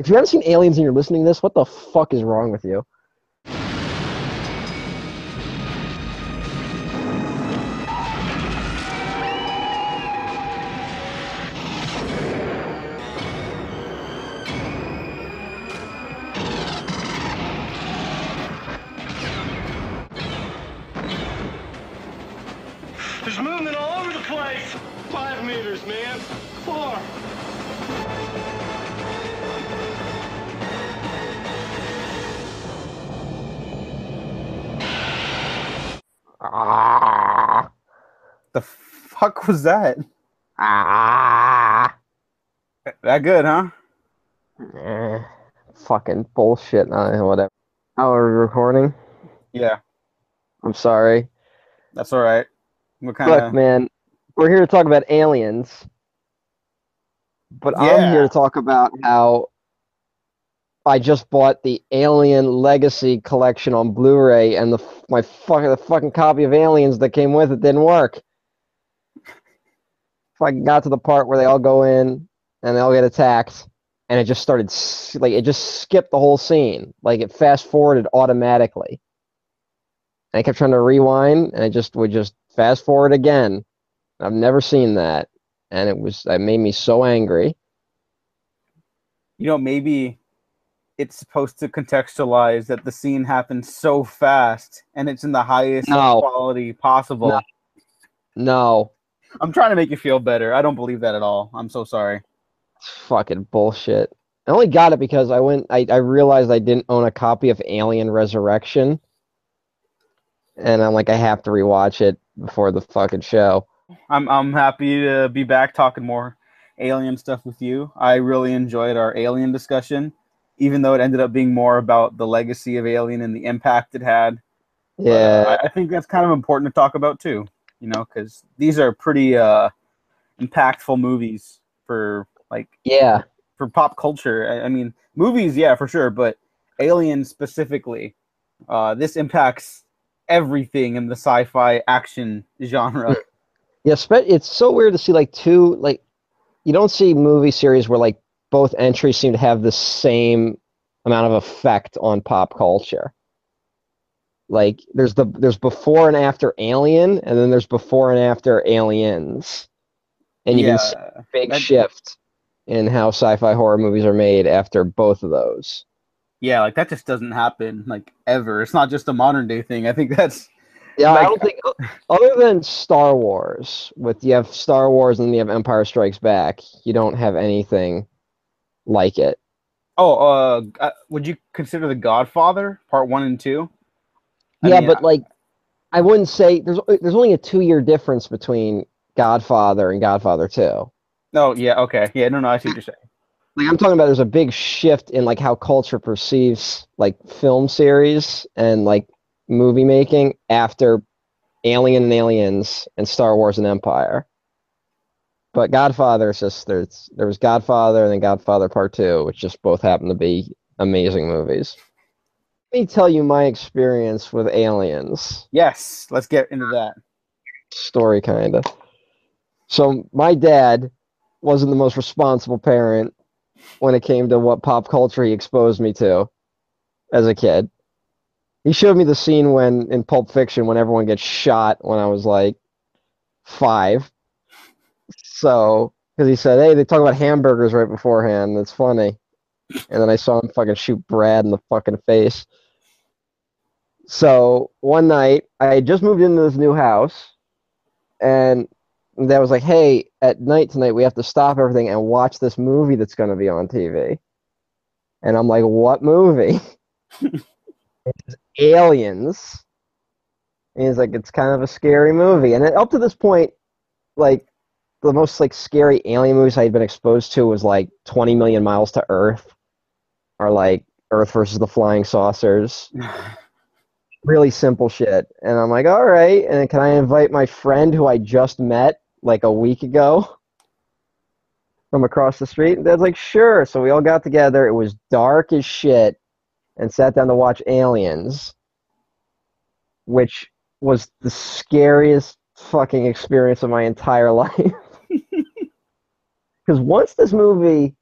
If 0.00 0.08
you 0.08 0.14
haven't 0.14 0.28
seen 0.28 0.42
Aliens 0.46 0.78
and 0.78 0.82
you're 0.82 0.94
listening 0.94 1.24
to 1.24 1.28
this, 1.28 1.42
what 1.42 1.52
the 1.52 1.66
fuck 1.66 2.14
is 2.14 2.24
wrong 2.24 2.50
with 2.50 2.64
you? 2.64 2.86
Was 39.50 39.64
that? 39.64 39.98
ah. 40.58 41.96
That 43.02 43.18
good, 43.24 43.44
huh? 43.44 43.68
Eh, 44.78 45.18
fucking 45.74 46.26
bullshit. 46.34 46.90
Uh, 46.92 47.18
whatever. 47.22 47.50
Oh, 47.98 48.12
are 48.12 48.26
we 48.26 48.32
recording? 48.32 48.94
Yeah, 49.52 49.78
I'm 50.62 50.74
sorry. 50.74 51.28
that's 51.94 52.12
all 52.12 52.20
right. 52.20 52.46
What 53.00 53.16
kind 53.16 53.30
Look, 53.30 53.52
man, 53.52 53.88
we're 54.36 54.48
here 54.48 54.60
to 54.60 54.68
talk 54.68 54.86
about 54.86 55.02
aliens, 55.10 55.88
but 57.50 57.76
I'm 57.76 58.12
here 58.12 58.22
to 58.22 58.28
talk 58.28 58.54
about 58.54 58.92
how 59.02 59.48
I 60.86 61.00
just 61.00 61.28
bought 61.28 61.62
the 61.64 61.82
Alien 61.90 62.46
Legacy 62.46 63.20
collection 63.20 63.74
on 63.74 63.92
Blu-ray, 63.92 64.54
and 64.54 64.72
the 64.72 64.78
my 65.08 65.22
fucking 65.22 65.70
the 65.70 65.76
fucking 65.76 66.12
copy 66.12 66.44
of 66.44 66.52
Aliens 66.52 66.98
that 67.00 67.10
came 67.10 67.32
with 67.32 67.50
it 67.50 67.60
didn't 67.60 67.82
work. 67.82 68.20
Fucking 70.40 70.64
got 70.64 70.82
to 70.82 70.88
the 70.88 70.98
part 70.98 71.28
where 71.28 71.38
they 71.38 71.44
all 71.44 71.58
go 71.58 71.84
in 71.84 72.28
and 72.62 72.76
they 72.76 72.80
all 72.80 72.92
get 72.92 73.04
attacked, 73.04 73.68
and 74.08 74.18
it 74.18 74.24
just 74.24 74.42
started 74.42 74.72
like 75.20 75.32
it 75.32 75.44
just 75.44 75.82
skipped 75.82 76.10
the 76.10 76.18
whole 76.18 76.38
scene, 76.38 76.92
like 77.02 77.20
it 77.20 77.32
fast 77.32 77.66
forwarded 77.66 78.08
automatically. 78.12 79.00
And 80.32 80.40
I 80.40 80.42
kept 80.42 80.58
trying 80.58 80.72
to 80.72 80.80
rewind, 80.80 81.52
and 81.54 81.62
it 81.62 81.70
just 81.70 81.94
would 81.94 82.10
just 82.10 82.34
fast 82.56 82.84
forward 82.84 83.12
again. 83.12 83.64
I've 84.18 84.32
never 84.32 84.60
seen 84.60 84.94
that, 84.96 85.28
and 85.70 85.88
it 85.88 85.98
was 85.98 86.24
it 86.26 86.40
made 86.40 86.58
me 86.58 86.72
so 86.72 87.04
angry. 87.04 87.54
You 89.38 89.46
know, 89.46 89.58
maybe 89.58 90.18
it's 90.98 91.16
supposed 91.16 91.58
to 91.58 91.68
contextualize 91.68 92.66
that 92.66 92.84
the 92.84 92.92
scene 92.92 93.24
happened 93.24 93.64
so 93.64 94.04
fast 94.04 94.82
and 94.94 95.08
it's 95.08 95.24
in 95.24 95.32
the 95.32 95.42
highest 95.42 95.88
No. 95.88 96.20
quality 96.20 96.74
possible. 96.74 97.28
No. 97.28 97.40
No, 98.36 98.92
I'm 99.40 99.52
trying 99.52 99.70
to 99.70 99.76
make 99.76 99.90
you 99.90 99.96
feel 99.96 100.18
better. 100.18 100.52
I 100.54 100.62
don't 100.62 100.74
believe 100.74 101.00
that 101.00 101.14
at 101.14 101.22
all. 101.22 101.50
I'm 101.54 101.68
so 101.68 101.84
sorry. 101.84 102.20
it's 102.76 102.88
fucking 102.88 103.44
bullshit. 103.50 104.12
I 104.46 104.52
only 104.52 104.66
got 104.66 104.92
it 104.92 104.98
because 104.98 105.30
I 105.30 105.40
went. 105.40 105.66
I, 105.70 105.86
I 105.88 105.96
realized 105.96 106.50
I 106.50 106.58
didn't 106.58 106.86
own 106.88 107.04
a 107.04 107.10
copy 107.10 107.50
of 107.50 107.60
Alien 107.66 108.10
Resurrection, 108.10 108.98
and 110.56 110.82
I'm 110.82 110.92
like, 110.92 111.08
I 111.08 111.16
have 111.16 111.42
to 111.44 111.50
rewatch 111.50 112.00
it 112.00 112.18
before 112.42 112.72
the 112.72 112.80
fucking 112.80 113.20
show. 113.20 113.66
I'm 114.08 114.28
I'm 114.28 114.52
happy 114.52 115.02
to 115.02 115.28
be 115.28 115.44
back 115.44 115.74
talking 115.74 116.04
more 116.04 116.36
alien 116.78 117.16
stuff 117.16 117.44
with 117.44 117.60
you. 117.60 117.92
I 117.96 118.14
really 118.14 118.52
enjoyed 118.52 118.96
our 118.96 119.16
alien 119.16 119.52
discussion, 119.52 120.12
even 120.58 120.82
though 120.82 120.94
it 120.94 121.00
ended 121.00 121.20
up 121.20 121.32
being 121.32 121.54
more 121.54 121.78
about 121.78 122.16
the 122.16 122.26
legacy 122.26 122.76
of 122.78 122.86
Alien 122.86 123.20
and 123.20 123.36
the 123.36 123.44
impact 123.44 123.94
it 123.94 124.02
had. 124.02 124.34
Uh, 124.98 125.04
Yeah, 125.04 125.44
I, 125.62 125.66
I 125.66 125.68
think 125.68 125.90
that's 125.90 126.06
kind 126.06 126.24
of 126.24 126.32
important 126.32 126.72
to 126.72 126.78
talk 126.78 126.94
about 126.94 127.20
too. 127.20 127.46
You 127.80 127.88
know, 127.88 128.04
because 128.04 128.44
these 128.58 128.78
are 128.78 128.92
pretty 128.92 129.36
uh, 129.36 129.70
impactful 130.40 130.98
movies 130.98 131.60
for 131.86 132.26
like 132.50 132.68
yeah, 132.84 133.22
for 133.56 133.68
pop 133.68 133.96
culture. 133.96 134.48
I, 134.50 134.66
I 134.66 134.68
mean, 134.68 134.94
movies, 135.14 135.56
yeah, 135.56 135.74
for 135.74 135.88
sure, 135.88 136.10
but 136.10 136.38
Alien 136.78 137.24
specifically, 137.24 138.14
uh, 138.68 138.94
this 138.94 139.16
impacts 139.16 139.84
everything 140.28 140.96
in 140.96 141.08
the 141.08 141.16
sci-fi 141.16 141.82
action 141.88 142.44
genre. 142.62 143.16
yeah. 143.84 143.94
Spe- 143.94 144.26
it's 144.26 144.50
so 144.50 144.70
weird 144.70 144.92
to 144.92 144.98
see 144.98 145.12
like 145.12 145.32
two 145.32 145.74
like 145.76 146.02
you 146.64 146.72
don't 146.72 146.90
see 146.90 147.14
movie 147.14 147.50
series 147.50 147.88
where 147.88 147.98
like 147.98 148.18
both 148.50 148.74
entries 148.78 149.16
seem 149.16 149.32
to 149.32 149.38
have 149.38 149.62
the 149.62 149.72
same 149.72 150.58
amount 151.04 151.26
of 151.26 151.32
effect 151.32 151.96
on 152.00 152.20
pop 152.20 152.56
culture. 152.56 153.12
Like 154.50 154.82
there's 154.94 155.14
the 155.14 155.26
there's 155.26 155.58
before 155.58 156.08
and 156.08 156.18
after 156.18 156.54
Alien, 156.58 157.20
and 157.20 157.38
then 157.38 157.50
there's 157.50 157.66
before 157.66 158.12
and 158.12 158.20
after 158.20 158.62
Aliens, 158.66 159.68
and 160.46 160.60
you 160.60 160.66
yeah, 160.66 160.72
can 160.72 160.78
see 160.80 160.96
a 161.16 161.26
big 161.32 161.54
shift 161.54 162.18
in 162.66 162.88
how 162.88 163.10
sci-fi 163.10 163.54
horror 163.54 163.78
movies 163.78 164.04
are 164.04 164.14
made 164.14 164.46
after 164.48 164.84
both 164.84 165.22
of 165.22 165.30
those. 165.30 165.86
yeah, 166.40 166.60
like 166.60 166.74
that 166.76 166.88
just 166.88 167.06
doesn't 167.06 167.32
happen 167.32 167.84
like 167.86 168.12
ever. 168.26 168.62
It's 168.62 168.74
not 168.74 168.90
just 168.90 169.08
a 169.08 169.12
modern 169.12 169.48
day 169.48 169.62
thing. 169.62 169.86
I 169.88 169.92
think 169.92 170.16
that's 170.16 170.50
Yeah, 170.96 171.12
I 171.14 171.24
don't 171.24 171.40
think 171.42 171.58
other 172.10 172.34
than 172.36 172.62
Star 172.62 173.16
Wars, 173.16 173.92
with 173.96 174.22
you 174.24 174.34
have 174.34 174.48
Star 174.48 174.90
Wars 174.90 175.18
and 175.18 175.28
then 175.28 175.34
you 175.34 175.40
have 175.40 175.50
Empire 175.50 175.84
Strikes 175.84 176.18
Back, 176.18 176.60
you 176.84 176.92
don't 176.92 177.16
have 177.16 177.36
anything 177.36 178.06
like 178.86 179.18
it. 179.18 179.38
oh, 179.96 180.14
uh, 180.16 180.62
uh, 180.80 180.90
would 181.08 181.26
you 181.26 181.36
consider 181.54 181.88
The 181.88 181.94
Godfather 181.94 182.80
Part 182.90 183.08
One 183.08 183.22
and 183.22 183.38
Two? 183.40 183.70
I 184.62 184.68
yeah, 184.68 184.80
mean, 184.80 184.88
but 184.88 185.02
like, 185.02 185.22
I 185.92 186.00
wouldn't 186.00 186.28
say 186.28 186.60
there's 186.60 186.78
uh, 186.78 186.96
there's 187.00 187.14
only 187.14 187.32
a 187.32 187.38
two 187.38 187.60
year 187.60 187.80
difference 187.80 188.28
between 188.28 188.84
Godfather 189.16 189.90
and 189.90 190.00
Godfather 190.00 190.48
Two. 190.48 190.90
Oh 191.34 191.54
yeah, 191.54 191.80
okay, 191.80 192.10
yeah, 192.14 192.28
no, 192.28 192.40
no, 192.40 192.48
I 192.48 192.58
see 192.58 192.68
what 192.68 192.76
you're 192.76 192.82
saying. 192.82 192.96
Like 193.56 193.66
I'm 193.68 193.76
talking 193.76 193.94
about, 193.94 194.06
there's 194.06 194.20
a 194.20 194.24
big 194.24 194.52
shift 194.52 195.10
in 195.10 195.24
like 195.24 195.40
how 195.40 195.56
culture 195.56 195.98
perceives 195.98 196.86
like 196.98 197.16
film 197.28 197.66
series 197.66 198.46
and 198.54 198.84
like 198.84 199.08
movie 199.48 199.84
making 199.84 200.34
after 200.48 201.02
Alien 201.64 202.04
and 202.04 202.12
Aliens 202.12 202.86
and 202.96 203.08
Star 203.08 203.36
Wars 203.36 203.58
and 203.58 203.66
Empire. 203.66 204.26
But 205.52 205.72
Godfather 205.72 206.30
is 206.30 206.40
just 206.40 206.68
there's 206.68 207.10
there 207.16 207.26
was 207.26 207.38
Godfather 207.38 208.04
and 208.04 208.12
then 208.12 208.20
Godfather 208.20 208.68
Part 208.68 208.92
Two, 208.92 209.24
which 209.24 209.36
just 209.38 209.60
both 209.62 209.82
happen 209.82 210.08
to 210.08 210.14
be 210.14 210.54
amazing 210.78 211.28
movies. 211.28 211.76
Let 212.72 212.80
me 212.80 212.86
tell 212.86 213.08
you 213.08 213.24
my 213.24 213.44
experience 213.44 214.32
with 214.32 214.46
Aliens. 214.48 215.48
Yes, 215.50 216.06
let's 216.10 216.28
get 216.28 216.50
into 216.52 216.66
that. 216.72 216.94
story 217.72 218.20
kind 218.20 218.54
of. 218.54 218.64
So 219.68 220.08
my 220.12 220.34
dad 220.34 220.90
wasn't 221.42 221.70
the 221.70 221.76
most 221.76 221.96
responsible 221.96 222.58
parent 222.58 223.14
when 223.78 223.94
it 223.94 224.02
came 224.02 224.28
to 224.28 224.38
what 224.38 224.62
pop 224.62 224.88
culture 224.88 225.24
he 225.24 225.32
exposed 225.32 225.80
me 225.80 225.92
to 225.94 226.28
as 227.12 227.26
a 227.26 227.34
kid. 227.34 227.70
He 228.64 228.72
showed 228.72 228.96
me 228.96 229.04
the 229.04 229.14
scene 229.14 229.52
when 229.52 229.90
in 229.90 230.04
Pulp 230.04 230.30
Fiction 230.30 230.66
when 230.66 230.76
everyone 230.76 231.06
gets 231.06 231.22
shot 231.22 231.78
when 231.80 231.98
I 231.98 232.06
was 232.06 232.26
like 232.26 232.56
5. 233.44 234.10
So, 235.16 235.92
cuz 236.18 236.28
he 236.28 236.36
said, 236.36 236.58
"Hey, 236.58 236.74
they 236.74 236.84
talk 236.84 237.00
about 237.00 237.16
hamburgers 237.16 237.72
right 237.72 237.88
beforehand. 237.88 238.56
That's 238.56 238.72
funny." 238.72 239.18
And 239.88 240.02
then 240.02 240.10
I 240.10 240.16
saw 240.16 240.40
him 240.40 240.50
fucking 240.54 240.74
shoot 240.74 241.04
Brad 241.06 241.44
in 241.44 241.50
the 241.50 241.58
fucking 241.70 241.98
face. 242.06 242.46
So, 244.10 244.72
one 244.80 245.06
night 245.06 245.44
I 245.60 245.66
had 245.76 245.86
just 245.86 246.02
moved 246.02 246.20
into 246.20 246.42
this 246.42 246.56
new 246.56 246.74
house 246.74 247.30
and 248.20 248.66
that 249.16 249.40
was 249.40 249.52
like, 249.52 249.62
hey, 249.62 250.10
at 250.20 250.40
night 250.40 250.70
tonight 250.70 250.90
we 250.90 251.04
have 251.04 251.14
to 251.14 251.22
stop 251.22 251.58
everything 251.58 251.90
and 251.90 252.02
watch 252.02 252.40
this 252.40 252.58
movie 252.58 252.96
that's 252.96 253.14
going 253.14 253.30
to 253.30 253.36
be 253.36 253.48
on 253.48 253.68
TV. 253.68 254.18
And 255.22 255.36
I'm 255.36 255.46
like, 255.46 255.62
what 255.62 256.02
movie? 256.02 256.58
Aliens. 258.58 259.64
And 260.74 260.88
he's 260.88 260.98
like, 260.98 261.14
it's 261.14 261.30
kind 261.30 261.54
of 261.54 261.62
a 261.62 261.68
scary 261.68 262.12
movie. 262.12 262.54
And 262.54 262.64
up 262.64 262.90
to 262.90 262.98
this 262.98 263.14
point, 263.14 263.52
like 264.16 264.44
the 265.02 265.12
most 265.12 265.38
like 265.38 265.54
scary 265.54 266.02
alien 266.04 266.36
movies 266.36 266.58
I 266.58 266.64
had 266.64 266.72
been 266.72 266.82
exposed 266.82 267.32
to 267.34 267.46
was 267.46 267.62
like 267.62 267.88
20 268.06 268.34
Million 268.34 268.64
Miles 268.64 268.90
to 268.92 269.06
Earth, 269.08 269.54
or 270.40 270.50
like 270.50 270.84
Earth 271.12 271.30
versus 271.30 271.60
the 271.60 271.68
Flying 271.68 272.02
Saucers 272.02 272.92
really 274.24 274.50
simple 274.50 274.88
shit. 274.88 275.26
And 275.42 275.58
I'm 275.58 275.70
like, 275.70 275.86
all 275.86 276.04
right. 276.04 276.44
And 276.48 276.68
can 276.68 276.80
I 276.80 276.90
invite 276.90 277.30
my 277.30 277.46
friend 277.46 277.94
who 277.94 278.06
I 278.06 278.18
just 278.18 278.58
met 278.60 279.00
like 279.22 279.44
a 279.44 279.52
week 279.52 279.82
ago 279.82 280.36
from 281.90 282.04
across 282.04 282.38
the 282.38 282.46
street? 282.46 282.76
And 282.76 282.84
Dad's 282.84 283.02
like, 283.02 283.16
sure. 283.16 283.64
So 283.64 283.82
we 283.82 283.90
all 283.90 284.00
got 284.00 284.22
together. 284.22 284.66
It 284.66 284.74
was 284.74 284.94
dark 285.10 285.52
as 285.52 285.64
shit 285.64 286.20
and 286.76 286.92
sat 286.92 287.14
down 287.14 287.28
to 287.28 287.34
watch 287.34 287.62
Aliens, 287.66 288.54
which 290.06 290.50
was 290.80 291.10
the 291.20 291.30
scariest 291.30 292.36
fucking 292.56 293.06
experience 293.06 293.62
of 293.62 293.70
my 293.70 293.82
entire 293.82 294.32
life. 294.32 294.72
Because 296.66 296.80
once 296.80 297.14
this 297.14 297.32
movie 297.32 297.96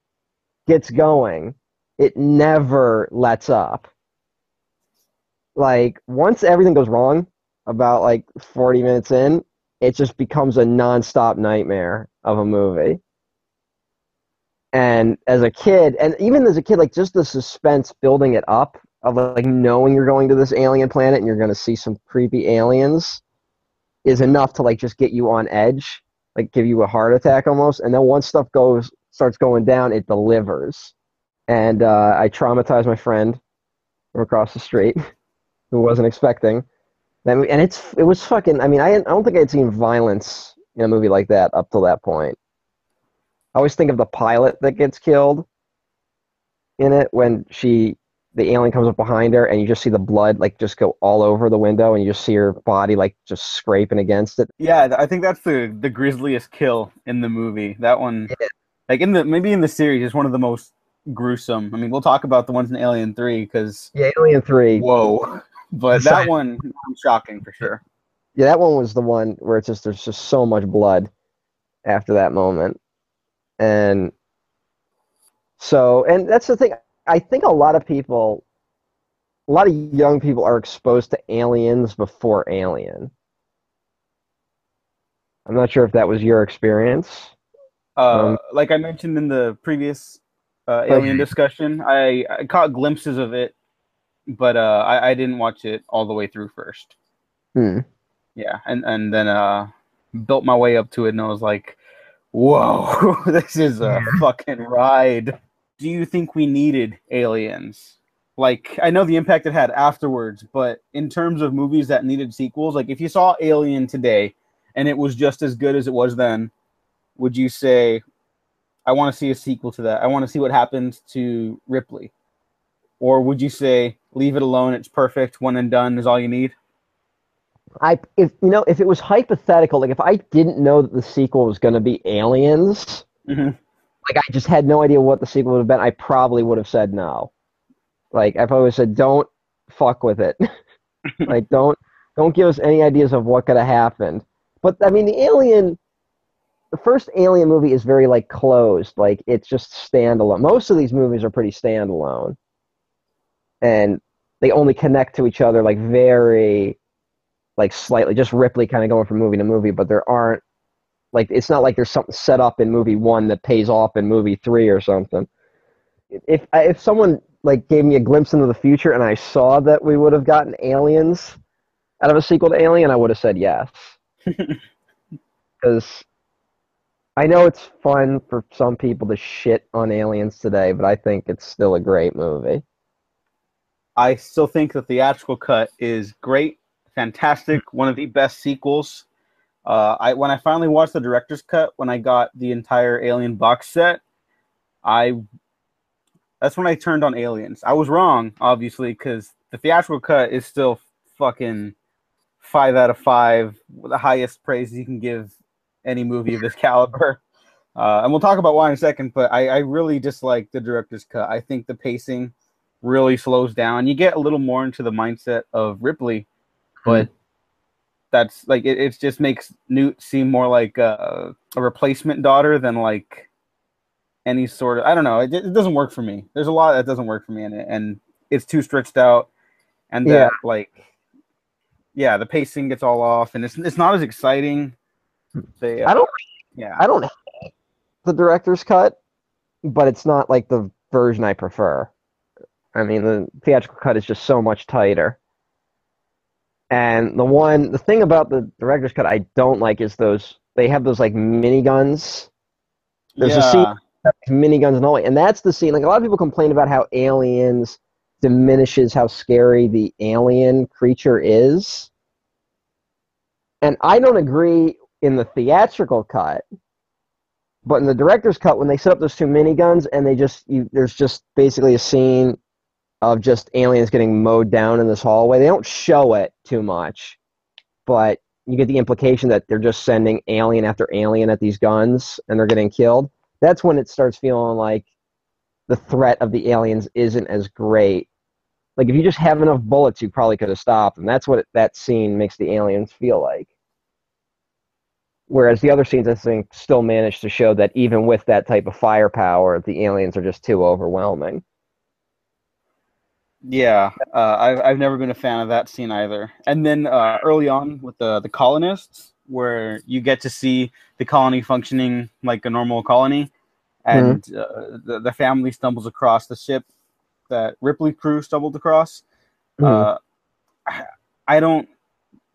gets 0.67 0.91
going, 0.91 1.55
it 1.97 2.17
never 2.19 3.09
lets 3.11 3.49
up. 3.49 3.89
Like 5.59 6.01
once 6.07 6.45
everything 6.45 6.73
goes 6.73 6.89
wrong, 6.89 7.27
about 7.67 8.03
like 8.03 8.25
40 8.39 8.83
minutes 8.83 9.11
in, 9.11 9.45
it 9.81 9.95
just 9.95 10.17
becomes 10.17 10.57
a 10.57 10.65
nonstop 10.65 11.37
nightmare 11.37 12.09
of 12.25 12.39
a 12.39 12.45
movie. 12.45 13.01
And 14.73 15.19
as 15.27 15.43
a 15.43 15.51
kid, 15.51 15.97
and 15.97 16.15
even 16.21 16.47
as 16.47 16.57
a 16.57 16.63
kid, 16.63 16.79
like 16.79 16.93
just 16.93 17.13
the 17.13 17.25
suspense 17.25 17.93
building 18.01 18.35
it 18.35 18.45
up 18.47 18.79
of 19.03 19.17
like 19.17 19.47
knowing 19.47 19.95
you're 19.95 20.07
going 20.07 20.29
to 20.29 20.37
this 20.37 20.53
alien 20.53 20.89
planet 20.89 21.19
and 21.19 21.27
you're 21.27 21.37
going 21.37 21.49
to 21.49 21.55
see 21.55 21.75
some 21.75 21.97
creepy 22.07 22.47
aliens 22.49 23.21
is 24.05 24.21
enough 24.21 24.53
to 24.55 24.63
like 24.63 24.79
just 24.79 24.97
get 24.97 25.11
you 25.13 25.29
on 25.31 25.49
edge, 25.49 26.03
like 26.37 26.53
give 26.53 26.67
you 26.67 26.83
a 26.83 26.87
heart 26.87 27.15
attack 27.15 27.49
almost. 27.49 27.81
And 27.81 27.93
then 27.93 28.03
once 28.03 28.29
stuff 28.29 28.51
goes 28.53 28.91
starts 29.11 29.37
going 29.37 29.65
down, 29.65 29.93
it 29.93 30.07
delivers. 30.07 30.95
And 31.49 31.83
uh, 31.83 32.15
I 32.17 32.29
traumatized 32.29 32.87
my 32.87 32.95
friend 32.95 33.41
from 34.13 34.23
across 34.23 34.55
the 34.55 34.61
street 34.61 34.97
who 35.71 35.81
wasn't 35.81 36.07
expecting. 36.07 36.65
And 37.25 37.61
it's 37.61 37.93
it 37.95 38.05
was 38.05 38.25
fucking. 38.25 38.61
I 38.61 38.69
mean, 38.69 38.81
I 38.81 38.95
I 38.95 39.01
don't 39.01 39.23
think 39.23 39.37
I'd 39.37 39.51
seen 39.51 39.71
violence 39.71 40.55
in 40.77 40.85
a 40.85 40.89
movie 40.89 41.09
like 41.09 41.29
that 41.29 41.51
up 41.53 41.71
till 41.71 41.83
that 41.83 42.03
point. 42.03 42.39
I 43.55 43.59
always 43.59 43.75
think 43.75 43.91
of 43.91 43.97
the 43.97 44.07
pilot 44.07 44.57
that 44.63 44.73
gets 44.73 44.99
killed 44.99 45.47
in 46.79 46.93
it 46.93 47.09
when 47.11 47.45
she 47.51 47.97
the 48.35 48.53
alien 48.53 48.71
comes 48.71 48.87
up 48.87 48.97
behind 48.97 49.35
her 49.35 49.47
and 49.47 49.61
you 49.61 49.67
just 49.67 49.83
see 49.83 49.91
the 49.91 49.99
blood 49.99 50.39
like 50.39 50.59
just 50.59 50.77
go 50.77 50.97
all 51.01 51.23
over 51.23 51.51
the 51.51 51.59
window 51.59 51.95
and 51.95 52.05
you 52.05 52.11
just 52.11 52.25
see 52.25 52.35
her 52.35 52.53
body 52.53 52.95
like 52.95 53.17
just 53.27 53.55
scraping 53.55 53.99
against 53.99 54.39
it. 54.39 54.49
Yeah, 54.59 54.95
I 54.97 55.07
think 55.07 55.23
that's 55.23 55.41
the 55.41 55.75
the 55.79 55.91
grisliest 55.91 56.51
kill 56.51 56.93
in 57.05 57.21
the 57.21 57.29
movie. 57.29 57.77
That 57.81 58.01
one, 58.01 58.29
yeah. 58.41 58.47
like 58.89 59.01
in 59.01 59.13
the 59.13 59.25
maybe 59.25 59.53
in 59.53 59.61
the 59.61 59.69
series, 59.69 60.05
is 60.05 60.15
one 60.15 60.25
of 60.25 60.33
the 60.33 60.39
most 60.39 60.73
gruesome. 61.13 61.75
I 61.75 61.79
mean, 61.79 61.91
we'll 61.91 62.01
talk 62.01 62.25
about 62.25 62.47
the 62.47 62.53
ones 62.53 62.71
in 62.71 62.77
Alien 62.77 63.15
Three 63.15 63.43
because 63.43 63.91
yeah, 63.95 64.11
Alien 64.19 64.43
Three. 64.43 64.79
Whoa, 64.79 65.43
but 65.73 66.03
that 66.05 66.29
one 66.29 66.59
shocking 67.03 67.43
for 67.43 67.53
sure. 67.53 67.83
Yeah, 68.35 68.47
that 68.47 68.61
one 68.61 68.77
was 68.77 68.95
the 68.95 69.03
one 69.03 69.37
where 69.41 69.59
it's 69.59 69.67
just 69.67 69.85
there's 69.85 70.05
just 70.05 70.27
so 70.27 70.47
much 70.47 70.65
blood 70.65 71.11
after 71.85 72.15
that 72.15 72.33
moment, 72.33 72.81
and 73.59 74.13
so 75.59 76.05
and 76.05 76.29
that's 76.29 76.47
the 76.47 76.57
thing. 76.57 76.73
I 77.07 77.19
think 77.19 77.45
a 77.45 77.53
lot 77.53 77.75
of 77.75 77.87
people, 77.87 78.45
a 79.49 79.53
lot 79.53 79.67
of 79.67 79.75
young 79.75 80.21
people 80.21 80.45
are 80.45 80.57
exposed 80.57 81.11
to 81.11 81.19
aliens 81.29 81.95
before 81.95 82.45
Alien. 82.49 83.11
I'm 85.47 85.55
not 85.55 85.71
sure 85.71 85.85
if 85.85 85.93
that 85.93 86.07
was 86.07 86.23
your 86.23 86.43
experience. 86.43 87.31
Uh, 87.97 88.27
um, 88.29 88.39
like 88.53 88.71
I 88.71 88.77
mentioned 88.77 89.17
in 89.17 89.29
the 89.29 89.57
previous 89.63 90.21
uh, 90.69 90.85
Alien 90.89 91.17
discussion, 91.17 91.81
I, 91.81 92.27
I 92.31 92.45
caught 92.45 92.75
glimpses 92.75 93.17
of 93.17 93.33
it, 93.33 93.55
but 94.29 94.57
uh, 94.57 94.85
I, 94.87 95.11
I 95.11 95.15
didn't 95.15 95.39
watch 95.39 95.65
it 95.65 95.83
all 95.89 96.07
the 96.07 96.15
way 96.15 96.27
through 96.27 96.49
first. 96.49 96.97
Hmm. 97.55 97.81
Yeah, 98.35 98.59
and 98.67 98.85
and 98.85 99.13
then 99.13 99.27
uh, 99.27 99.69
built 100.27 100.45
my 100.45 100.55
way 100.55 100.77
up 100.77 100.91
to 100.93 101.07
it, 101.07 101.11
and 101.11 101.21
I 101.21 101.27
was 101.27 101.43
like, 101.43 101.77
"Whoa, 102.31 103.17
this 103.27 103.57
is 103.57 103.81
a 103.81 104.01
fucking 104.21 104.61
ride." 104.61 105.39
do 105.79 105.89
you 105.89 106.05
think 106.05 106.35
we 106.35 106.47
needed 106.47 106.99
aliens? 107.11 107.97
Like, 108.37 108.79
I 108.83 108.91
know 108.91 109.05
the 109.05 109.17
impact 109.17 109.47
it 109.47 109.53
had 109.53 109.71
afterwards, 109.71 110.45
but 110.53 110.83
in 110.93 111.09
terms 111.09 111.41
of 111.41 111.55
movies 111.55 111.89
that 111.89 112.05
needed 112.05 112.35
sequels, 112.35 112.75
like 112.75 112.89
if 112.89 113.01
you 113.01 113.09
saw 113.09 113.35
Alien 113.41 113.87
today 113.87 114.35
and 114.75 114.87
it 114.87 114.97
was 114.97 115.17
just 115.17 115.43
as 115.43 115.55
good 115.55 115.75
as 115.75 115.89
it 115.89 115.93
was 115.93 116.15
then, 116.15 116.51
would 117.17 117.37
you 117.37 117.49
say, 117.49 118.03
I 118.87 118.93
want 118.93 119.13
to 119.13 119.19
see 119.19 119.31
a 119.31 119.35
sequel 119.35 119.73
to 119.73 119.83
that? 119.83 120.03
I 120.03 120.07
want 120.07 120.25
to 120.25 120.29
see 120.29 120.39
what 120.39 120.53
happens 120.53 121.01
to 121.09 121.61
Ripley? 121.67 122.13
Or 123.01 123.21
would 123.21 123.41
you 123.41 123.49
say, 123.49 123.99
leave 124.13 124.37
it 124.37 124.43
alone, 124.43 124.75
it's 124.75 124.89
perfect, 124.89 125.41
one 125.41 125.57
and 125.57 125.71
done 125.71 125.99
is 125.99 126.07
all 126.07 126.19
you 126.19 126.29
need? 126.29 126.53
I 127.81 127.99
if 128.17 128.33
you 128.43 128.49
know 128.49 128.65
if 128.67 128.81
it 128.81 128.87
was 128.87 128.99
hypothetical, 128.99 129.81
like 129.81 129.91
if 129.91 130.01
I 130.01 130.17
didn't 130.17 130.59
know 130.59 130.81
that 130.83 130.93
the 130.93 131.03
sequel 131.03 131.47
was 131.47 131.59
going 131.59 131.75
to 131.75 131.81
be 131.81 132.01
Aliens, 132.07 133.05
mm-hmm 133.29 133.51
like 134.09 134.17
I 134.17 134.33
just 134.33 134.47
had 134.47 134.67
no 134.67 134.83
idea 134.83 135.01
what 135.01 135.21
the 135.21 135.27
sequel 135.27 135.53
would 135.53 135.59
have 135.59 135.67
been, 135.67 135.81
I 135.81 135.91
probably 135.91 136.43
would 136.43 136.59
have 136.59 136.69
said 136.69 136.93
no. 136.93 137.33
Like 138.13 138.37
I 138.37 138.47
probably 138.47 138.71
said, 138.71 138.95
don't 138.95 139.29
fuck 139.71 140.03
with 140.03 140.21
it. 140.21 140.37
like 141.21 141.49
don't 141.49 141.79
don't 142.17 142.35
give 142.35 142.49
us 142.49 142.59
any 142.59 142.83
ideas 142.83 143.13
of 143.13 143.27
what 143.27 143.47
could 143.47 143.57
have 143.57 143.67
happened. 143.67 144.25
But 144.63 144.77
I 144.85 144.91
mean, 144.91 145.07
the 145.07 145.21
Alien, 145.21 145.79
the 146.73 146.79
first 146.79 147.11
Alien 147.17 147.49
movie 147.49 147.73
is 147.73 147.85
very 147.85 148.07
like 148.07 148.29
closed. 148.29 148.95
Like 148.97 149.23
it's 149.27 149.49
just 149.49 149.73
standalone. 149.73 150.41
Most 150.41 150.71
of 150.71 150.79
these 150.79 150.93
movies 150.93 151.23
are 151.23 151.31
pretty 151.31 151.51
standalone, 151.51 152.37
and 153.63 154.01
they 154.41 154.51
only 154.51 154.75
connect 154.75 155.17
to 155.17 155.27
each 155.27 155.41
other 155.41 155.63
like 155.63 155.79
very, 155.79 156.79
like 157.57 157.73
slightly. 157.73 158.15
Just 158.15 158.33
Ripley 158.33 158.67
kind 158.67 158.85
of 158.85 158.91
going 158.91 159.07
from 159.07 159.19
movie 159.19 159.37
to 159.37 159.45
movie, 159.45 159.71
but 159.71 159.89
there 159.89 160.09
aren't 160.09 160.43
like 161.13 161.29
it's 161.31 161.51
not 161.51 161.63
like 161.63 161.77
there's 161.77 161.91
something 161.91 162.13
set 162.13 162.41
up 162.41 162.61
in 162.61 162.71
movie 162.71 162.97
one 162.97 163.29
that 163.29 163.43
pays 163.43 163.69
off 163.69 163.97
in 163.97 164.07
movie 164.07 164.37
three 164.45 164.69
or 164.69 164.81
something. 164.81 165.27
If 166.11 166.47
if 166.53 166.81
someone 166.81 167.21
like 167.43 167.69
gave 167.69 167.85
me 167.85 167.97
a 167.97 168.01
glimpse 168.01 168.35
into 168.35 168.47
the 168.47 168.55
future 168.55 168.93
and 168.93 169.03
I 169.03 169.15
saw 169.15 169.61
that 169.61 169.83
we 169.85 169.97
would 169.97 170.13
have 170.13 170.25
gotten 170.25 170.55
aliens 170.63 171.37
out 172.03 172.11
of 172.11 172.17
a 172.17 172.23
sequel 172.23 172.51
to 172.51 172.61
Alien, 172.61 172.91
I 172.91 172.97
would 172.97 173.11
have 173.11 173.19
said 173.19 173.39
yes. 173.39 173.71
Because 175.61 176.05
I 177.17 177.27
know 177.27 177.47
it's 177.47 177.71
fun 177.83 178.21
for 178.31 178.45
some 178.53 178.77
people 178.77 179.09
to 179.09 179.17
shit 179.17 179.67
on 179.75 179.91
aliens 179.91 180.39
today, 180.39 180.71
but 180.73 180.85
I 180.85 180.95
think 180.95 181.25
it's 181.27 181.45
still 181.45 181.75
a 181.75 181.81
great 181.81 182.15
movie. 182.15 182.63
I 183.99 184.15
still 184.15 184.47
think 184.47 184.73
the 184.73 184.83
theatrical 184.83 185.37
cut 185.37 185.71
is 185.79 186.13
great, 186.21 186.59
fantastic, 186.95 187.73
one 187.73 187.89
of 187.89 187.97
the 187.97 188.07
best 188.07 188.41
sequels 188.41 189.05
uh, 189.69 189.97
I 190.01 190.15
when 190.15 190.31
I 190.31 190.39
finally 190.39 190.67
watched 190.67 190.95
the 190.95 191.01
director's 191.01 191.43
cut, 191.43 191.75
when 191.77 191.91
I 191.91 191.99
got 191.99 192.31
the 192.35 192.53
entire 192.53 193.05
Alien 193.05 193.37
box 193.37 193.69
set, 193.69 194.01
I 194.83 195.13
that's 196.41 196.57
when 196.57 196.67
I 196.67 196.75
turned 196.75 197.05
on 197.05 197.15
Aliens. 197.15 197.63
I 197.65 197.75
was 197.75 197.89
wrong, 197.89 198.33
obviously, 198.41 198.93
because 198.93 199.31
the 199.51 199.59
theatrical 199.59 200.01
cut 200.01 200.33
is 200.33 200.47
still 200.47 200.81
fucking 201.19 201.75
five 202.39 202.77
out 202.77 202.89
of 202.89 202.97
five, 202.97 203.61
the 203.85 203.99
highest 203.99 204.43
praise 204.43 204.73
you 204.73 204.87
can 204.87 205.01
give 205.01 205.35
any 205.85 206.03
movie 206.03 206.35
of 206.35 206.41
this 206.41 206.55
caliber. 206.55 207.21
Uh, 207.77 208.01
and 208.03 208.11
we'll 208.11 208.21
talk 208.21 208.39
about 208.39 208.55
why 208.55 208.69
in 208.69 208.75
a 208.75 208.77
second, 208.77 209.13
but 209.13 209.31
I, 209.31 209.49
I 209.49 209.59
really 209.59 209.99
dislike 209.99 210.51
the 210.51 210.61
director's 210.61 211.05
cut. 211.05 211.29
I 211.29 211.41
think 211.41 211.67
the 211.67 211.75
pacing 211.75 212.33
really 212.83 213.17
slows 213.17 213.55
down. 213.55 213.87
You 213.87 213.95
get 213.95 214.15
a 214.15 214.21
little 214.21 214.39
more 214.39 214.65
into 214.65 214.83
the 214.83 214.91
mindset 214.91 215.43
of 215.53 215.79
Ripley, 215.81 216.27
but 216.85 217.09
that's 218.11 218.47
like 218.49 218.65
it, 218.65 218.79
it 218.79 218.99
just 218.99 219.21
makes 219.21 219.53
Newt 219.69 220.01
seem 220.01 220.31
more 220.31 220.49
like 220.49 220.79
a, 220.79 221.35
a 221.57 221.61
replacement 221.63 222.23
daughter 222.23 222.59
than 222.59 222.77
like 222.77 223.31
any 224.27 224.47
sort 224.47 224.79
of 224.79 224.85
I 224.85 224.95
don't 224.95 225.05
know. 225.05 225.21
It, 225.21 225.33
it, 225.33 225.53
doesn't 225.53 225.75
work 225.75 225.93
for 225.93 226.03
me. 226.03 226.25
There's 226.35 226.47
a 226.47 226.53
lot 226.53 226.75
that 226.75 226.87
doesn't 226.87 227.07
work 227.07 227.27
for 227.27 227.33
me 227.33 227.45
in 227.45 227.53
it, 227.53 227.67
and 227.69 228.01
it's 228.31 228.45
too 228.45 228.63
stretched 228.63 228.97
out, 228.97 229.31
and 229.91 230.07
that 230.09 230.13
yeah. 230.13 230.29
like 230.43 230.71
yeah, 231.95 232.17
the 232.17 232.27
pacing 232.27 232.69
gets 232.69 232.83
all 232.83 233.03
off, 233.03 233.35
and 233.35 233.45
it's 233.45 233.59
it's 233.59 233.79
not 233.79 233.95
as 233.95 234.03
exciting. 234.03 234.75
They, 235.61 235.83
uh, 235.83 235.91
I 235.91 235.95
don't 235.95 236.09
yeah 236.57 236.77
I 236.79 236.87
don't 236.87 237.05
the 238.05 238.13
director's 238.13 238.65
cut, 238.65 239.01
but 239.63 239.89
it's 239.89 240.07
not 240.07 240.31
like 240.31 240.49
the 240.49 240.71
version 240.91 241.25
I 241.25 241.35
prefer. 241.35 241.89
I 242.75 242.83
mean, 242.85 243.03
the 243.03 243.27
theatrical 243.45 243.79
cut 243.83 243.97
is 243.97 244.05
just 244.05 244.25
so 244.25 244.41
much 244.43 244.67
tighter. 244.67 245.19
And 246.71 247.19
the 247.19 247.25
one, 247.25 247.73
the 247.73 247.79
thing 247.79 248.03
about 248.03 248.29
the 248.29 248.51
director's 248.61 248.93
cut 248.93 249.07
I 249.07 249.27
don't 249.35 249.59
like 249.59 249.81
is 249.81 249.97
those 249.97 250.39
they 250.55 250.69
have 250.69 250.85
those 250.85 251.01
like 251.01 251.15
miniguns. 251.15 252.29
There's 253.17 253.33
yeah. 253.33 253.49
a 253.49 253.53
scene 253.53 253.67
miniguns 254.29 254.77
and 254.77 254.85
all, 254.85 254.97
and 254.97 255.17
that's 255.17 255.41
the 255.41 255.53
scene. 255.53 255.73
Like 255.73 255.83
a 255.83 255.87
lot 255.87 255.97
of 255.97 256.03
people 256.03 256.19
complain 256.19 256.53
about 256.53 256.69
how 256.69 256.87
Aliens 256.93 257.79
diminishes 258.21 258.93
how 258.93 259.07
scary 259.07 259.69
the 259.69 259.95
alien 260.01 260.67
creature 260.67 261.19
is, 261.19 261.91
and 263.63 263.77
I 263.81 263.99
don't 263.99 264.17
agree 264.17 264.77
in 265.01 265.17
the 265.17 265.25
theatrical 265.25 266.05
cut. 266.05 266.45
But 267.65 267.77
in 267.77 267.87
the 267.87 267.95
director's 267.95 268.39
cut, 268.39 268.59
when 268.59 268.69
they 268.69 268.77
set 268.77 268.93
up 268.93 269.01
those 269.01 269.17
two 269.17 269.27
miniguns 269.27 269.87
and 269.93 270.07
they 270.07 270.15
just 270.15 270.49
you, 270.49 270.69
there's 270.73 270.95
just 270.95 271.23
basically 271.35 271.75
a 271.75 271.79
scene 271.79 272.37
of 273.03 273.21
just 273.21 273.51
aliens 273.55 273.91
getting 273.91 274.23
mowed 274.23 274.51
down 274.51 274.81
in 274.81 274.89
this 274.89 275.03
hallway. 275.03 275.39
They 275.39 275.47
don't 275.47 275.67
show 275.67 276.15
it 276.15 276.33
too 276.45 276.63
much, 276.63 277.19
but 277.87 278.19
you 278.47 278.57
get 278.57 278.67
the 278.67 278.79
implication 278.79 279.29
that 279.29 279.45
they're 279.47 279.59
just 279.59 279.85
sending 279.85 280.23
alien 280.27 280.65
after 280.65 280.89
alien 280.93 281.31
at 281.31 281.39
these 281.39 281.59
guns 281.59 282.19
and 282.29 282.39
they're 282.39 282.47
getting 282.47 282.71
killed. 282.71 283.11
That's 283.41 283.63
when 283.63 283.79
it 283.79 283.89
starts 283.89 284.17
feeling 284.19 284.57
like 284.57 284.87
the 285.69 285.77
threat 285.77 286.19
of 286.21 286.33
the 286.33 286.51
aliens 286.51 286.89
isn't 286.95 287.27
as 287.29 287.47
great. 287.47 288.09
Like 288.77 288.89
if 288.89 288.97
you 288.97 289.03
just 289.03 289.19
have 289.19 289.43
enough 289.43 289.61
bullets, 289.61 290.01
you 290.01 290.09
probably 290.09 290.37
could 290.37 290.49
have 290.49 290.59
stopped 290.59 290.97
them. 290.97 291.07
That's 291.07 291.29
what 291.29 291.41
it, 291.41 291.47
that 291.53 291.77
scene 291.77 292.17
makes 292.17 292.37
the 292.37 292.53
aliens 292.53 292.91
feel 292.91 293.21
like. 293.21 293.49
Whereas 295.27 295.61
the 295.61 295.71
other 295.71 295.85
scenes, 295.85 296.09
I 296.09 296.15
think, 296.15 296.55
still 296.55 296.81
manage 296.83 297.21
to 297.21 297.29
show 297.29 297.53
that 297.55 297.71
even 297.75 298.07
with 298.07 298.25
that 298.25 298.47
type 298.47 298.67
of 298.67 298.75
firepower, 298.77 299.61
the 299.61 299.85
aliens 299.85 300.17
are 300.17 300.23
just 300.23 300.43
too 300.43 300.65
overwhelming. 300.65 301.45
Yeah, 303.43 303.93
uh, 304.13 304.37
I've 304.39 304.61
I've 304.61 304.79
never 304.79 304.97
been 304.97 305.11
a 305.11 305.15
fan 305.15 305.41
of 305.41 305.49
that 305.49 305.69
scene 305.69 305.93
either. 305.93 306.33
And 306.47 306.67
then 306.67 306.87
uh, 306.87 307.19
early 307.23 307.49
on 307.49 307.81
with 307.81 307.97
the 307.99 308.21
the 308.21 308.29
colonists, 308.29 309.13
where 309.27 309.81
you 309.87 310.01
get 310.01 310.21
to 310.23 310.31
see 310.31 310.73
the 310.97 311.05
colony 311.05 311.41
functioning 311.41 312.11
like 312.25 312.45
a 312.45 312.51
normal 312.51 312.83
colony, 312.83 313.31
and 313.85 314.25
uh, 314.35 314.79
the 314.85 315.01
the 315.01 315.13
family 315.13 315.53
stumbles 315.53 315.87
across 315.87 316.27
the 316.27 316.35
ship 316.35 316.65
that 317.31 317.57
Ripley 317.61 317.93
crew 317.93 318.23
stumbled 318.23 318.57
across. 318.57 319.03
Uh, 319.63 319.99
I, 320.67 320.85
I 321.29 321.41
don't 321.41 321.69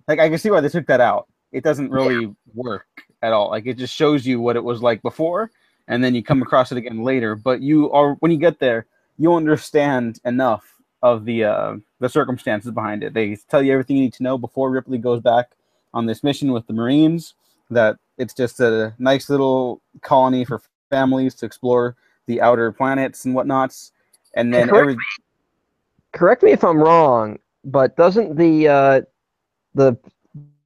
like. 0.07 0.19
I 0.19 0.29
can 0.29 0.37
see 0.37 0.51
why 0.51 0.61
they 0.61 0.69
took 0.69 0.87
that 0.87 1.01
out. 1.01 1.27
It 1.51 1.65
doesn't 1.65 1.91
really 1.91 2.33
work 2.53 2.87
at 3.21 3.33
all. 3.33 3.49
Like 3.49 3.65
it 3.65 3.77
just 3.77 3.93
shows 3.93 4.25
you 4.25 4.39
what 4.39 4.55
it 4.55 4.63
was 4.63 4.81
like 4.81 5.01
before, 5.01 5.51
and 5.89 6.01
then 6.01 6.15
you 6.15 6.23
come 6.23 6.41
across 6.41 6.71
it 6.71 6.77
again 6.77 7.03
later. 7.03 7.35
But 7.35 7.61
you 7.61 7.91
are 7.91 8.13
when 8.15 8.31
you 8.31 8.37
get 8.37 8.59
there, 8.59 8.85
you 9.17 9.33
understand 9.33 10.19
enough 10.23 10.72
of 11.03 11.25
the 11.25 11.43
uh, 11.43 11.75
the 11.99 12.09
circumstances 12.09 12.71
behind 12.71 13.03
it. 13.03 13.13
They 13.13 13.35
tell 13.49 13.61
you 13.61 13.73
everything 13.73 13.97
you 13.97 14.03
need 14.03 14.13
to 14.13 14.23
know 14.23 14.37
before 14.37 14.71
Ripley 14.71 14.97
goes 14.97 15.21
back 15.21 15.51
on 15.93 16.07
this 16.07 16.23
mission 16.23 16.51
with 16.51 16.65
the 16.65 16.73
Marines. 16.73 17.35
That 17.69 17.97
it's 18.17 18.33
just 18.33 18.59
a 18.59 18.95
nice 18.97 19.29
little 19.29 19.81
colony 20.01 20.45
for 20.45 20.61
families 20.89 21.35
to 21.35 21.45
explore 21.45 21.95
the 22.25 22.41
outer 22.41 22.71
planets 22.71 23.25
and 23.25 23.35
whatnots. 23.35 23.91
And 24.33 24.53
then 24.53 24.69
Correct 24.69 24.81
every 24.81 24.97
Correct 26.13 26.43
me 26.43 26.51
if 26.51 26.63
I'm 26.63 26.77
wrong, 26.77 27.37
but 27.65 27.97
doesn't 27.97 28.37
the 28.37 28.67
uh, 28.67 29.01
the 29.75 29.97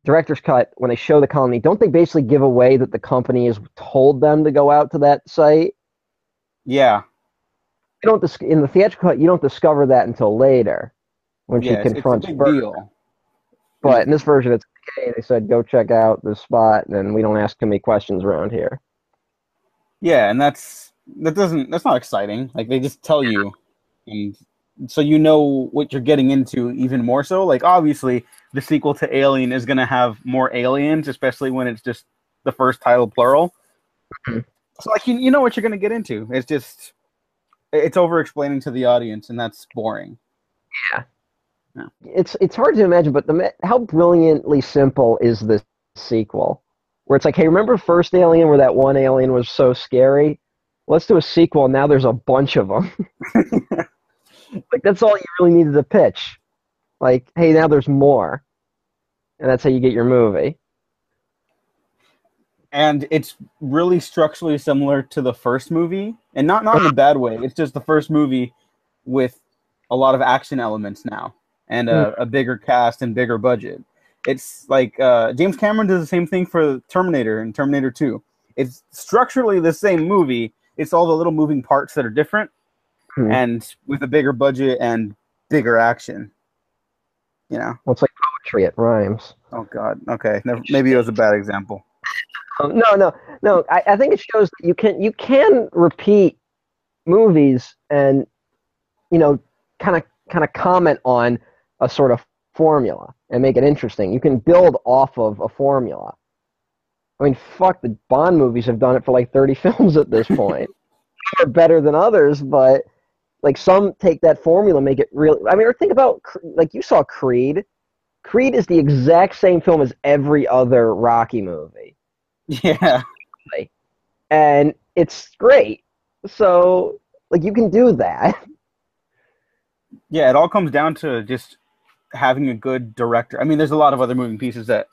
director's 0.06 0.39
cut 0.39 0.72
when 0.77 0.89
they 0.89 0.96
show 0.96 1.20
the 1.20 1.27
colony, 1.27 1.60
don't 1.60 1.79
they 1.79 1.88
basically 1.88 2.22
give 2.22 2.41
away 2.41 2.77
that 2.77 2.91
the 2.91 3.00
company 3.00 3.48
has 3.48 3.60
told 3.75 4.22
them 4.22 4.44
to 4.44 4.51
go 4.51 4.70
out 4.70 4.91
to 4.91 5.00
that 5.00 5.27
site? 5.27 5.74
yeah, 6.65 7.01
You 8.04 8.10
don't 8.10 8.22
dis- 8.22 8.38
in 8.38 8.62
the 8.62 8.68
theatrical 8.68 9.10
cut, 9.10 9.20
you 9.20 9.27
don't 9.27 9.42
discover 9.42 9.86
that 9.88 10.08
until 10.08 10.38
later 10.38 10.94
when 11.48 11.62
yeah, 11.62 11.72
she 11.72 11.75
it's, 11.75 11.86
it's 11.86 11.94
confronts 11.94 12.27
big 12.27 12.38
Bert. 12.38 12.54
deal. 12.54 12.92
But 13.82 14.04
in 14.04 14.12
this 14.12 14.24
version, 14.24 14.51
it's 14.51 14.66
okay. 14.98 15.13
They 15.16 15.22
said 15.22 15.48
go 15.48 15.63
check 15.63 15.92
out 15.92 16.24
this 16.24 16.42
spot, 16.42 16.88
and 16.88 17.13
we 17.13 17.22
don't 17.22 17.38
ask 17.38 17.60
too 17.60 17.66
many 17.66 17.80
questions 17.80 18.24
around 18.24 18.51
here. 18.51 18.80
Yeah, 20.01 20.30
and 20.30 20.39
that's 20.39 20.94
that 21.22 21.36
doesn't 21.36 21.72
that's 21.72 21.86
not 21.86 21.98
exciting. 21.98 22.51
Like 22.54 22.70
they 22.70 22.80
just 22.80 23.01
tell 23.01 23.24
you, 23.24 23.51
and 24.06 24.36
so 24.88 25.01
you 25.01 25.18
know 25.18 25.70
what 25.72 25.92
you're 25.92 26.01
getting 26.01 26.32
into 26.32 26.72
even 26.72 27.04
more 27.04 27.24
so. 27.24 27.46
Like 27.46 27.63
obviously, 27.63 28.25
the 28.54 28.62
sequel 28.62 28.94
to 28.96 29.16
Alien 29.16 29.51
is 29.51 29.66
gonna 29.66 29.86
have 29.86 30.24
more 30.24 30.54
aliens, 30.56 31.08
especially 31.08 31.51
when 31.51 31.68
it's 31.68 31.82
just 31.82 32.06
the 32.44 32.51
first 32.51 32.82
title 32.82 33.08
plural. 33.08 33.54
Mhm. 34.27 34.46
So 34.82 34.92
like 34.92 35.08
you 35.08 35.18
you 35.18 35.32
know 35.32 35.42
what 35.42 35.56
you're 35.56 35.63
gonna 35.63 35.77
get 35.77 35.92
into. 35.92 36.27
It's 36.32 36.46
just 36.46 36.94
it's 37.74 37.97
over 37.97 38.19
explaining 38.19 38.59
to 38.62 38.71
the 38.71 38.86
audience, 38.86 39.29
and 39.29 39.39
that's 39.39 39.67
boring. 39.74 40.17
Yeah. 40.93 41.03
It's 42.03 42.36
it's 42.41 42.55
hard 42.55 42.75
to 42.75 42.83
imagine, 42.83 43.13
but 43.13 43.27
the 43.27 43.53
how 43.63 43.79
brilliantly 43.79 44.62
simple 44.62 45.17
is 45.21 45.39
this 45.41 45.63
sequel? 45.95 46.63
Where 47.05 47.15
it's 47.15 47.25
like, 47.25 47.36
hey, 47.36 47.47
remember 47.47 47.77
first 47.77 48.13
Alien, 48.13 48.47
where 48.50 48.57
that 48.57 48.75
one 48.75 48.97
alien 48.97 49.31
was 49.31 49.50
so 49.50 49.74
scary? 49.74 50.39
Let's 50.88 51.05
do 51.05 51.17
a 51.17 51.21
sequel. 51.21 51.65
and 51.65 51.74
Now 51.74 51.88
there's 51.88 52.05
a 52.05 52.13
bunch 52.13 52.55
of 52.57 52.67
them. 52.67 52.91
like 54.71 54.81
that's 54.83 55.03
all 55.03 55.17
you 55.17 55.24
really 55.39 55.53
needed 55.53 55.74
to 55.74 55.83
pitch. 55.83 56.38
Like, 57.00 57.29
hey, 57.36 57.53
now 57.53 57.67
there's 57.67 57.88
more, 57.88 58.43
and 59.39 59.50
that's 59.50 59.63
how 59.63 59.69
you 59.69 59.79
get 59.79 59.93
your 59.93 60.05
movie. 60.05 60.57
And 62.77 63.07
it's 63.12 63.36
really 63.60 64.00
structurally 64.00 64.57
similar 64.57 65.01
to 65.01 65.22
the 65.22 65.34
first 65.34 65.72
movie 65.72 66.15
and 66.36 66.46
not 66.46 66.63
not 66.63 66.79
in 66.79 66.86
a 66.88 66.93
bad 66.93 67.17
way 67.17 67.36
it's 67.41 67.53
just 67.53 67.74
the 67.74 67.81
first 67.81 68.10
movie 68.10 68.53
with 69.05 69.39
a 69.89 69.96
lot 69.96 70.13
of 70.15 70.22
action 70.22 70.60
elements 70.60 71.03
now 71.05 71.34
and 71.69 71.89
a, 71.89 72.13
a 72.22 72.25
bigger 72.25 72.55
cast 72.57 73.01
and 73.01 73.13
bigger 73.13 73.38
budget. 73.38 73.81
It's 74.27 74.65
like 74.69 75.00
uh, 75.00 75.34
james 75.34 75.57
cameron 75.57 75.88
does 75.88 76.01
the 76.01 76.07
same 76.07 76.27
thing 76.27 76.46
for 76.46 76.79
terminator 76.88 77.41
and 77.41 77.53
terminator 77.53 77.91
2 77.91 78.22
it's 78.55 78.84
structurally 78.91 79.60
the 79.60 79.74
same 79.74 80.07
movie 80.07 80.53
it's 80.77 80.93
all 80.93 81.07
the 81.07 81.15
little 81.15 81.34
moving 81.34 81.63
parts 81.63 81.93
that 81.96 82.05
are 82.05 82.10
different 82.10 82.50
Hmm. 83.17 83.31
and 83.31 83.75
with 83.88 84.03
a 84.03 84.07
bigger 84.07 84.31
budget 84.31 84.77
and 84.79 85.15
bigger 85.50 85.75
action. 85.75 86.29
You 87.50 87.57
know? 87.57 87.74
Well, 87.84 87.93
it's 87.93 88.03
like 88.03 88.12
poetry. 88.43 88.65
It 88.65 88.75
rhymes. 88.77 89.34
oh 89.53 89.67
god. 89.74 90.00
Okay. 90.07 90.39
Never, 90.46 90.62
maybe 90.69 90.91
it 90.91 90.98
was 90.98 91.07
a 91.07 91.13
bad 91.13 91.34
example 91.34 91.84
Um, 92.60 92.78
no, 92.78 92.96
no, 92.96 93.14
no. 93.42 93.64
I, 93.70 93.84
I 93.88 93.98
think 93.98 94.14
it 94.14 94.20
shows 94.20 94.50
that 94.50 94.68
you 94.68 94.74
can 94.74 95.02
you 95.02 95.12
can 95.14 95.70
repeat 95.72 96.38
movies 97.06 97.76
and 97.90 98.26
you 99.12 99.18
know 99.18 99.40
kind 99.80 99.96
of 99.98 100.04
kind 100.30 100.44
of 100.44 100.52
comment 100.54 101.00
on 101.06 101.40
a 101.80 101.90
sort 101.90 102.12
of 102.12 102.26
formula 102.56 103.14
and 103.30 103.42
make 103.42 103.58
it 103.58 103.64
interesting. 103.64 104.12
You 104.12 104.20
can 104.20 104.38
build 104.40 104.78
off 104.86 105.18
of 105.18 105.40
a 105.40 105.50
formula. 105.50 106.14
I 107.20 107.24
mean, 107.24 107.38
fuck, 107.58 107.82
the 107.82 107.96
Bond 108.10 108.38
movies 108.38 108.66
have 108.66 108.80
done 108.80 108.96
it 108.96 109.06
for 109.06 109.12
like 109.12 109.32
30 109.32 109.54
films 109.56 109.98
at 109.98 110.10
this 110.10 110.28
point. 110.28 110.70
Are 111.40 111.46
better 111.46 111.82
than 111.82 111.94
others, 111.94 112.42
but 112.42 112.84
like 113.44 113.58
some 113.58 113.94
take 114.00 114.22
that 114.22 114.42
formula, 114.42 114.80
make 114.82 115.00
it 115.00 115.10
real. 115.12 115.38
I 115.50 115.56
mean, 115.56 115.68
or 115.68 115.74
think 115.74 115.92
about 115.92 116.22
like 116.44 116.74
you 116.74 116.82
saw 116.82 117.04
Creed. 117.04 117.66
Creed 118.24 118.56
is 118.56 118.66
the 118.66 118.78
exact 118.78 119.36
same 119.36 119.62
film 119.62 119.82
as 119.82 119.94
every 120.04 120.48
other 120.48 120.96
Rocky 120.96 121.42
movie 121.42 121.97
yeah 122.63 123.01
and 124.30 124.74
it's 124.96 125.30
great. 125.38 125.84
So 126.25 127.00
like 127.30 127.44
you 127.44 127.54
can 127.54 127.70
do 127.70 127.92
that. 127.94 128.44
Yeah, 130.10 130.30
it 130.30 130.36
all 130.36 130.48
comes 130.50 130.72
down 130.72 130.96
to 130.96 131.22
just 131.24 131.58
having 132.13 132.50
a 132.50 132.54
good 132.54 132.96
director. 132.96 133.42
I 133.42 133.44
mean, 133.44 133.58
there's 133.58 133.72
a 133.72 133.75
lot 133.77 133.94
of 133.94 134.00
other 134.01 134.16
moving 134.16 134.38
pieces 134.38 134.68
that 134.68 134.88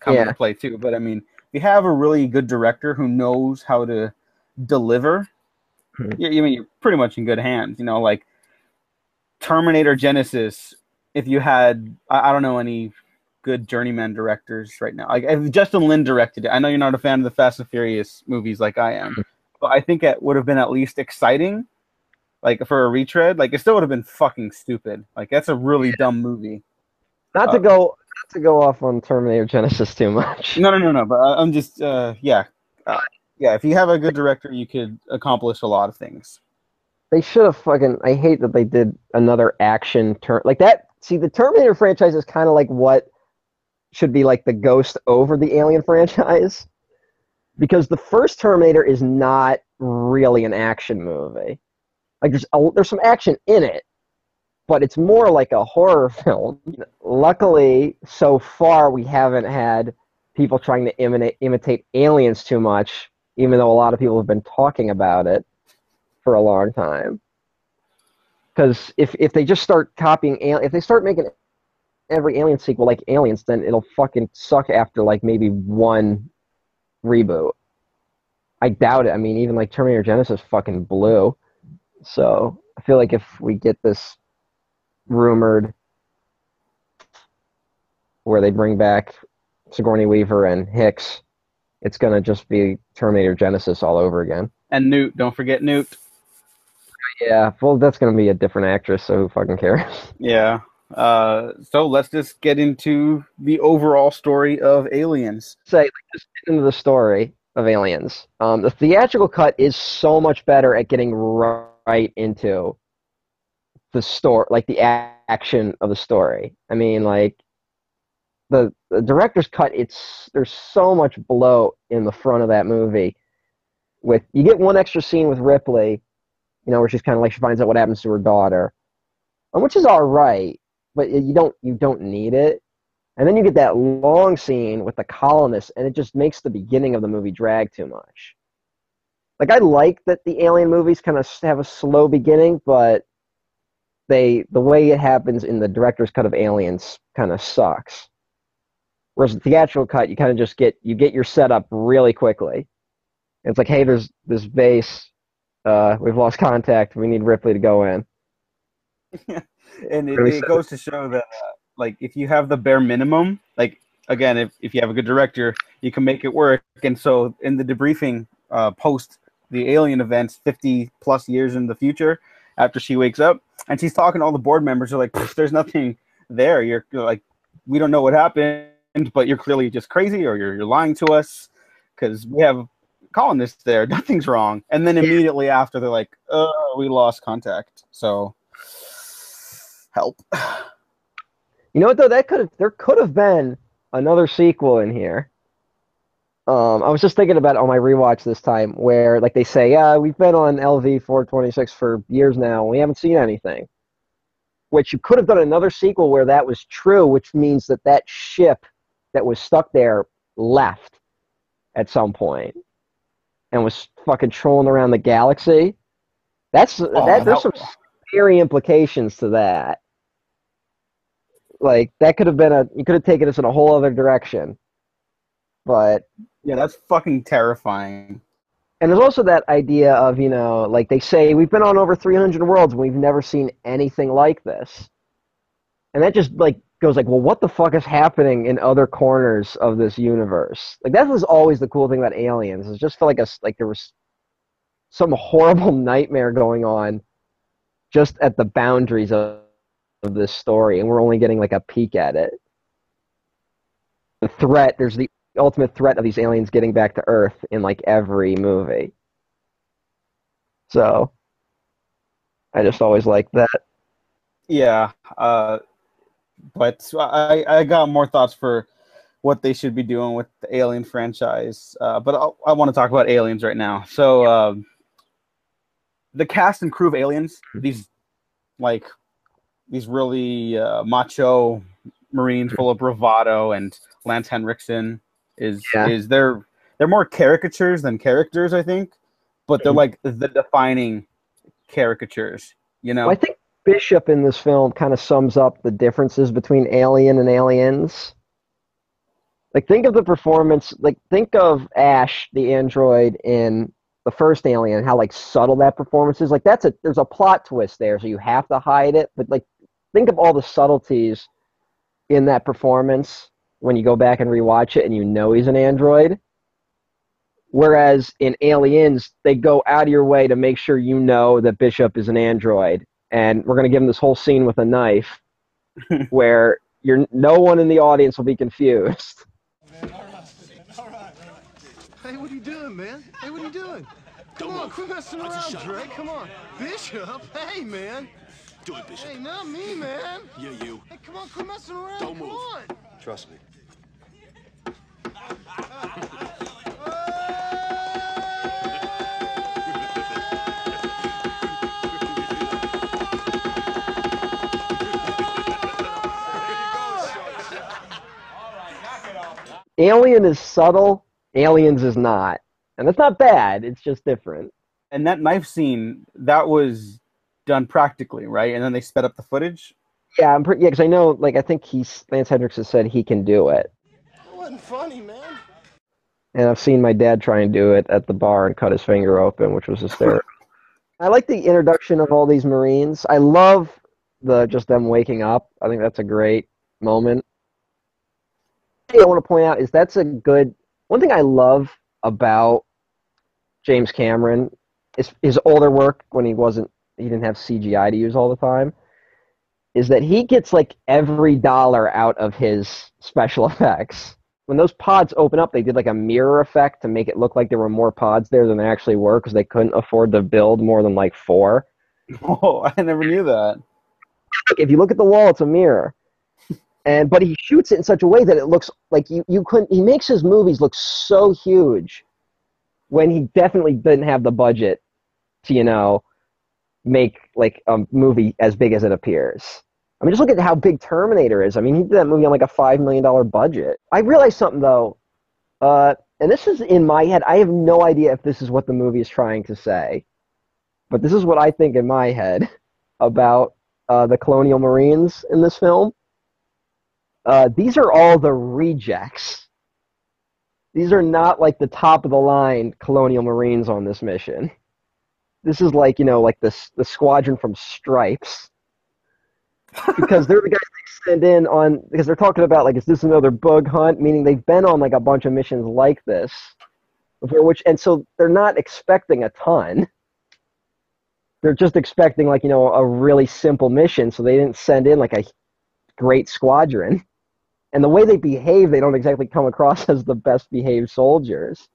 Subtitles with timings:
[0.00, 0.22] come Yeah.
[0.22, 3.62] into play too, but I mean, if you have a really good director who knows
[3.62, 4.12] how to
[4.66, 5.28] deliver,
[5.98, 6.18] Mhm.
[6.18, 7.78] you, you mean you're pretty much in good hands.
[7.80, 8.24] You know, like
[9.40, 10.74] Terminator Genisys.
[11.14, 12.92] If you had, I, I don't know any
[13.42, 15.08] good journeyman directors right now.
[15.08, 16.48] Like Justin Lin directed it.
[16.48, 19.16] I know you're not a fan of the Fast and Furious movies like I am,
[19.60, 21.66] but I think it would have been at least exciting
[22.42, 25.04] like for a retread, like it still would have been fucking stupid.
[25.16, 26.62] Like that's a really dumb movie.
[27.34, 30.58] Not Uh, to go not to go off on Terminator Genisys too much.
[30.58, 31.04] No, no, no, no.
[31.04, 32.44] But I- I'm just, uh, yeah,
[32.86, 33.00] uh,
[33.38, 33.54] yeah.
[33.54, 36.40] If you have a good director, you could accomplish a lot of things.
[37.10, 40.88] They should have fucking I hate that they did another action turn like that.
[41.00, 43.08] See, the Terminator franchise is kind of like what
[43.92, 46.66] should be like the Ghost over the Alien franchise.
[47.58, 51.58] Because the first Terminator is not really an action movie.
[52.22, 53.82] Like there's a, there's some action in it,
[54.68, 56.60] but it's more like a horror film.
[57.02, 59.94] Luckily, so far we haven't had
[60.34, 64.26] people trying to imitate imitate aliens too much, even though a lot of people have
[64.26, 65.44] been talking about it
[66.22, 67.20] for a long time.
[68.54, 71.26] Because if if they just start copying, if they start making
[72.12, 76.28] every alien sequel like aliens, then it'll fucking suck after like maybe one
[77.04, 77.52] reboot.
[78.60, 79.10] I doubt it.
[79.10, 81.36] I mean, even like Terminator Genisys fucking blew.
[82.04, 84.16] So I feel like if we get this
[85.08, 85.74] rumored
[88.24, 89.14] where they bring back
[89.72, 91.22] Sigourney Weaver and Hicks,
[91.80, 94.50] it's gonna just be Terminator Genisys all over again.
[94.70, 95.96] And Newt, don't forget Newt.
[97.20, 100.12] Yeah, well, that's gonna be a different actress, so who fucking cares?
[100.18, 100.60] Yeah.
[100.94, 105.56] Uh, so let's just get into the overall story of Aliens.
[105.64, 108.26] Say, just into the story of Aliens.
[108.40, 112.76] Um, the theatrical cut is so much better at getting right into
[113.92, 116.54] the story, like the action of the story.
[116.70, 117.36] I mean, like
[118.50, 119.72] the, the director's cut.
[119.74, 123.16] It's there's so much bloat in the front of that movie.
[124.02, 126.00] With you get one extra scene with Ripley,
[126.66, 128.72] you know, where she's kind of like she finds out what happens to her daughter,
[129.52, 130.58] which is all right,
[130.94, 132.62] but you don't you don't need it.
[133.16, 136.50] And then you get that long scene with the colonists, and it just makes the
[136.50, 138.34] beginning of the movie drag too much.
[139.38, 143.04] Like I like that the alien movies kind of have a slow beginning, but
[144.08, 148.08] they the way it happens in the director's cut of Aliens kind of sucks.
[149.14, 152.66] Whereas the theatrical cut, you kind of just get you get your setup really quickly.
[153.44, 155.10] It's like, hey, there's this base.
[155.64, 156.96] Uh, we've lost contact.
[156.96, 158.06] We need Ripley to go in.
[159.90, 163.40] and it, it goes to show that, uh, like, if you have the bare minimum,
[163.56, 166.62] like, again, if, if you have a good director, you can make it work.
[166.82, 169.18] And so, in the debriefing uh, post
[169.50, 172.20] the alien events 50 plus years in the future
[172.58, 175.52] after she wakes up and she's talking to all the board members are like there's
[175.52, 175.96] nothing
[176.28, 176.62] there.
[176.62, 177.22] You're, you're, like
[177.66, 178.68] we don't know what happened
[179.14, 181.48] but you're clearly just crazy or you're, you're lying to us
[181.94, 182.66] because we have
[183.12, 183.86] colonists there.
[183.98, 184.62] Nothing's wrong.
[184.70, 187.84] And then immediately after they're like oh we lost contact.
[187.90, 188.34] So
[189.92, 193.56] help you know what though that could have there could have been
[193.92, 195.30] another sequel in here
[196.48, 199.70] um, I was just thinking about on my rewatch this time where like they say,
[199.70, 202.62] yeah, we've been on LV 426 for years now.
[202.62, 203.68] And We haven't seen anything.
[204.70, 208.02] Which you could have done another sequel where that was true, which means that that
[208.06, 208.66] ship
[209.14, 210.06] that was stuck there
[210.36, 210.98] left
[211.76, 212.56] at some point
[213.52, 215.76] and was fucking trolling around the galaxy.
[216.52, 217.24] That's oh, that.
[217.24, 217.52] There's some
[218.08, 219.81] scary implications to that.
[221.62, 222.68] Like that could have been a.
[222.76, 224.58] You could have taken us in a whole other direction.
[225.64, 226.02] But
[226.44, 228.20] yeah, that's fucking terrifying.
[228.82, 231.94] And there's also that idea of, you know, like they say, we've been on over
[231.94, 234.90] 300 worlds and we've never seen anything like this.
[235.94, 239.54] And that just, like, goes like, well, what the fuck is happening in other corners
[239.60, 240.78] of this universe?
[240.82, 242.68] Like, that was always the cool thing about aliens.
[242.68, 243.92] It just felt like, a, like there was
[244.90, 247.02] some horrible nightmare going on
[247.92, 249.41] just at the boundaries of,
[250.02, 250.80] of this story.
[250.80, 252.34] And we're only getting, like, a peek at it.
[254.20, 257.80] The threat, there's the ultimate threat of these aliens getting back to Earth in like
[257.86, 258.92] every movie.
[260.70, 261.12] So
[262.54, 263.48] I just always like that.
[264.48, 265.58] Yeah, uh,
[266.54, 268.68] but I I got more thoughts for
[269.22, 271.76] what they should be doing with the Alien franchise.
[271.80, 273.84] Uh, but I'll, i want to talk about Aliens right now.
[273.84, 274.66] So um,
[276.12, 277.88] the cast and crew of Aliens, these
[278.58, 278.84] like
[279.68, 281.62] these really uh, macho
[282.12, 285.00] Marines full of bravado and Lance Henriksen
[285.38, 285.88] is yeah.
[285.88, 286.46] is they're
[286.78, 288.92] they're more caricatures than characters, I think,
[289.46, 289.78] but they're mm-hmm.
[289.78, 291.06] like the defining
[291.70, 292.54] caricatures.
[292.82, 296.32] You know, well, I think Bishop in this film kind of sums up the differences
[296.32, 298.14] between Alien and Aliens.
[299.54, 300.74] Like, think of the performance.
[300.78, 303.72] Like, think of Ash, the android in
[304.04, 306.30] the first Alien, how like subtle that performance is.
[306.30, 309.10] Like, that's a there's a plot twist there, so you have to hide it.
[309.16, 309.44] But like,
[309.92, 311.28] think of all the subtleties
[312.08, 315.56] in that performance when you go back and rewatch it and you know he's an
[315.56, 316.18] android.
[317.48, 321.58] Whereas in Aliens, they go out of your way to make sure you know that
[321.58, 322.84] Bishop is an android.
[323.10, 325.20] And we're going to give him this whole scene with a knife
[326.10, 329.24] where you're, no one in the audience will be confused.
[332.02, 333.04] Hey, what are you doing, man?
[333.20, 333.86] Hey, what are you doing?
[334.34, 335.90] Come on, quit messing around, Drake.
[335.90, 336.28] Come on.
[336.58, 338.08] Bishop, hey, man.
[338.64, 339.08] Do it, Bishop.
[339.08, 340.20] Hey, not me, man.
[340.38, 340.80] Yeah, you.
[340.88, 342.00] Hey, come on, quit messing around.
[342.00, 342.36] Don't come move.
[342.36, 342.62] on.
[343.00, 343.36] Trust me.
[359.78, 362.40] Alien is subtle, Aliens is not.
[362.78, 364.52] And that's not bad, it's just different.
[364.92, 367.00] And that knife scene, that was
[367.46, 368.54] done practically, right?
[368.54, 369.74] And then they sped up the footage?
[370.18, 370.62] Yeah, I'm pretty.
[370.62, 373.48] Yeah, because I know, like, I think he's Lance Henriksen has said he can do
[373.48, 373.72] it.
[374.12, 375.38] That wasn't funny, man.
[376.34, 378.82] And I've seen my dad try and do it at the bar and cut his
[378.82, 380.22] finger open, which was hysterical.
[381.00, 383.04] I like the introduction of all these Marines.
[383.10, 383.68] I love
[384.22, 385.50] the just them waking up.
[385.60, 386.48] I think that's a great
[386.80, 387.24] moment.
[388.90, 390.54] I want to point out is that's a good
[390.88, 391.70] one thing I love
[392.02, 392.64] about
[393.64, 394.50] James Cameron
[394.98, 396.70] is his older work when he wasn't
[397.02, 398.72] he didn't have CGI to use all the time
[399.74, 404.16] is that he gets like every dollar out of his special effects.
[404.46, 407.36] When those pods open up, they did like a mirror effect to make it look
[407.36, 410.22] like there were more pods there than there actually were because they couldn't afford to
[410.22, 411.66] build more than like four.
[412.22, 413.62] Oh, I never knew that.
[414.58, 415.94] if you look at the wall, it's a mirror.
[416.84, 419.44] And but he shoots it in such a way that it looks like you, you
[419.44, 419.72] couldn't.
[419.72, 422.04] He makes his movies look so huge
[422.88, 424.82] when he definitely didn't have the budget
[425.44, 426.02] to you know
[426.84, 429.62] make like a movie as big as it appears.
[430.00, 431.56] I mean, just look at how big Terminator is.
[431.56, 433.78] I mean, he did that movie on like a five million dollar budget.
[433.92, 434.96] I realized something though,
[435.60, 437.22] uh, and this is in my head.
[437.24, 440.04] I have no idea if this is what the movie is trying to say,
[440.90, 442.48] but this is what I think in my head
[443.00, 443.54] about
[443.88, 445.92] uh, the Colonial Marines in this film.
[447.24, 449.46] Uh, these are all the rejects.
[450.74, 454.50] These are not like the top of the line Colonial Marines on this mission.
[455.44, 458.48] This is like you know like this the squadron from Stripes.
[459.96, 460.58] Because they're the guys
[461.06, 464.00] they send in on because they're talking about like is this another bug hunt?
[464.00, 466.32] Meaning they've been on like a bunch of missions like this
[467.20, 469.88] before which and so they're not expecting a ton.
[471.42, 474.98] They're just expecting like you know a really simple mission so they didn't send in
[474.98, 475.24] like a
[475.96, 477.04] great squadron.
[477.72, 481.68] And the way they behave they don't exactly come across as the best behaved soldiers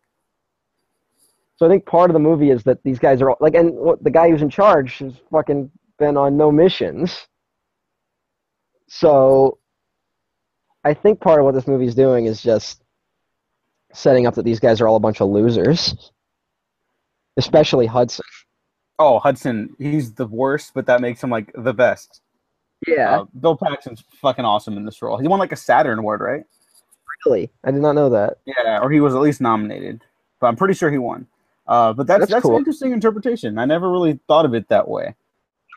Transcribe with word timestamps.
so 1.57 1.65
i 1.65 1.69
think 1.69 1.85
part 1.85 2.09
of 2.09 2.13
the 2.13 2.19
movie 2.19 2.49
is 2.49 2.63
that 2.63 2.81
these 2.83 2.99
guys 2.99 3.21
are 3.21 3.31
all, 3.31 3.37
like 3.41 3.53
and 3.53 3.73
what, 3.73 4.01
the 4.03 4.09
guy 4.09 4.29
who's 4.29 4.41
in 4.41 4.49
charge 4.49 4.99
has 4.99 5.13
fucking 5.29 5.69
been 5.99 6.15
on 6.15 6.37
no 6.37 6.51
missions 6.51 7.27
so 8.87 9.59
I 10.83 10.93
think 10.93 11.19
part 11.19 11.39
of 11.39 11.45
what 11.45 11.53
this 11.53 11.67
movie's 11.67 11.95
doing 11.95 12.25
is 12.25 12.41
just 12.41 12.81
setting 13.93 14.25
up 14.25 14.35
that 14.35 14.45
these 14.45 14.59
guys 14.59 14.79
are 14.79 14.87
all 14.87 14.95
a 14.95 15.01
bunch 15.01 15.21
of 15.21 15.29
losers. 15.29 16.11
Especially 17.35 17.85
Hudson. 17.85 18.25
Oh, 18.97 19.19
Hudson, 19.19 19.75
he's 19.77 20.13
the 20.13 20.25
worst, 20.25 20.71
but 20.73 20.85
that 20.87 21.01
makes 21.01 21.21
him 21.21 21.29
like 21.29 21.51
the 21.55 21.73
best. 21.73 22.21
Yeah. 22.87 23.19
Uh, 23.19 23.25
Bill 23.39 23.57
Paxton's 23.57 24.03
fucking 24.21 24.45
awesome 24.45 24.77
in 24.77 24.85
this 24.85 25.01
role. 25.01 25.17
He 25.17 25.27
won 25.27 25.39
like 25.39 25.51
a 25.51 25.57
Saturn 25.57 25.99
Award, 25.99 26.21
right? 26.21 26.43
really? 27.25 27.51
I 27.63 27.71
did 27.71 27.81
not 27.81 27.93
know 27.93 28.09
that. 28.11 28.37
Yeah, 28.45 28.79
or 28.79 28.89
he 28.89 28.99
was 28.99 29.13
at 29.13 29.21
least 29.21 29.41
nominated, 29.41 30.03
but 30.39 30.47
I'm 30.47 30.55
pretty 30.55 30.75
sure 30.75 30.89
he 30.89 30.99
won. 30.99 31.27
Uh, 31.67 31.93
but 31.93 32.07
that's 32.07 32.21
That's 32.21 32.31
that's, 32.31 32.43
cool. 32.43 32.53
an 32.53 32.59
interesting 32.59 32.93
interpretation. 32.93 33.57
I 33.57 33.65
never 33.65 33.91
really 33.91 34.19
thought 34.27 34.45
of 34.45 34.53
it 34.53 34.69
that 34.69 34.87
way. 34.87 35.15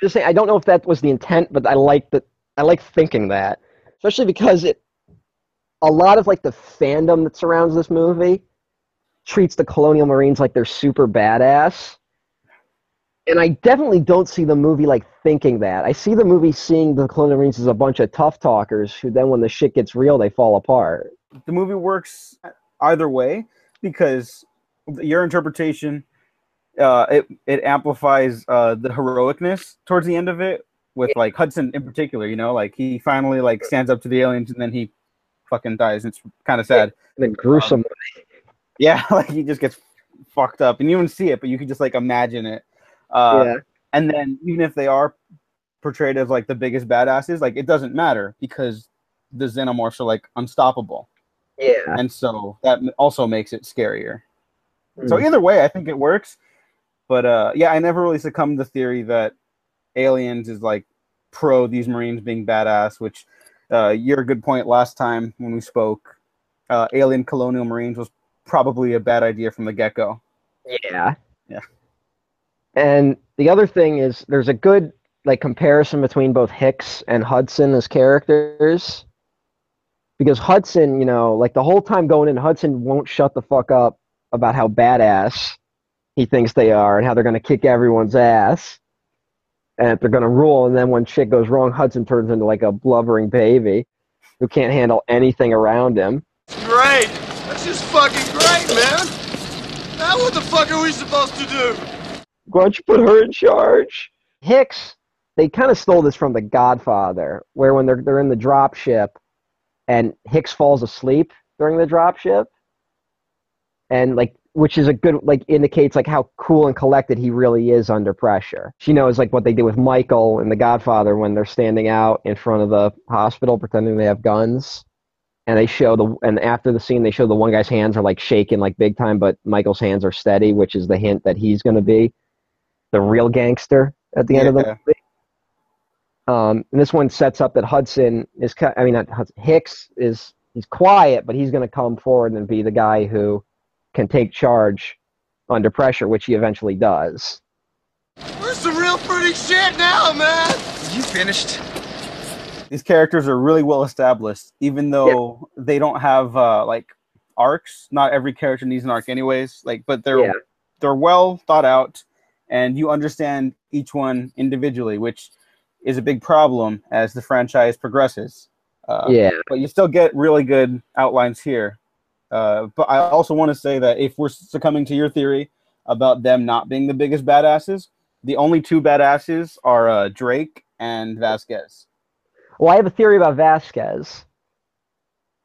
just 0.00 0.14
saying 0.14 0.26
I 0.26 0.32
don't 0.32 0.46
know 0.46 0.56
if 0.56 0.64
that 0.66 0.86
was 0.86 1.00
the 1.00 1.10
intent, 1.10 1.52
but 1.52 1.66
I 1.66 1.74
like 1.74 2.10
that 2.10 2.26
I 2.56 2.62
like 2.62 2.82
thinking 2.82 3.28
that. 3.28 3.60
Especially 3.96 4.26
because 4.26 4.64
it 4.64 4.80
a 5.82 5.90
lot 5.90 6.18
of 6.18 6.26
like 6.26 6.42
the 6.42 6.52
fandom 6.52 7.24
that 7.24 7.36
surrounds 7.36 7.74
this 7.74 7.90
movie 7.90 8.42
treats 9.26 9.54
the 9.54 9.64
Colonial 9.64 10.06
Marines 10.06 10.40
like 10.40 10.52
they're 10.52 10.64
super 10.64 11.08
badass. 11.08 11.96
And 13.26 13.38
I 13.38 13.48
definitely 13.48 14.00
don't 14.00 14.28
see 14.28 14.44
the 14.44 14.56
movie 14.56 14.86
like 14.86 15.06
thinking 15.22 15.60
that. 15.60 15.84
I 15.84 15.92
see 15.92 16.14
the 16.14 16.24
movie 16.24 16.52
seeing 16.52 16.94
the 16.94 17.06
Colonial 17.06 17.38
Marines 17.38 17.60
as 17.60 17.66
a 17.66 17.74
bunch 17.74 18.00
of 18.00 18.10
tough 18.12 18.40
talkers 18.40 18.94
who 18.94 19.10
then 19.10 19.28
when 19.28 19.40
the 19.40 19.48
shit 19.48 19.74
gets 19.74 19.94
real 19.94 20.18
they 20.18 20.30
fall 20.30 20.56
apart. 20.56 21.12
The 21.46 21.52
movie 21.52 21.74
works 21.74 22.36
either 22.80 23.08
way 23.08 23.46
because 23.82 24.44
your 25.00 25.24
interpretation 25.24 26.04
uh, 26.78 27.06
it 27.10 27.26
it 27.46 27.62
amplifies 27.64 28.44
uh, 28.48 28.74
the 28.74 28.88
heroicness 28.88 29.76
towards 29.86 30.06
the 30.06 30.16
end 30.16 30.28
of 30.28 30.40
it 30.40 30.66
with 30.94 31.10
like 31.16 31.34
Hudson 31.34 31.70
in 31.74 31.82
particular. 31.82 32.26
You 32.26 32.36
know, 32.36 32.54
like 32.54 32.74
he 32.74 32.98
finally 32.98 33.40
like 33.40 33.64
stands 33.64 33.90
up 33.90 34.00
to 34.02 34.08
the 34.08 34.20
aliens 34.20 34.50
and 34.50 34.60
then 34.60 34.72
he 34.72 34.90
fucking 35.48 35.76
dies. 35.76 36.04
It's 36.04 36.20
kind 36.44 36.60
of 36.60 36.66
sad. 36.66 36.92
And 37.16 37.24
then 37.24 37.32
gruesome 37.32 37.84
Yeah, 38.78 39.02
like 39.10 39.28
he 39.28 39.42
just 39.42 39.60
gets 39.60 39.78
fucked 40.28 40.62
up, 40.62 40.80
and 40.80 40.90
you 40.90 40.96
don't 40.96 41.08
see 41.08 41.30
it, 41.30 41.40
but 41.40 41.50
you 41.50 41.58
can 41.58 41.68
just 41.68 41.80
like 41.80 41.94
imagine 41.94 42.46
it. 42.46 42.64
Uh, 43.10 43.42
yeah. 43.46 43.56
And 43.92 44.08
then 44.08 44.38
even 44.44 44.60
if 44.60 44.74
they 44.74 44.86
are 44.86 45.16
portrayed 45.82 46.16
as 46.16 46.28
like 46.28 46.46
the 46.46 46.54
biggest 46.54 46.86
badasses, 46.86 47.40
like 47.40 47.56
it 47.56 47.66
doesn't 47.66 47.94
matter 47.94 48.36
because 48.40 48.88
the 49.32 49.46
xenomorphs 49.46 50.00
are 50.00 50.04
like 50.04 50.28
unstoppable, 50.36 51.08
Yeah. 51.58 51.96
and 51.98 52.10
so 52.10 52.58
that 52.62 52.78
also 52.98 53.26
makes 53.26 53.52
it 53.52 53.64
scarier. 53.64 54.22
So 55.06 55.16
Mm. 55.16 55.26
either 55.26 55.40
way, 55.40 55.64
I 55.64 55.68
think 55.68 55.88
it 55.88 55.98
works. 55.98 56.36
But 57.08 57.24
uh, 57.24 57.52
yeah, 57.54 57.72
I 57.72 57.78
never 57.78 58.02
really 58.02 58.18
succumbed 58.18 58.58
to 58.58 58.64
the 58.64 58.70
theory 58.70 59.02
that 59.04 59.34
aliens 59.96 60.48
is 60.48 60.62
like 60.62 60.86
pro 61.30 61.66
these 61.66 61.88
Marines 61.88 62.20
being 62.20 62.46
badass, 62.46 63.00
which 63.00 63.26
uh, 63.72 63.90
your 63.90 64.24
good 64.24 64.42
point 64.42 64.66
last 64.66 64.96
time 64.96 65.34
when 65.38 65.52
we 65.52 65.60
spoke. 65.60 66.16
Uh, 66.68 66.86
alien 66.92 67.24
colonial 67.24 67.64
Marines 67.64 67.96
was 67.96 68.10
probably 68.46 68.94
a 68.94 69.00
bad 69.00 69.22
idea 69.22 69.50
from 69.50 69.64
the 69.64 69.72
get 69.72 69.94
go. 69.94 70.20
Yeah. 70.84 71.14
Yeah. 71.48 71.60
And 72.74 73.16
the 73.38 73.48
other 73.48 73.66
thing 73.66 73.98
is 73.98 74.24
there's 74.28 74.48
a 74.48 74.54
good 74.54 74.92
like 75.24 75.40
comparison 75.40 76.00
between 76.00 76.32
both 76.32 76.50
Hicks 76.50 77.02
and 77.08 77.22
Hudson 77.22 77.74
as 77.74 77.86
characters. 77.88 79.04
Because 80.18 80.38
Hudson, 80.38 80.98
you 80.98 81.06
know, 81.06 81.34
like 81.34 81.54
the 81.54 81.62
whole 81.62 81.80
time 81.80 82.06
going 82.06 82.28
in, 82.28 82.36
Hudson 82.36 82.82
won't 82.82 83.08
shut 83.08 83.34
the 83.34 83.42
fuck 83.42 83.70
up 83.70 83.98
about 84.32 84.54
how 84.54 84.68
badass 84.68 85.56
he 86.16 86.26
thinks 86.26 86.52
they 86.52 86.72
are 86.72 86.98
and 86.98 87.06
how 87.06 87.14
they're 87.14 87.24
gonna 87.24 87.40
kick 87.40 87.64
everyone's 87.64 88.14
ass. 88.14 88.78
And 89.78 89.98
they're 89.98 90.10
gonna 90.10 90.28
rule, 90.28 90.66
and 90.66 90.76
then 90.76 90.90
when 90.90 91.04
shit 91.04 91.30
goes 91.30 91.48
wrong, 91.48 91.72
Hudson 91.72 92.04
turns 92.04 92.30
into 92.30 92.44
like 92.44 92.62
a 92.62 92.72
blubbering 92.72 93.30
baby 93.30 93.86
who 94.38 94.48
can't 94.48 94.72
handle 94.72 95.02
anything 95.08 95.52
around 95.52 95.96
him. 95.96 96.24
Great! 96.64 97.08
That's 97.46 97.64
just 97.64 97.84
fucking 97.84 98.32
great, 98.32 98.68
man! 98.74 99.06
Now 99.98 100.16
what 100.18 100.34
the 100.34 100.40
fuck 100.40 100.70
are 100.70 100.82
we 100.82 100.92
supposed 100.92 101.34
to 101.34 101.46
do? 101.46 101.74
Why 102.46 102.62
don't 102.62 102.76
you 102.76 102.84
put 102.84 103.00
her 103.00 103.22
in 103.22 103.32
charge? 103.32 104.10
Hicks, 104.40 104.96
they 105.36 105.48
kind 105.48 105.70
of 105.70 105.78
stole 105.78 106.02
this 106.02 106.16
from 106.16 106.32
The 106.32 106.40
Godfather, 106.40 107.42
where 107.54 107.74
when 107.74 107.86
they're 107.86 108.02
they're 108.02 108.20
in 108.20 108.28
the 108.28 108.36
drop 108.36 108.74
ship, 108.74 109.18
and 109.88 110.14
Hicks 110.28 110.52
falls 110.52 110.82
asleep 110.82 111.32
during 111.58 111.78
the 111.78 111.86
drop 111.86 112.18
ship, 112.18 112.48
and 113.90 114.16
like 114.16 114.34
which 114.52 114.78
is 114.78 114.88
a 114.88 114.92
good 114.92 115.16
like 115.22 115.42
indicates 115.48 115.94
like 115.94 116.06
how 116.06 116.28
cool 116.36 116.66
and 116.66 116.74
collected 116.74 117.18
he 117.18 117.30
really 117.30 117.70
is 117.70 117.90
under 117.90 118.12
pressure. 118.12 118.72
She 118.78 118.92
knows 118.92 119.18
like 119.18 119.32
what 119.32 119.44
they 119.44 119.52
did 119.52 119.62
with 119.62 119.76
Michael 119.76 120.40
and 120.40 120.50
The 120.50 120.56
Godfather 120.56 121.16
when 121.16 121.34
they're 121.34 121.44
standing 121.44 121.88
out 121.88 122.20
in 122.24 122.34
front 122.34 122.62
of 122.62 122.70
the 122.70 122.92
hospital 123.08 123.58
pretending 123.58 123.96
they 123.96 124.04
have 124.04 124.22
guns. 124.22 124.84
And 125.46 125.58
they 125.58 125.66
show 125.66 125.96
the 125.96 126.14
and 126.22 126.38
after 126.40 126.72
the 126.72 126.78
scene 126.78 127.02
they 127.02 127.10
show 127.10 127.26
the 127.26 127.34
one 127.34 127.50
guy's 127.50 127.68
hands 127.68 127.96
are 127.96 128.02
like 128.02 128.20
shaking 128.20 128.60
like 128.60 128.76
big 128.76 128.96
time, 128.96 129.18
but 129.18 129.36
Michael's 129.44 129.80
hands 129.80 130.04
are 130.04 130.12
steady, 130.12 130.52
which 130.52 130.74
is 130.74 130.86
the 130.86 130.98
hint 130.98 131.24
that 131.24 131.36
he's 131.36 131.62
gonna 131.62 131.80
be 131.80 132.12
the 132.92 133.00
real 133.00 133.28
gangster 133.28 133.94
at 134.16 134.26
the 134.26 134.36
end 134.36 134.48
of 134.48 134.54
the 134.54 134.66
movie. 134.86 134.98
Um, 136.26 136.64
and 136.70 136.80
this 136.80 136.92
one 136.92 137.08
sets 137.08 137.40
up 137.40 137.54
that 137.54 137.64
Hudson 137.64 138.26
is, 138.40 138.54
I 138.76 138.84
mean, 138.84 138.94
not 138.94 139.08
Hudson, 139.08 139.34
Hicks 139.42 139.88
is 139.96 140.32
he's 140.54 140.66
quiet, 140.66 141.26
but 141.26 141.34
he's 141.34 141.50
going 141.50 141.62
to 141.62 141.68
come 141.68 141.96
forward 141.96 142.32
and 142.32 142.46
be 142.46 142.62
the 142.62 142.70
guy 142.70 143.06
who 143.06 143.44
can 143.94 144.08
take 144.08 144.32
charge 144.32 144.96
under 145.48 145.70
pressure, 145.70 146.08
which 146.08 146.26
he 146.26 146.34
eventually 146.34 146.74
does. 146.74 147.40
We're 148.40 148.54
some 148.54 148.76
real 148.76 148.98
pretty 148.98 149.34
shit 149.34 149.76
now, 149.78 150.12
man! 150.12 150.50
You 150.92 151.02
finished? 151.02 151.58
These 152.70 152.82
characters 152.84 153.26
are 153.26 153.38
really 153.38 153.64
well 153.64 153.82
established, 153.82 154.52
even 154.60 154.90
though 154.90 155.48
they 155.56 155.78
don't 155.80 156.00
have 156.00 156.36
uh, 156.36 156.64
like 156.64 156.86
arcs. 157.36 157.88
Not 157.90 158.12
every 158.12 158.32
character 158.32 158.64
needs 158.64 158.84
an 158.84 158.90
arc, 158.90 159.08
anyways. 159.08 159.62
Like, 159.64 159.82
but 159.86 160.04
they're 160.04 160.20
Yeah. 160.20 160.32
they're 160.78 160.94
well 160.94 161.38
thought 161.48 161.64
out, 161.64 162.04
and 162.48 162.78
you 162.78 162.90
understand 162.90 163.54
each 163.72 163.92
one 163.92 164.32
individually, 164.36 164.98
which 164.98 165.30
is 165.84 165.98
a 165.98 166.02
big 166.02 166.22
problem 166.22 166.82
as 166.92 167.12
the 167.12 167.22
franchise 167.22 167.76
progresses. 167.76 168.48
Uh, 168.86 169.06
yeah, 169.08 169.30
but 169.48 169.58
you 169.58 169.66
still 169.66 169.88
get 169.88 170.14
really 170.14 170.44
good 170.44 170.80
outlines 170.96 171.40
here. 171.40 171.78
Uh, 172.30 172.68
but 172.76 172.84
I 172.84 172.98
also 172.98 173.34
want 173.34 173.50
to 173.50 173.54
say 173.54 173.78
that 173.78 173.98
if 173.98 174.16
we're 174.16 174.28
succumbing 174.28 174.84
to 174.86 174.94
your 174.94 175.10
theory 175.10 175.50
about 175.86 176.22
them 176.22 176.44
not 176.44 176.68
being 176.68 176.86
the 176.86 176.94
biggest 176.94 177.24
badasses, 177.24 177.88
the 178.22 178.36
only 178.36 178.60
two 178.60 178.80
badasses 178.80 179.58
are 179.64 179.88
uh, 179.88 180.08
Drake 180.08 180.64
and 180.78 181.18
Vasquez. 181.18 181.86
well, 182.58 182.72
I 182.72 182.76
have 182.76 182.86
a 182.86 182.90
theory 182.90 183.16
about 183.16 183.36
Vasquez. 183.36 184.24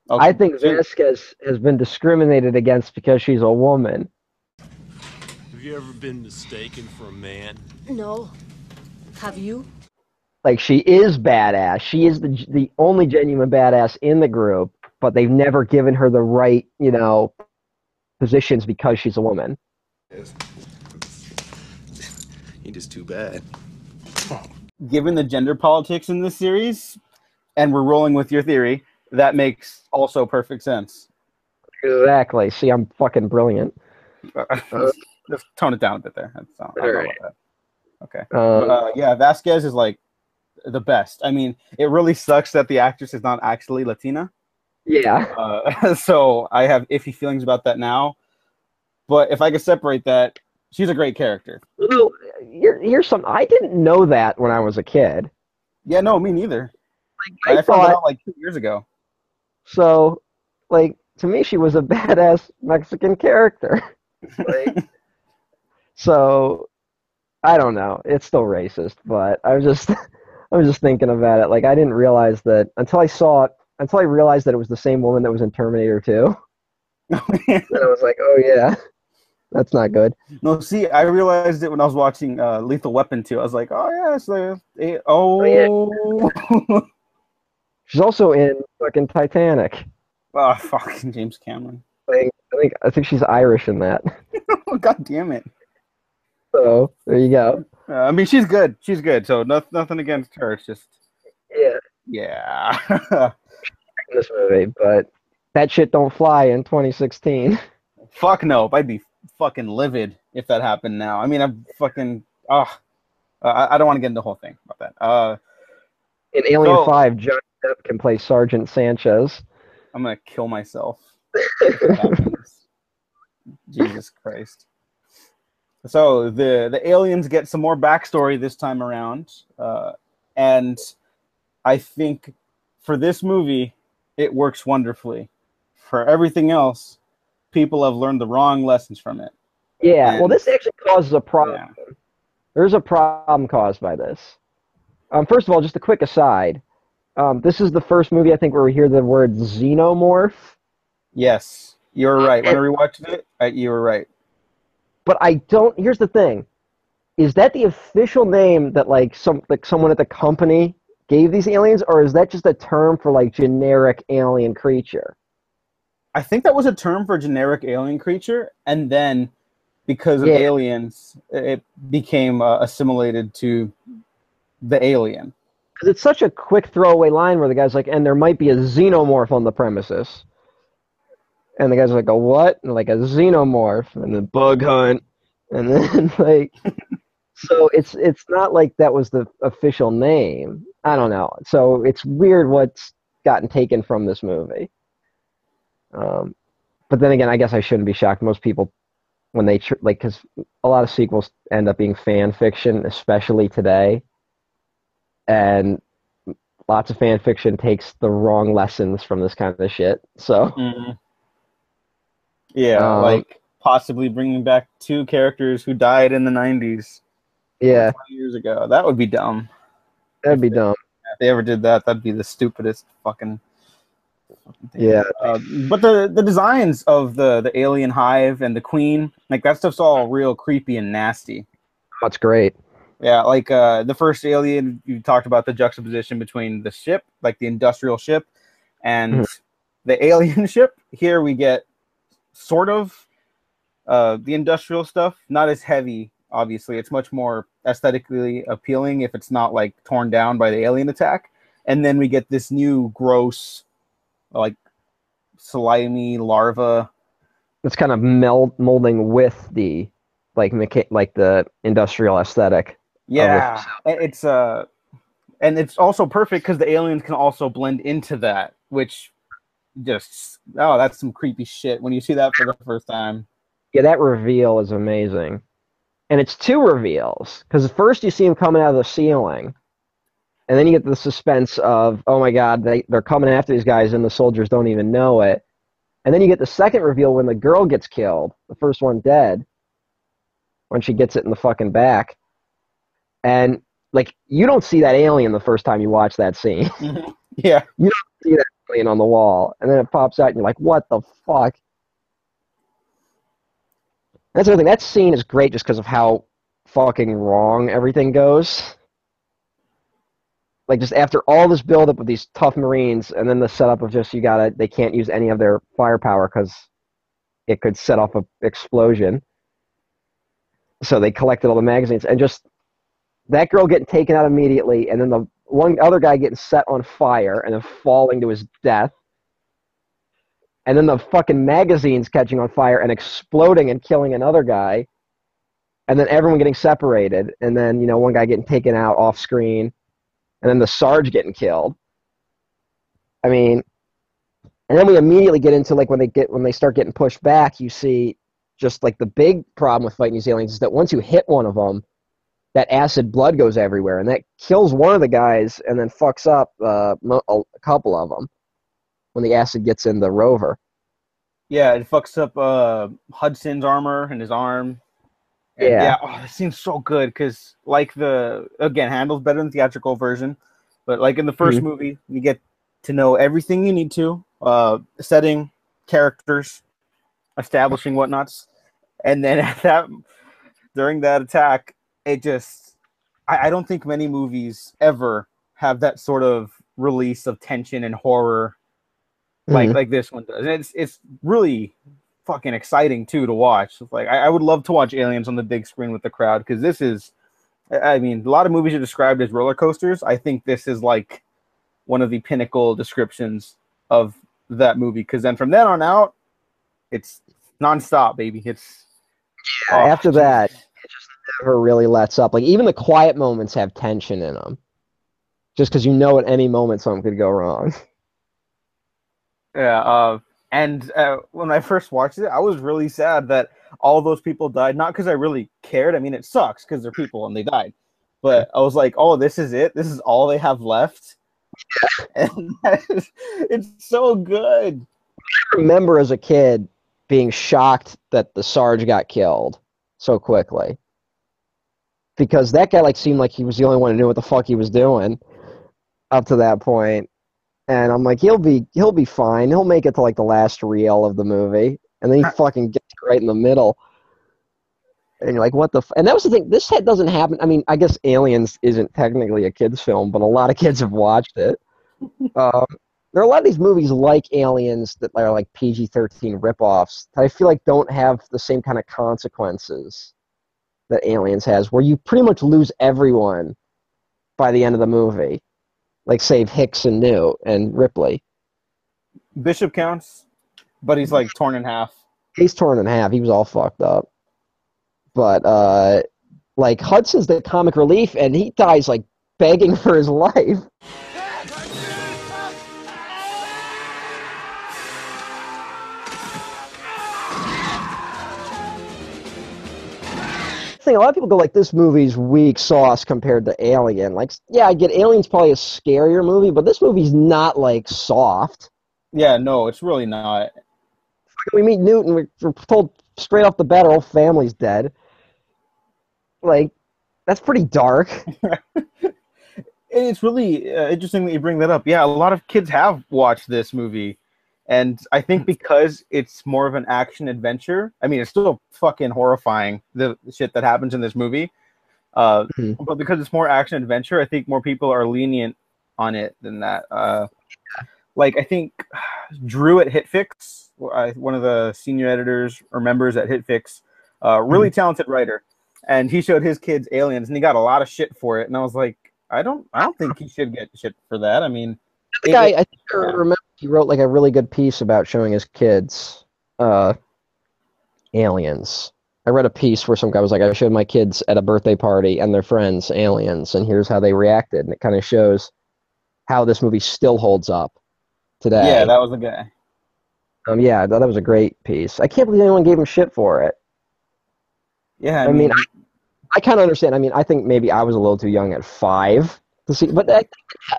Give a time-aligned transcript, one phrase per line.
[0.10, 0.24] Okay.
[0.24, 4.08] I think Vasquez has been discriminated against because she's a woman.
[4.60, 7.58] Have you ever been mistaken for a man?
[7.90, 8.30] No.
[9.18, 9.66] Have you?
[10.46, 11.82] like she is badass.
[11.82, 16.10] She is the the only genuine badass in the group, but they've never given her
[16.10, 17.34] the right, you know,
[18.20, 19.58] positions because she's a woman.
[22.64, 23.42] He just too bad.
[24.88, 26.98] Given the gender politics in this series,
[27.56, 31.10] and we're rolling with your theory, that makes also perfect sense.
[31.84, 32.50] Exactly.
[32.50, 33.80] See, I'm fucking brilliant.
[35.30, 36.32] Just tone it down a bit there.
[36.36, 37.18] That's, I don't know Alright.
[37.20, 37.36] about
[38.02, 38.04] that.
[38.04, 38.64] Okay.
[38.64, 40.00] Um, uh, yeah, Vasquez is like
[40.66, 41.22] the best.
[41.24, 44.32] I mean, it really sucks that the actress is not actually Latina.
[44.86, 45.26] Yeah.
[45.38, 48.16] Uh, so I have iffy feelings about that now.
[49.08, 50.40] But if I could separate that,
[50.72, 51.62] she's a great character.
[51.78, 52.12] Well,
[52.50, 53.24] here, here's some.
[53.28, 55.30] I didn't know that when I was a kid.
[55.86, 56.72] Yeah, no, me neither.
[57.48, 58.86] I, I, thought that out like two years ago.
[59.66, 60.22] so.
[60.72, 63.82] Like to me, she was a badass Mexican character.
[64.40, 64.90] Like,
[65.96, 66.70] so
[67.44, 68.02] I don't know.
[68.06, 69.90] It's still racist, but I was just
[70.52, 71.50] I was just thinking about it.
[71.50, 73.52] Like I didn't realize that until I saw it.
[73.80, 76.36] Until I realized that it was the same woman that was in Terminator 2.
[77.10, 78.74] Then I was like, oh yeah,
[79.52, 80.14] that's not good.
[80.42, 83.40] no, see, I realized it when I was watching uh, Lethal Weapon 2.
[83.40, 85.44] I was like, oh, yeah, it's like, eh, oh.
[85.44, 86.80] yeah.
[87.86, 89.86] She's also in fucking Titanic.
[90.34, 91.84] oh, fucking James Cameron.
[92.10, 94.04] I think I think, I think she's Irish in that.
[94.80, 95.44] God damn it.
[96.54, 97.66] So there you go.
[97.90, 98.76] Uh, I mean, she's good.
[98.80, 99.28] She's good.
[99.28, 100.54] So no, nothing against her.
[100.54, 100.88] It's just,
[102.16, 102.80] Yeah,
[104.14, 105.12] this movie, but
[105.54, 107.60] that shit don't fly in 2016.
[108.12, 108.70] Fuck no.
[108.72, 109.02] I'd be
[109.38, 111.20] fucking livid if that happened now.
[111.20, 112.24] I mean, I'm fucking.
[112.50, 112.72] Oh,
[113.42, 115.04] I, I don't want to get into the whole thing about that.
[115.04, 115.36] Uh,
[116.34, 119.42] In Alien So- 5, Johnny Depp can play Sergeant Sanchez.
[119.94, 121.00] I'm gonna kill myself.
[121.34, 122.68] if that happens.
[123.70, 124.66] Jesus Christ.
[125.88, 129.92] So the the aliens get some more backstory this time around, uh,
[130.36, 130.78] and
[131.66, 132.34] I think
[132.82, 133.74] for this movie
[134.18, 135.30] it works wonderfully.
[135.76, 137.00] For everything else,
[137.52, 139.32] people have learned the wrong lessons from it.
[139.82, 141.76] Yeah, well, this actually causes a problem.
[141.78, 141.84] Yeah.
[142.54, 144.38] There's a problem caused by this.
[145.12, 146.62] Um, first of all, just a quick aside.
[147.18, 150.34] Um, this is the first movie I think where we hear the word xenomorph,
[151.14, 152.44] Yes, you were right.
[152.44, 154.06] When I rewatched it, uh, you were right.
[155.06, 155.78] but I don't.
[155.80, 156.46] Here's the thing:
[157.18, 160.76] is that the official name that like some like someone at the company
[161.08, 165.16] gave these aliens, or is that just a term for like generic alien creature?
[166.14, 169.30] I think that was a term for generic alien creature, and then
[169.86, 170.38] because of Yeah.
[170.38, 173.72] aliens, it became uh, assimilated to
[174.62, 175.34] the alien.
[175.74, 178.50] Because it's such a quick throwaway line where the guy's like, and there might be
[178.50, 180.24] a xenomorph on the premises.
[181.60, 182.60] And the guy's like, a what?
[182.64, 185.04] And like a xenomorph, and then bug hunt,
[185.52, 186.54] and then like,
[187.36, 190.66] so it's it's not like that was the official name.
[190.86, 191.30] I don't know.
[191.46, 192.94] So it's weird what's
[193.26, 194.70] gotten taken from this movie.
[195.94, 196.34] Um,
[196.90, 198.22] but then again, I guess I shouldn't be shocked.
[198.22, 198.72] Most people,
[199.34, 200.20] when they tr- like, because
[200.64, 204.02] a lot of sequels end up being fan fiction, especially today
[205.28, 205.82] and
[206.68, 210.02] lots of fan fiction takes the wrong lessons from this kind of shit.
[210.18, 210.54] So
[212.54, 217.02] Yeah, Um, like possibly bringing back two characters who died in the '90s,
[217.60, 218.68] yeah, 20 years ago.
[218.70, 219.50] That would be dumb.
[220.26, 220.76] That'd be dumb.
[221.14, 223.40] If they ever did that, that'd be the stupidest fucking.
[224.74, 229.44] Yeah, Uh, but the the designs of the the alien hive and the queen, like
[229.44, 231.46] that stuff's all real creepy and nasty.
[232.02, 232.56] that's great.
[233.00, 237.38] Yeah, like uh, the first Alien, you talked about the juxtaposition between the ship, like
[237.40, 238.26] the industrial ship,
[238.84, 239.40] and Mhm.
[239.86, 240.80] the alien ship.
[240.92, 241.66] Here we get
[242.34, 243.08] sort of
[243.88, 246.10] uh, the industrial stuff, not as heavy.
[246.32, 250.90] Obviously, it's much more aesthetically appealing if it's not like torn down by the alien
[250.90, 251.32] attack.
[251.66, 253.64] And then we get this new gross,
[254.32, 254.56] like
[255.38, 256.90] slimy larva.
[257.64, 259.90] It's kind of meld molding with the
[260.36, 262.78] like mecha- like the industrial aesthetic.
[263.08, 264.66] Yeah, it's uh,
[265.42, 269.12] and it's also perfect because the aliens can also blend into that, which
[269.84, 273.28] just oh, that's some creepy shit when you see that for the first time.
[273.74, 275.42] Yeah, that reveal is amazing,
[276.10, 279.54] and it's two reveals because first you see him coming out of the ceiling,
[280.48, 283.64] and then you get the suspense of oh my god they they're coming after these
[283.64, 285.44] guys and the soldiers don't even know it,
[286.06, 289.00] and then you get the second reveal when the girl gets killed, the first one
[289.00, 289.46] dead,
[290.70, 292.16] when she gets it in the fucking back,
[293.24, 293.62] and
[293.94, 296.66] like you don't see that alien the first time you watch that scene.
[296.66, 297.12] Mm-hmm.
[297.38, 300.38] Yeah, You don't see that alien on the wall, and then it pops out, and
[300.38, 301.58] you're like, "What the fuck?"
[304.36, 304.68] That's the thing.
[304.68, 306.26] That scene is great just because of how
[306.68, 308.76] fucking wrong everything goes.
[310.68, 313.92] like just after all this buildup of these tough Marines, and then the setup of
[313.92, 316.56] just you gotta they can't use any of their firepower because
[317.48, 319.22] it could set off a explosion.
[320.84, 322.48] So they collected all the magazines and just
[323.30, 326.84] that girl getting taken out immediately, and then the one other guy getting set on
[326.84, 328.92] fire and then falling to his death.
[330.66, 334.88] And then the fucking magazines catching on fire and exploding and killing another guy.
[335.88, 337.34] And then everyone getting separated.
[337.42, 339.72] And then, you know, one guy getting taken out off screen.
[340.42, 341.76] And then the Sarge getting killed.
[343.24, 343.62] I mean,
[344.70, 347.22] and then we immediately get into like when they get when they start getting pushed
[347.22, 348.18] back, you see
[348.58, 351.46] just like the big problem with fighting these aliens is that once you hit one
[351.46, 351.84] of them,
[352.56, 356.26] that acid blood goes everywhere, and that kills one of the guys, and then fucks
[356.26, 356.96] up uh,
[357.30, 358.28] a couple of them
[359.16, 360.58] when the acid gets in the rover.
[361.48, 364.82] Yeah, it fucks up uh, Hudson's armor and his arm.
[365.58, 365.84] And Yeah.
[365.84, 365.96] yeah.
[366.02, 370.36] Oh, it seems so good because, like the again, handles better than the theatrical version,
[370.86, 371.64] but like in the 1st Mhm.
[371.64, 372.42] movie, you get
[372.84, 375.50] to know everything you need to, uh, setting,
[375.88, 376.62] characters,
[377.38, 378.48] establishing whatnots,
[379.06, 379.88] and then at that
[380.76, 381.74] during that attack,
[382.04, 382.76] it just
[383.30, 387.96] I, I don't think many movies ever have that sort of release of tension and
[387.96, 388.58] horror
[389.48, 389.74] like Mhm.
[389.76, 390.40] like this one does.
[390.40, 391.74] And it's it's really
[392.26, 393.82] fucking exciting too to watch.
[393.92, 396.40] Like I, I would love to watch Aliens on the big screen with the crowd
[396.40, 397.12] because this is,
[397.72, 400.02] I I mean, a lot of movies are described as roller coasters.
[400.04, 401.24] I think this is like
[401.86, 403.56] one of the pinnacle descriptions
[403.92, 404.16] of
[404.50, 406.14] that movie because then from then on out,
[406.92, 407.22] it's
[407.62, 408.42] nonstop, baby.
[408.46, 408.86] It's
[409.72, 410.16] Yeah, oh, after geez.
[410.16, 411.08] that, it just
[411.42, 412.34] never really lets up.
[412.34, 414.58] Like even the quiet moments have tension in them,
[415.56, 417.72] just because you know at any moment something could go wrong.
[419.56, 420.20] Yeah, uh,
[420.52, 424.50] and uh, when I first watched it, I was really sad that all those people
[424.50, 424.76] died.
[424.76, 425.96] Not because I really cared.
[425.96, 427.74] I mean, it sucks because they're people and they died.
[428.22, 429.76] But I was like, oh, this is it.
[429.76, 431.16] This is all they have left.
[432.16, 432.52] And
[432.90, 433.12] is-
[433.50, 434.86] it's so good.
[435.54, 436.68] I remember as a kid
[437.08, 439.60] being shocked that the Sarge got killed
[439.98, 440.78] so quickly.
[442.18, 444.22] Because that guy like seemed like he was the only one who knew what the
[444.22, 445.20] fuck he was doing
[446.12, 447.10] up to that point.
[447.68, 449.50] And I'm like, he'll be he'll be fine.
[449.50, 451.80] He'll make it to like the last reel of the movie.
[452.02, 453.78] And then he fucking gets right in the middle.
[455.22, 455.80] And you're like, what the?
[455.80, 455.92] F-?
[455.96, 456.50] And that was the thing.
[456.50, 457.38] This doesn't happen.
[457.42, 460.80] I mean, I guess Aliens isn't technically a kids' film, but a lot of kids
[460.82, 461.60] have watched it.
[462.36, 462.66] um,
[463.14, 467.24] there are a lot of these movies like Aliens that are like PG-13 ripoffs that
[467.24, 470.14] I feel like don't have the same kind of consequences
[470.90, 473.56] that Aliens has, where you pretty much lose everyone
[474.38, 475.42] by the end of the movie,
[476.06, 478.24] like save Hicks and Newt and Ripley.
[479.42, 480.26] Bishop counts,
[480.82, 481.94] but he's like torn in half.
[482.36, 483.12] He's torn in half.
[483.12, 484.10] He was all fucked up.
[485.14, 486.04] But uh,
[486.58, 489.04] like Hudson's the comic relief, and he dies like
[489.40, 490.60] begging for his life.
[500.86, 500.96] Thing.
[500.96, 504.68] A lot of people go like, "This movie's weak sauce compared to Alien." Like, yeah,
[504.68, 508.70] I get Alien's probably a scarier movie, but this movie's not like soft.
[509.12, 510.52] Yeah, no, it's really not.
[511.54, 512.14] We meet Newton.
[512.14, 514.92] We're, we're told straight off the bat, our whole family's dead.
[516.42, 516.72] Like,
[517.26, 518.10] that's pretty dark.
[519.96, 521.88] And it's really uh, interesting that you bring that up.
[521.88, 524.18] Yeah, a lot of kids have watched this movie,
[524.68, 527.94] and I think because it's more of an action adventure.
[528.02, 531.52] I mean, it's still fucking horrifying the shit that happens in this movie,
[532.16, 532.78] uh, Mhm.
[532.86, 535.56] but because it's more action adventure, I think more people are lenient
[535.98, 536.86] on it than that.
[536.92, 537.28] Uh,
[538.16, 538.74] like I think
[539.46, 543.82] Drew at HitFix, one of the senior editors or members at HitFix,
[544.24, 545.44] uh, really talented writer,
[545.88, 548.48] and he showed his kids Aliens, and he got a lot of shit for it,
[548.48, 548.98] and I was like.
[549.32, 549.68] I don't.
[549.74, 551.42] I don't think he should get shit for that.
[551.42, 551.80] I mean,
[552.22, 555.08] The guy, it- I think I remember he wrote like a really good piece about
[555.08, 556.26] showing his kids
[556.60, 556.94] uh,
[558.14, 558.92] aliens.
[559.26, 561.42] I read a piece where some guy was like, I showed my kids at a
[561.42, 564.66] birthday party and their friends aliens, and here's how they reacted.
[564.66, 565.52] And it kind of shows
[566.28, 567.74] how this movie still holds up
[568.40, 568.68] today.
[568.68, 569.52] yeah, that was the guy.
[570.48, 572.00] um, yeah, I thought that was a great piece.
[572.00, 573.56] I can't believe anyone gave him shit for it.
[575.00, 575.52] Yeah, I, I mean, mean,
[576.36, 576.94] I kind of understand.
[576.94, 579.88] I mean, I think maybe I was a little too young at five to see,
[579.88, 580.26] but I,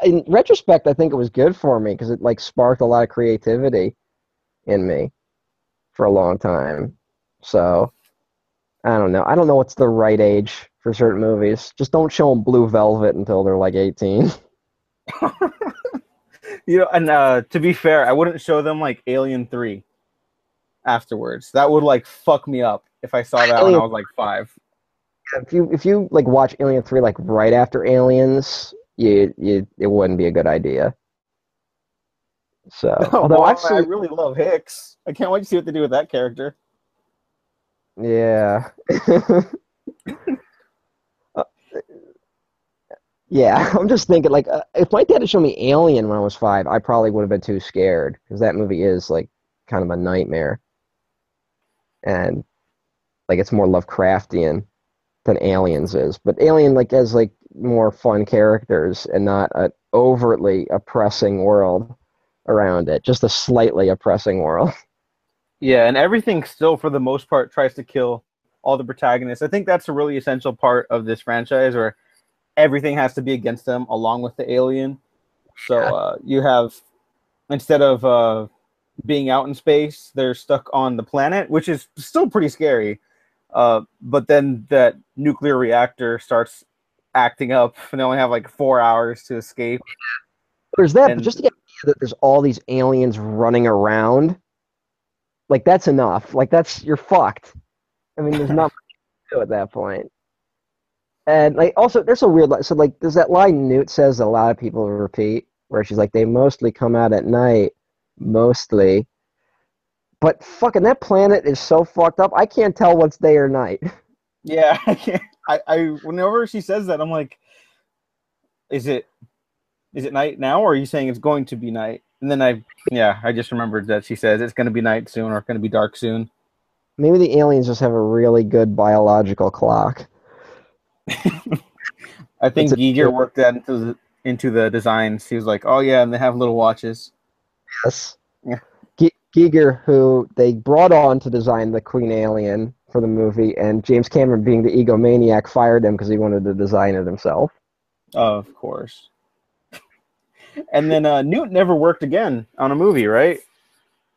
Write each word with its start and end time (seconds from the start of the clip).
in 0.04 0.24
retrospect, 0.28 0.86
I 0.86 0.94
think 0.94 1.12
it 1.12 1.16
was 1.16 1.30
good 1.30 1.56
for 1.56 1.80
me 1.80 1.92
because 1.92 2.10
it 2.10 2.22
like 2.22 2.40
sparked 2.40 2.80
a 2.80 2.84
lot 2.84 3.02
of 3.02 3.08
creativity 3.08 3.94
in 4.66 4.86
me 4.86 5.12
for 5.92 6.06
a 6.06 6.10
long 6.10 6.38
time. 6.38 6.96
So 7.42 7.92
I 8.84 8.98
don't 8.98 9.12
know. 9.12 9.24
I 9.26 9.34
don't 9.34 9.46
know 9.46 9.56
what's 9.56 9.74
the 9.74 9.88
right 9.88 10.20
age 10.20 10.70
for 10.78 10.92
certain 10.92 11.20
movies. 11.20 11.72
Just 11.76 11.92
don't 11.92 12.12
show 12.12 12.30
them 12.30 12.42
Blue 12.42 12.68
Velvet 12.68 13.16
until 13.16 13.42
they're 13.42 13.56
like 13.56 13.74
eighteen. 13.74 14.30
you 16.66 16.78
know, 16.78 16.88
and 16.92 17.08
uh, 17.10 17.42
to 17.50 17.60
be 17.60 17.72
fair, 17.72 18.06
I 18.06 18.12
wouldn't 18.12 18.40
show 18.40 18.62
them 18.62 18.80
like 18.80 19.02
Alien 19.06 19.46
Three 19.46 19.84
afterwards. 20.84 21.50
That 21.52 21.70
would 21.70 21.82
like 21.82 22.06
fuck 22.06 22.46
me 22.46 22.62
up 22.62 22.84
if 23.02 23.14
I 23.14 23.22
saw 23.22 23.38
that 23.38 23.64
when 23.64 23.74
I 23.74 23.78
was 23.78 23.90
like 23.90 24.06
five. 24.16 24.52
If 25.34 25.52
you 25.52 25.70
if 25.72 25.84
you 25.84 26.08
like 26.10 26.26
watch 26.26 26.56
Alien 26.60 26.82
three 26.82 27.00
like 27.00 27.16
right 27.18 27.52
after 27.52 27.84
Aliens, 27.84 28.74
you, 28.96 29.34
you 29.36 29.66
it 29.78 29.88
wouldn't 29.88 30.18
be 30.18 30.26
a 30.26 30.30
good 30.32 30.46
idea. 30.46 30.94
So, 32.70 32.96
Oh, 33.12 33.22
although 33.22 33.40
well, 33.40 33.44
I've 33.44 33.58
I 33.64 33.78
really 33.78 34.08
love 34.08 34.36
Hicks. 34.36 34.96
I 35.06 35.12
can't 35.12 35.30
wait 35.30 35.40
to 35.40 35.44
see 35.46 35.56
what 35.56 35.64
they 35.64 35.72
do 35.72 35.80
with 35.82 35.90
that 35.90 36.10
character. 36.10 36.56
yeah, 37.96 38.70
Uh, 41.34 41.44
yeah. 43.28 43.70
I'm 43.78 43.88
just 43.88 44.08
thinking, 44.08 44.30
like, 44.30 44.48
uh, 44.48 44.62
if 44.74 44.90
my 44.92 45.04
dad 45.04 45.22
had 45.22 45.30
shown 45.30 45.42
me 45.42 45.56
Alien 45.70 46.08
when 46.08 46.18
I 46.18 46.20
was 46.20 46.34
five, 46.36 46.66
I 46.66 46.78
probably 46.78 47.10
would 47.10 47.22
have 47.22 47.30
been 47.30 47.40
too 47.40 47.60
scared 47.60 48.18
because 48.24 48.40
that 48.40 48.54
movie 48.54 48.82
is 48.82 49.10
like 49.10 49.28
kind 49.66 49.82
of 49.82 49.90
a 49.90 49.96
nightmare, 49.96 50.60
and 52.04 52.44
like 53.28 53.38
it's 53.40 53.52
more 53.52 53.66
Lovecraftian 53.66 54.64
than 55.26 55.42
Aliens 55.42 55.94
is. 55.94 56.18
But 56.18 56.40
Alien 56.40 56.74
like 56.74 56.90
has 56.92 57.14
like 57.14 57.32
more 57.54 57.90
fun 57.92 58.24
characters 58.24 59.06
and 59.12 59.24
not 59.24 59.50
an 59.54 59.70
overtly 59.94 60.66
oppressing 60.70 61.44
world 61.44 61.94
around 62.48 62.88
it, 62.88 63.02
just 63.02 63.24
a 63.24 63.28
slightly 63.28 63.88
oppressing 63.88 64.40
world. 64.40 64.70
Yeah, 65.58 65.86
and 65.88 65.96
everything 65.96 66.44
still, 66.44 66.76
for 66.76 66.90
the 66.90 67.00
most 67.00 67.30
part, 67.30 67.50
tries 67.50 67.72
to 67.74 67.82
kill 67.82 68.24
all 68.60 68.76
the 68.76 68.84
protagonists. 68.84 69.40
I 69.40 69.48
think 69.48 69.66
that's 69.66 69.88
a 69.88 69.92
really 69.92 70.18
essential 70.18 70.54
part 70.54 70.86
of 70.90 71.06
this 71.06 71.22
franchise, 71.22 71.74
where 71.74 71.96
everything 72.58 72.94
has 72.98 73.14
to 73.14 73.22
be 73.22 73.32
against 73.32 73.64
them, 73.64 73.86
along 73.88 74.20
with 74.20 74.36
the 74.36 74.52
alien. 74.52 74.98
So 75.66 75.78
uh, 75.78 76.16
you 76.22 76.42
have 76.42 76.74
instead 77.48 77.80
of 77.80 78.04
uh, 78.04 78.48
being 79.04 79.30
out 79.30 79.48
in 79.48 79.54
space, 79.54 80.12
they're 80.14 80.34
stuck 80.34 80.68
on 80.72 80.96
the 80.96 81.02
planet, 81.02 81.48
which 81.48 81.68
is 81.68 81.88
still 81.96 82.28
pretty 82.28 82.48
scary. 82.48 83.00
Uh, 83.56 83.80
but 84.02 84.28
then 84.28 84.66
that 84.68 84.96
nuclear 85.16 85.56
reactor 85.56 86.18
starts 86.18 86.62
acting 87.14 87.52
up, 87.52 87.74
and 87.90 87.98
they 88.00 88.04
only 88.04 88.18
have 88.18 88.30
like 88.30 88.48
four 88.50 88.80
hours 88.80 89.22
to 89.24 89.36
escape. 89.36 89.80
There's 90.76 90.92
that, 90.92 91.10
And- 91.10 91.20
but 91.20 91.24
just 91.24 91.38
to 91.38 91.42
get 91.42 91.52
the 91.54 91.56
idea 91.88 91.94
that 91.94 92.00
there's 92.00 92.12
all 92.20 92.42
these 92.42 92.60
aliens 92.68 93.18
running 93.18 93.66
around, 93.66 94.36
like 95.48 95.64
that's 95.64 95.88
enough. 95.88 96.34
Like 96.34 96.50
that's 96.50 96.84
you're 96.84 96.98
fucked. 96.98 97.54
I 98.18 98.22
mean, 98.22 98.32
there's 98.32 98.50
not 98.50 98.64
much 98.64 98.72
to 99.30 99.36
do 99.36 99.40
at 99.40 99.48
that 99.48 99.72
point. 99.72 100.10
And 101.26 101.56
like 101.56 101.72
also, 101.78 102.02
there's 102.02 102.22
a 102.22 102.28
weird. 102.28 102.64
So 102.64 102.74
like, 102.74 102.98
there's 103.00 103.14
that 103.14 103.30
line 103.30 103.68
Newt 103.68 103.88
says 103.90 104.20
a 104.20 104.26
lot 104.26 104.50
of 104.50 104.58
people 104.58 104.88
repeat, 104.90 105.46
where 105.68 105.82
she's 105.82 105.96
like, 105.98 106.12
"They 106.12 106.24
mostly 106.26 106.70
come 106.70 106.94
out 106.94 107.12
at 107.14 107.24
night, 107.24 107.72
mostly." 108.18 109.06
But 110.20 110.42
fucking 110.42 110.82
that 110.84 111.00
planet 111.00 111.44
is 111.44 111.60
so 111.60 111.84
fucked 111.84 112.20
up. 112.20 112.32
I 112.34 112.46
can't 112.46 112.74
tell 112.74 112.96
what's 112.96 113.16
day 113.18 113.36
or 113.36 113.48
night. 113.48 113.82
Yeah, 114.48 114.78
I 114.86 114.94
can't. 114.94 115.22
I, 115.48 115.60
I 115.66 115.78
whenever 116.04 116.46
she 116.46 116.60
says 116.60 116.86
that, 116.86 117.00
I'm 117.00 117.10
like, 117.10 117.36
is 118.70 118.86
it 118.86 119.08
is 119.92 120.04
it 120.04 120.12
night 120.12 120.38
now, 120.38 120.62
or 120.62 120.70
are 120.70 120.76
you 120.76 120.86
saying 120.86 121.08
it's 121.08 121.18
going 121.18 121.46
to 121.46 121.56
be 121.56 121.72
night? 121.72 122.02
And 122.20 122.30
then 122.30 122.40
I, 122.40 122.62
yeah, 122.92 123.18
I 123.24 123.32
just 123.32 123.50
remembered 123.50 123.88
that 123.88 124.04
she 124.04 124.14
says 124.14 124.40
it's 124.40 124.52
going 124.52 124.66
to 124.66 124.70
be 124.70 124.80
night 124.80 125.08
soon, 125.08 125.32
or 125.32 125.38
it's 125.38 125.46
going 125.48 125.56
to 125.56 125.60
be 125.62 125.68
dark 125.68 125.96
soon. 125.96 126.30
Maybe 126.96 127.18
the 127.18 127.38
aliens 127.38 127.66
just 127.66 127.80
have 127.80 127.90
a 127.90 128.00
really 128.00 128.44
good 128.44 128.76
biological 128.76 129.50
clock. 129.50 130.06
I 132.40 132.48
think 132.48 132.70
a- 132.70 132.76
Giger 132.76 133.12
worked 133.12 133.36
that 133.36 133.56
into 133.56 133.78
the 133.78 133.96
into 134.24 134.50
the 134.52 134.70
designs. 134.70 135.26
He 135.26 135.34
was 135.34 135.44
like, 135.44 135.64
oh 135.66 135.80
yeah, 135.80 136.02
and 136.02 136.14
they 136.14 136.18
have 136.18 136.36
little 136.36 136.54
watches. 136.56 137.10
Yes. 137.84 138.16
Giger, 139.36 139.82
who 139.84 140.28
they 140.36 140.54
brought 140.54 140.92
on 140.92 141.20
to 141.20 141.28
design 141.28 141.72
the 141.72 141.80
Queen 141.80 142.10
Alien 142.10 142.72
for 142.90 143.02
the 143.02 143.06
movie, 143.06 143.54
and 143.58 143.84
James 143.84 144.08
Cameron, 144.08 144.42
being 144.42 144.62
the 144.62 144.70
egomaniac, 144.70 145.46
fired 145.46 145.84
him 145.84 145.92
because 145.94 146.08
he 146.08 146.16
wanted 146.16 146.44
to 146.44 146.54
design 146.54 146.94
it 146.94 147.04
himself. 147.04 147.52
of 148.14 148.52
course. 148.54 149.10
and 150.72 150.90
then 150.90 151.04
uh, 151.04 151.20
Newt 151.20 151.52
never 151.52 151.74
worked 151.74 152.02
again 152.02 152.46
on 152.56 152.72
a 152.72 152.74
movie, 152.74 153.06
right? 153.06 153.38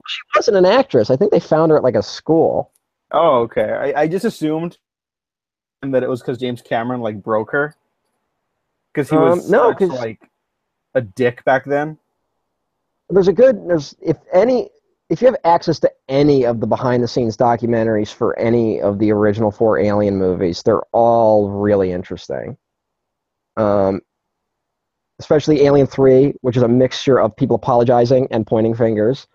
She 0.07 0.21
wasn't 0.33 0.57
an 0.57 0.65
actress. 0.65 1.09
I 1.09 1.17
think 1.17 1.31
they 1.31 1.39
found 1.41 1.71
her 1.71 1.77
at 1.77 1.83
like 1.83 1.95
a 1.95 2.01
school. 2.01 2.71
Oh, 3.11 3.41
okay. 3.41 3.93
I, 3.95 4.03
I 4.03 4.07
just 4.07 4.23
assumed 4.23 4.77
that 5.81 6.01
it 6.01 6.09
was 6.09 6.21
because 6.21 6.37
James 6.37 6.61
Cameron 6.61 7.01
like 7.01 7.21
broke 7.21 7.51
her 7.51 7.75
because 8.93 9.09
he 9.09 9.17
was 9.17 9.45
Um, 9.45 9.51
no, 9.51 9.75
such, 9.77 9.89
like 9.89 10.21
a 10.95 11.01
dick 11.01 11.43
back 11.43 11.65
then. 11.65 11.97
There's 13.09 13.27
a 13.27 13.33
good. 13.33 13.67
There's 13.67 13.95
if 14.01 14.17
any. 14.33 14.69
If 15.09 15.21
you 15.21 15.25
have 15.25 15.37
access 15.43 15.79
to 15.79 15.91
any 16.07 16.45
of 16.45 16.59
the 16.59 16.67
behind 16.67 17.03
the 17.03 17.07
scenes 17.07 17.35
documentaries 17.35 18.13
for 18.13 18.37
any 18.37 18.79
of 18.79 18.99
the 18.99 19.11
original 19.11 19.49
four 19.49 19.79
Alien 19.79 20.17
movies, 20.17 20.61
they're 20.61 20.83
all 20.91 21.49
really 21.49 21.91
interesting. 21.91 22.57
Um, 23.57 24.01
especially 25.19 25.65
Alien 25.65 25.87
3, 25.87 26.33
which 26.41 26.57
is 26.57 26.63
a 26.63 26.67
mixture 26.67 27.19
of 27.19 27.35
people 27.35 27.55
apologizing 27.55 28.27
and 28.31 28.47
pointing 28.47 28.75
fingers, 28.75 29.27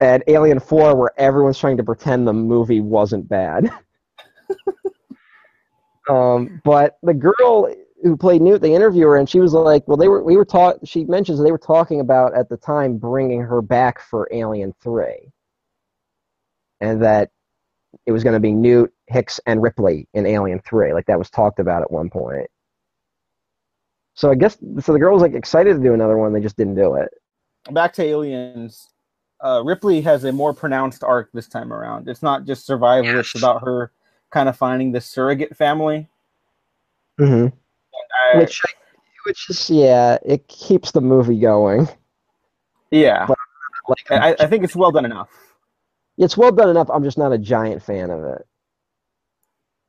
and 0.00 0.24
Alien 0.26 0.58
4, 0.58 0.96
where 0.96 1.12
everyone's 1.16 1.58
trying 1.58 1.76
to 1.76 1.84
pretend 1.84 2.26
the 2.26 2.32
movie 2.32 2.80
wasn't 2.80 3.28
bad. 3.28 3.70
um, 6.08 6.60
but 6.64 6.98
the 7.02 7.14
girl 7.14 7.72
who 8.02 8.16
played 8.16 8.42
Newt, 8.42 8.60
they 8.60 8.74
interview 8.74 9.06
her, 9.06 9.16
and 9.16 9.28
she 9.28 9.40
was 9.40 9.52
like, 9.52 9.86
"Well, 9.86 9.96
they 9.96 10.08
were 10.08 10.22
we 10.22 10.36
were 10.36 10.44
taught." 10.44 10.86
She 10.86 11.04
mentions 11.04 11.42
they 11.42 11.52
were 11.52 11.58
talking 11.58 12.00
about 12.00 12.34
at 12.34 12.48
the 12.48 12.56
time 12.56 12.98
bringing 12.98 13.40
her 13.40 13.62
back 13.62 14.00
for 14.00 14.28
Alien 14.32 14.74
3, 14.80 15.32
and 16.80 17.02
that 17.02 17.30
it 18.06 18.12
was 18.12 18.24
going 18.24 18.34
to 18.34 18.40
be 18.40 18.52
Newt, 18.52 18.92
Hicks, 19.06 19.40
and 19.46 19.62
Ripley 19.62 20.08
in 20.14 20.26
Alien 20.26 20.60
3. 20.60 20.92
Like 20.92 21.06
that 21.06 21.18
was 21.18 21.30
talked 21.30 21.60
about 21.60 21.82
at 21.82 21.90
one 21.90 22.10
point. 22.10 22.48
So 24.14 24.30
I 24.30 24.34
guess 24.34 24.58
so. 24.80 24.92
The 24.92 24.98
girl 24.98 25.14
was 25.14 25.22
like 25.22 25.34
excited 25.34 25.74
to 25.74 25.82
do 25.82 25.94
another 25.94 26.18
one. 26.18 26.32
They 26.32 26.40
just 26.40 26.56
didn't 26.56 26.74
do 26.74 26.94
it. 26.94 27.08
Back 27.70 27.92
to 27.94 28.02
Aliens. 28.02 28.88
Uh, 29.40 29.62
Ripley 29.64 30.00
has 30.02 30.24
a 30.24 30.32
more 30.32 30.54
pronounced 30.54 31.02
arc 31.02 31.30
this 31.32 31.48
time 31.48 31.72
around. 31.72 32.08
It's 32.08 32.22
not 32.22 32.44
just 32.44 32.66
survival; 32.66 33.18
it's 33.18 33.34
about 33.36 33.64
her 33.64 33.92
kind 34.30 34.48
of 34.48 34.56
finding 34.56 34.92
the 34.92 35.00
surrogate 35.00 35.56
family. 35.56 36.08
Mm-hmm. 37.20 37.56
Which, 38.34 38.60
which 39.26 39.50
is 39.50 39.70
yeah, 39.70 40.18
it 40.24 40.46
keeps 40.48 40.90
the 40.92 41.00
movie 41.00 41.38
going. 41.38 41.88
yeah, 42.90 43.26
Like 43.88 44.10
I, 44.10 44.36
I 44.40 44.46
think 44.46 44.64
it's 44.64 44.76
well 44.76 44.90
done 44.90 45.04
enough. 45.04 45.28
it's 46.18 46.36
well 46.36 46.52
done 46.52 46.68
enough. 46.70 46.90
I'm 46.90 47.04
just 47.04 47.18
not 47.18 47.32
a 47.32 47.38
giant 47.38 47.82
fan 47.82 48.10
of 48.10 48.24
it. 48.24 48.46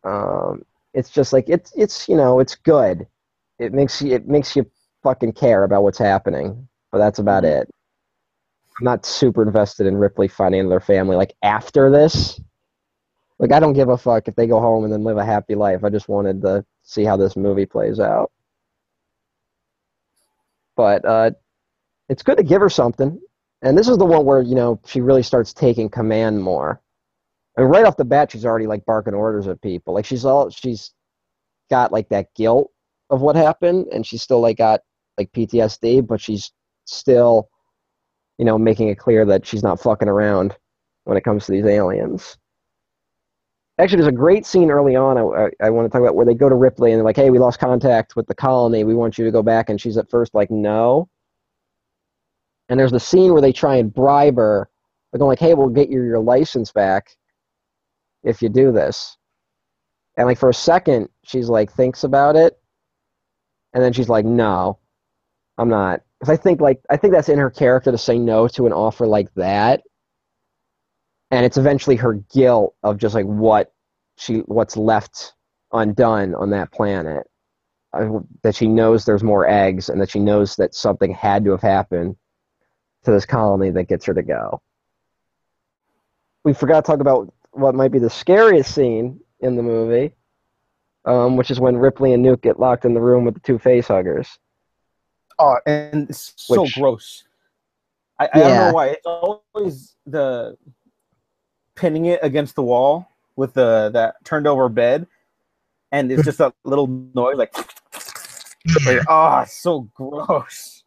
Um, 0.03 0.63
it's 0.93 1.09
just 1.09 1.34
like 1.34 1.45
it's 1.49 1.71
it's 1.75 2.07
you 2.09 2.15
know 2.15 2.39
it's 2.39 2.55
good. 2.55 3.07
It 3.59 3.73
makes 3.73 4.01
you 4.01 4.13
it 4.13 4.27
makes 4.27 4.55
you 4.55 4.65
fucking 5.03 5.34
care 5.34 5.63
about 5.63 5.84
what's 5.84 5.97
happening, 5.97 6.67
but 6.91 6.97
that's 6.97 7.19
about 7.19 7.45
it. 7.45 7.69
I'm 8.79 8.86
not 8.86 9.05
super 9.05 9.43
invested 9.43 9.86
in 9.86 9.97
Ripley 9.97 10.27
finding 10.27 10.67
their 10.69 10.79
family 10.79 11.15
like 11.15 11.34
after 11.43 11.91
this. 11.91 12.39
Like 13.39 13.51
I 13.51 13.59
don't 13.59 13.73
give 13.73 13.89
a 13.89 13.97
fuck 13.97 14.27
if 14.27 14.36
they 14.36 14.47
go 14.47 14.59
home 14.59 14.84
and 14.84 14.93
then 14.93 15.03
live 15.03 15.17
a 15.17 15.25
happy 15.25 15.55
life. 15.55 15.84
I 15.84 15.89
just 15.89 16.09
wanted 16.09 16.41
to 16.43 16.65
see 16.84 17.03
how 17.03 17.17
this 17.17 17.36
movie 17.36 17.65
plays 17.65 17.99
out. 17.99 18.31
But 20.75 21.05
uh, 21.05 21.31
it's 22.09 22.23
good 22.23 22.38
to 22.38 22.43
give 22.43 22.61
her 22.61 22.69
something. 22.69 23.19
And 23.61 23.77
this 23.77 23.88
is 23.88 23.97
the 23.97 24.05
one 24.05 24.25
where, 24.25 24.41
you 24.41 24.55
know, 24.55 24.79
she 24.86 25.01
really 25.01 25.23
starts 25.23 25.53
taking 25.53 25.89
command 25.89 26.41
more. 26.41 26.81
I 27.57 27.61
mean, 27.61 27.69
right 27.69 27.86
off 27.86 27.97
the 27.97 28.05
bat, 28.05 28.31
she's 28.31 28.45
already 28.45 28.67
like 28.67 28.86
barking 28.86 29.13
orders 29.13 29.47
at 29.47 29.61
people. 29.61 29.93
Like 29.93 30.05
she's 30.05 30.25
all 30.25 30.49
she's 30.49 30.91
got 31.69 31.91
like 31.91 32.09
that 32.09 32.34
guilt 32.36 32.71
of 33.09 33.21
what 33.21 33.36
happened, 33.36 33.88
and 33.91 34.05
she's 34.05 34.21
still 34.21 34.41
like 34.41 34.57
got 34.57 34.81
like 35.17 35.31
PTSD, 35.31 36.05
but 36.05 36.19
she's 36.19 36.51
still, 36.86 37.49
you 38.38 38.45
know, 38.45 38.57
making 38.57 38.89
it 38.89 38.97
clear 38.97 39.25
that 39.25 39.45
she's 39.45 39.63
not 39.63 39.79
fucking 39.79 40.09
around 40.09 40.55
when 41.05 41.17
it 41.17 41.23
comes 41.23 41.45
to 41.45 41.51
these 41.51 41.65
aliens. 41.65 42.38
Actually, 43.80 43.97
there's 43.97 44.07
a 44.07 44.11
great 44.11 44.45
scene 44.45 44.69
early 44.69 44.95
on 44.95 45.17
I, 45.17 45.21
I, 45.21 45.49
I 45.67 45.69
want 45.71 45.86
to 45.86 45.89
talk 45.89 46.01
about 46.01 46.15
where 46.15 46.26
they 46.26 46.36
go 46.36 46.47
to 46.47 46.55
Ripley 46.55 46.91
and 46.91 46.99
they're 46.99 47.05
like, 47.05 47.15
"Hey, 47.15 47.32
we 47.32 47.39
lost 47.39 47.59
contact 47.59 48.15
with 48.15 48.28
the 48.28 48.36
colony. 48.36 48.84
We 48.84 48.93
want 48.93 49.17
you 49.17 49.26
to 49.26 49.32
go 49.32 49.41
back." 49.41 49.69
And 49.69 49.82
she's 49.82 49.97
at 49.97 50.09
first 50.09 50.36
like, 50.36 50.51
"No." 50.51 51.09
And 52.69 52.80
there's 52.80 52.91
the 52.91 52.99
scene 52.99 53.34
where 53.34 53.41
they 53.41 53.51
try 53.51 53.78
and 53.78 53.93
bribe 53.93 54.38
her. 54.38 54.69
They're 55.11 55.19
going 55.19 55.30
like, 55.30 55.39
"Hey, 55.39 55.53
we'll 55.55 55.69
get 55.69 55.89
you 55.89 56.03
your 56.03 56.19
license 56.19 56.71
back 56.71 57.15
if 58.24 58.41
you 58.41 58.49
do 58.49 58.71
this." 58.71 59.17
And 60.17 60.28
like 60.28 60.38
for 60.38 60.49
a 60.49 60.53
second, 60.53 61.09
she's 61.24 61.49
like 61.49 61.71
thinks 61.71 62.03
about 62.03 62.36
it, 62.36 62.59
and 63.74 63.84
then 63.84 63.93
she's 63.93 64.09
like, 64.09 64.26
"No, 64.26 64.78
I'm 65.57 65.69
not." 65.69 66.01
Because 66.19 66.32
I 66.32 66.38
think 66.38 66.61
like 66.61 66.80
I 66.91 66.97
think 66.97 67.13
that's 67.13 67.30
in 67.30 67.39
her 67.39 67.49
character 67.49 67.91
to 67.91 67.97
say 67.97 68.19
no 68.19 68.47
to 68.49 68.67
an 68.67 68.74
offer 68.74 69.07
like 69.07 69.34
that, 69.34 69.82
and 71.34 71.47
it's 71.47 71.57
eventually 71.57 71.95
her 71.95 72.13
guilt 72.31 72.75
of 72.84 72.97
just 72.99 73.15
like 73.15 73.25
what 73.25 73.73
she 74.17 74.38
what's 74.45 74.77
left 74.77 75.34
undone 75.71 76.36
on 76.36 76.51
that 76.51 76.71
planet. 76.71 77.25
Uh, 77.91 78.19
that 78.43 78.55
she 78.55 78.67
knows 78.67 79.03
there's 79.05 79.23
more 79.23 79.47
eggs, 79.47 79.89
and 79.89 79.99
that 79.99 80.09
she 80.09 80.19
knows 80.19 80.55
that 80.55 80.73
something 80.75 81.11
had 81.11 81.43
to 81.43 81.51
have 81.51 81.61
happened 81.61 82.15
to 83.03 83.11
this 83.11 83.25
colony 83.25 83.71
that 83.71 83.88
gets 83.88 84.05
her 84.05 84.13
to 84.13 84.21
go. 84.21 84.61
We 86.43 86.53
forgot 86.53 86.86
to 86.86 86.91
talk 86.91 86.99
about 86.99 87.34
what 87.51 87.75
might 87.75 87.91
be 87.91 87.99
the 87.99 88.09
scariest 88.09 88.73
scene 88.73 89.19
in 89.39 89.55
the 89.55 89.63
movie, 89.63 90.15
um, 91.05 91.36
which 91.36 91.51
is 91.51 91.59
when 91.59 91.77
Ripley 91.77 92.13
and 92.13 92.23
Newt 92.23 92.41
get 92.41 92.59
locked 92.59 92.86
in 92.86 92.93
the 92.93 93.01
room 93.01 93.25
with 93.25 93.34
the 93.36 93.39
two 93.41 93.57
face 93.59 93.88
huggers. 93.88 94.39
Oh, 95.39 95.57
and 95.65 96.09
it's 96.09 96.34
so 96.36 96.61
Which- 96.61 96.75
gross. 96.75 97.23
I, 98.19 98.29
I 98.34 98.39
don't 98.39 98.55
know 98.55 98.73
why. 98.73 98.88
It's 98.89 99.05
always 99.05 99.95
the 100.05 100.55
pinning 101.76 102.05
it 102.05 102.19
against 102.24 102.55
the 102.55 102.63
wall 102.63 103.07
with 103.36 103.53
the 103.53 103.89
that 103.93 104.24
turned 104.24 104.47
over 104.47 104.69
bed, 104.69 105.07
and 105.91 106.11
it's 106.11 106.24
just 106.24 106.38
that 106.38 106.53
little 106.63 106.88
noise 106.88 107.38
like. 107.38 107.55
like, 108.86 108.97
oh, 108.99 109.03
ah, 109.09 109.41
it's 109.43 109.61
so 109.61 109.82
gross. 109.93 110.84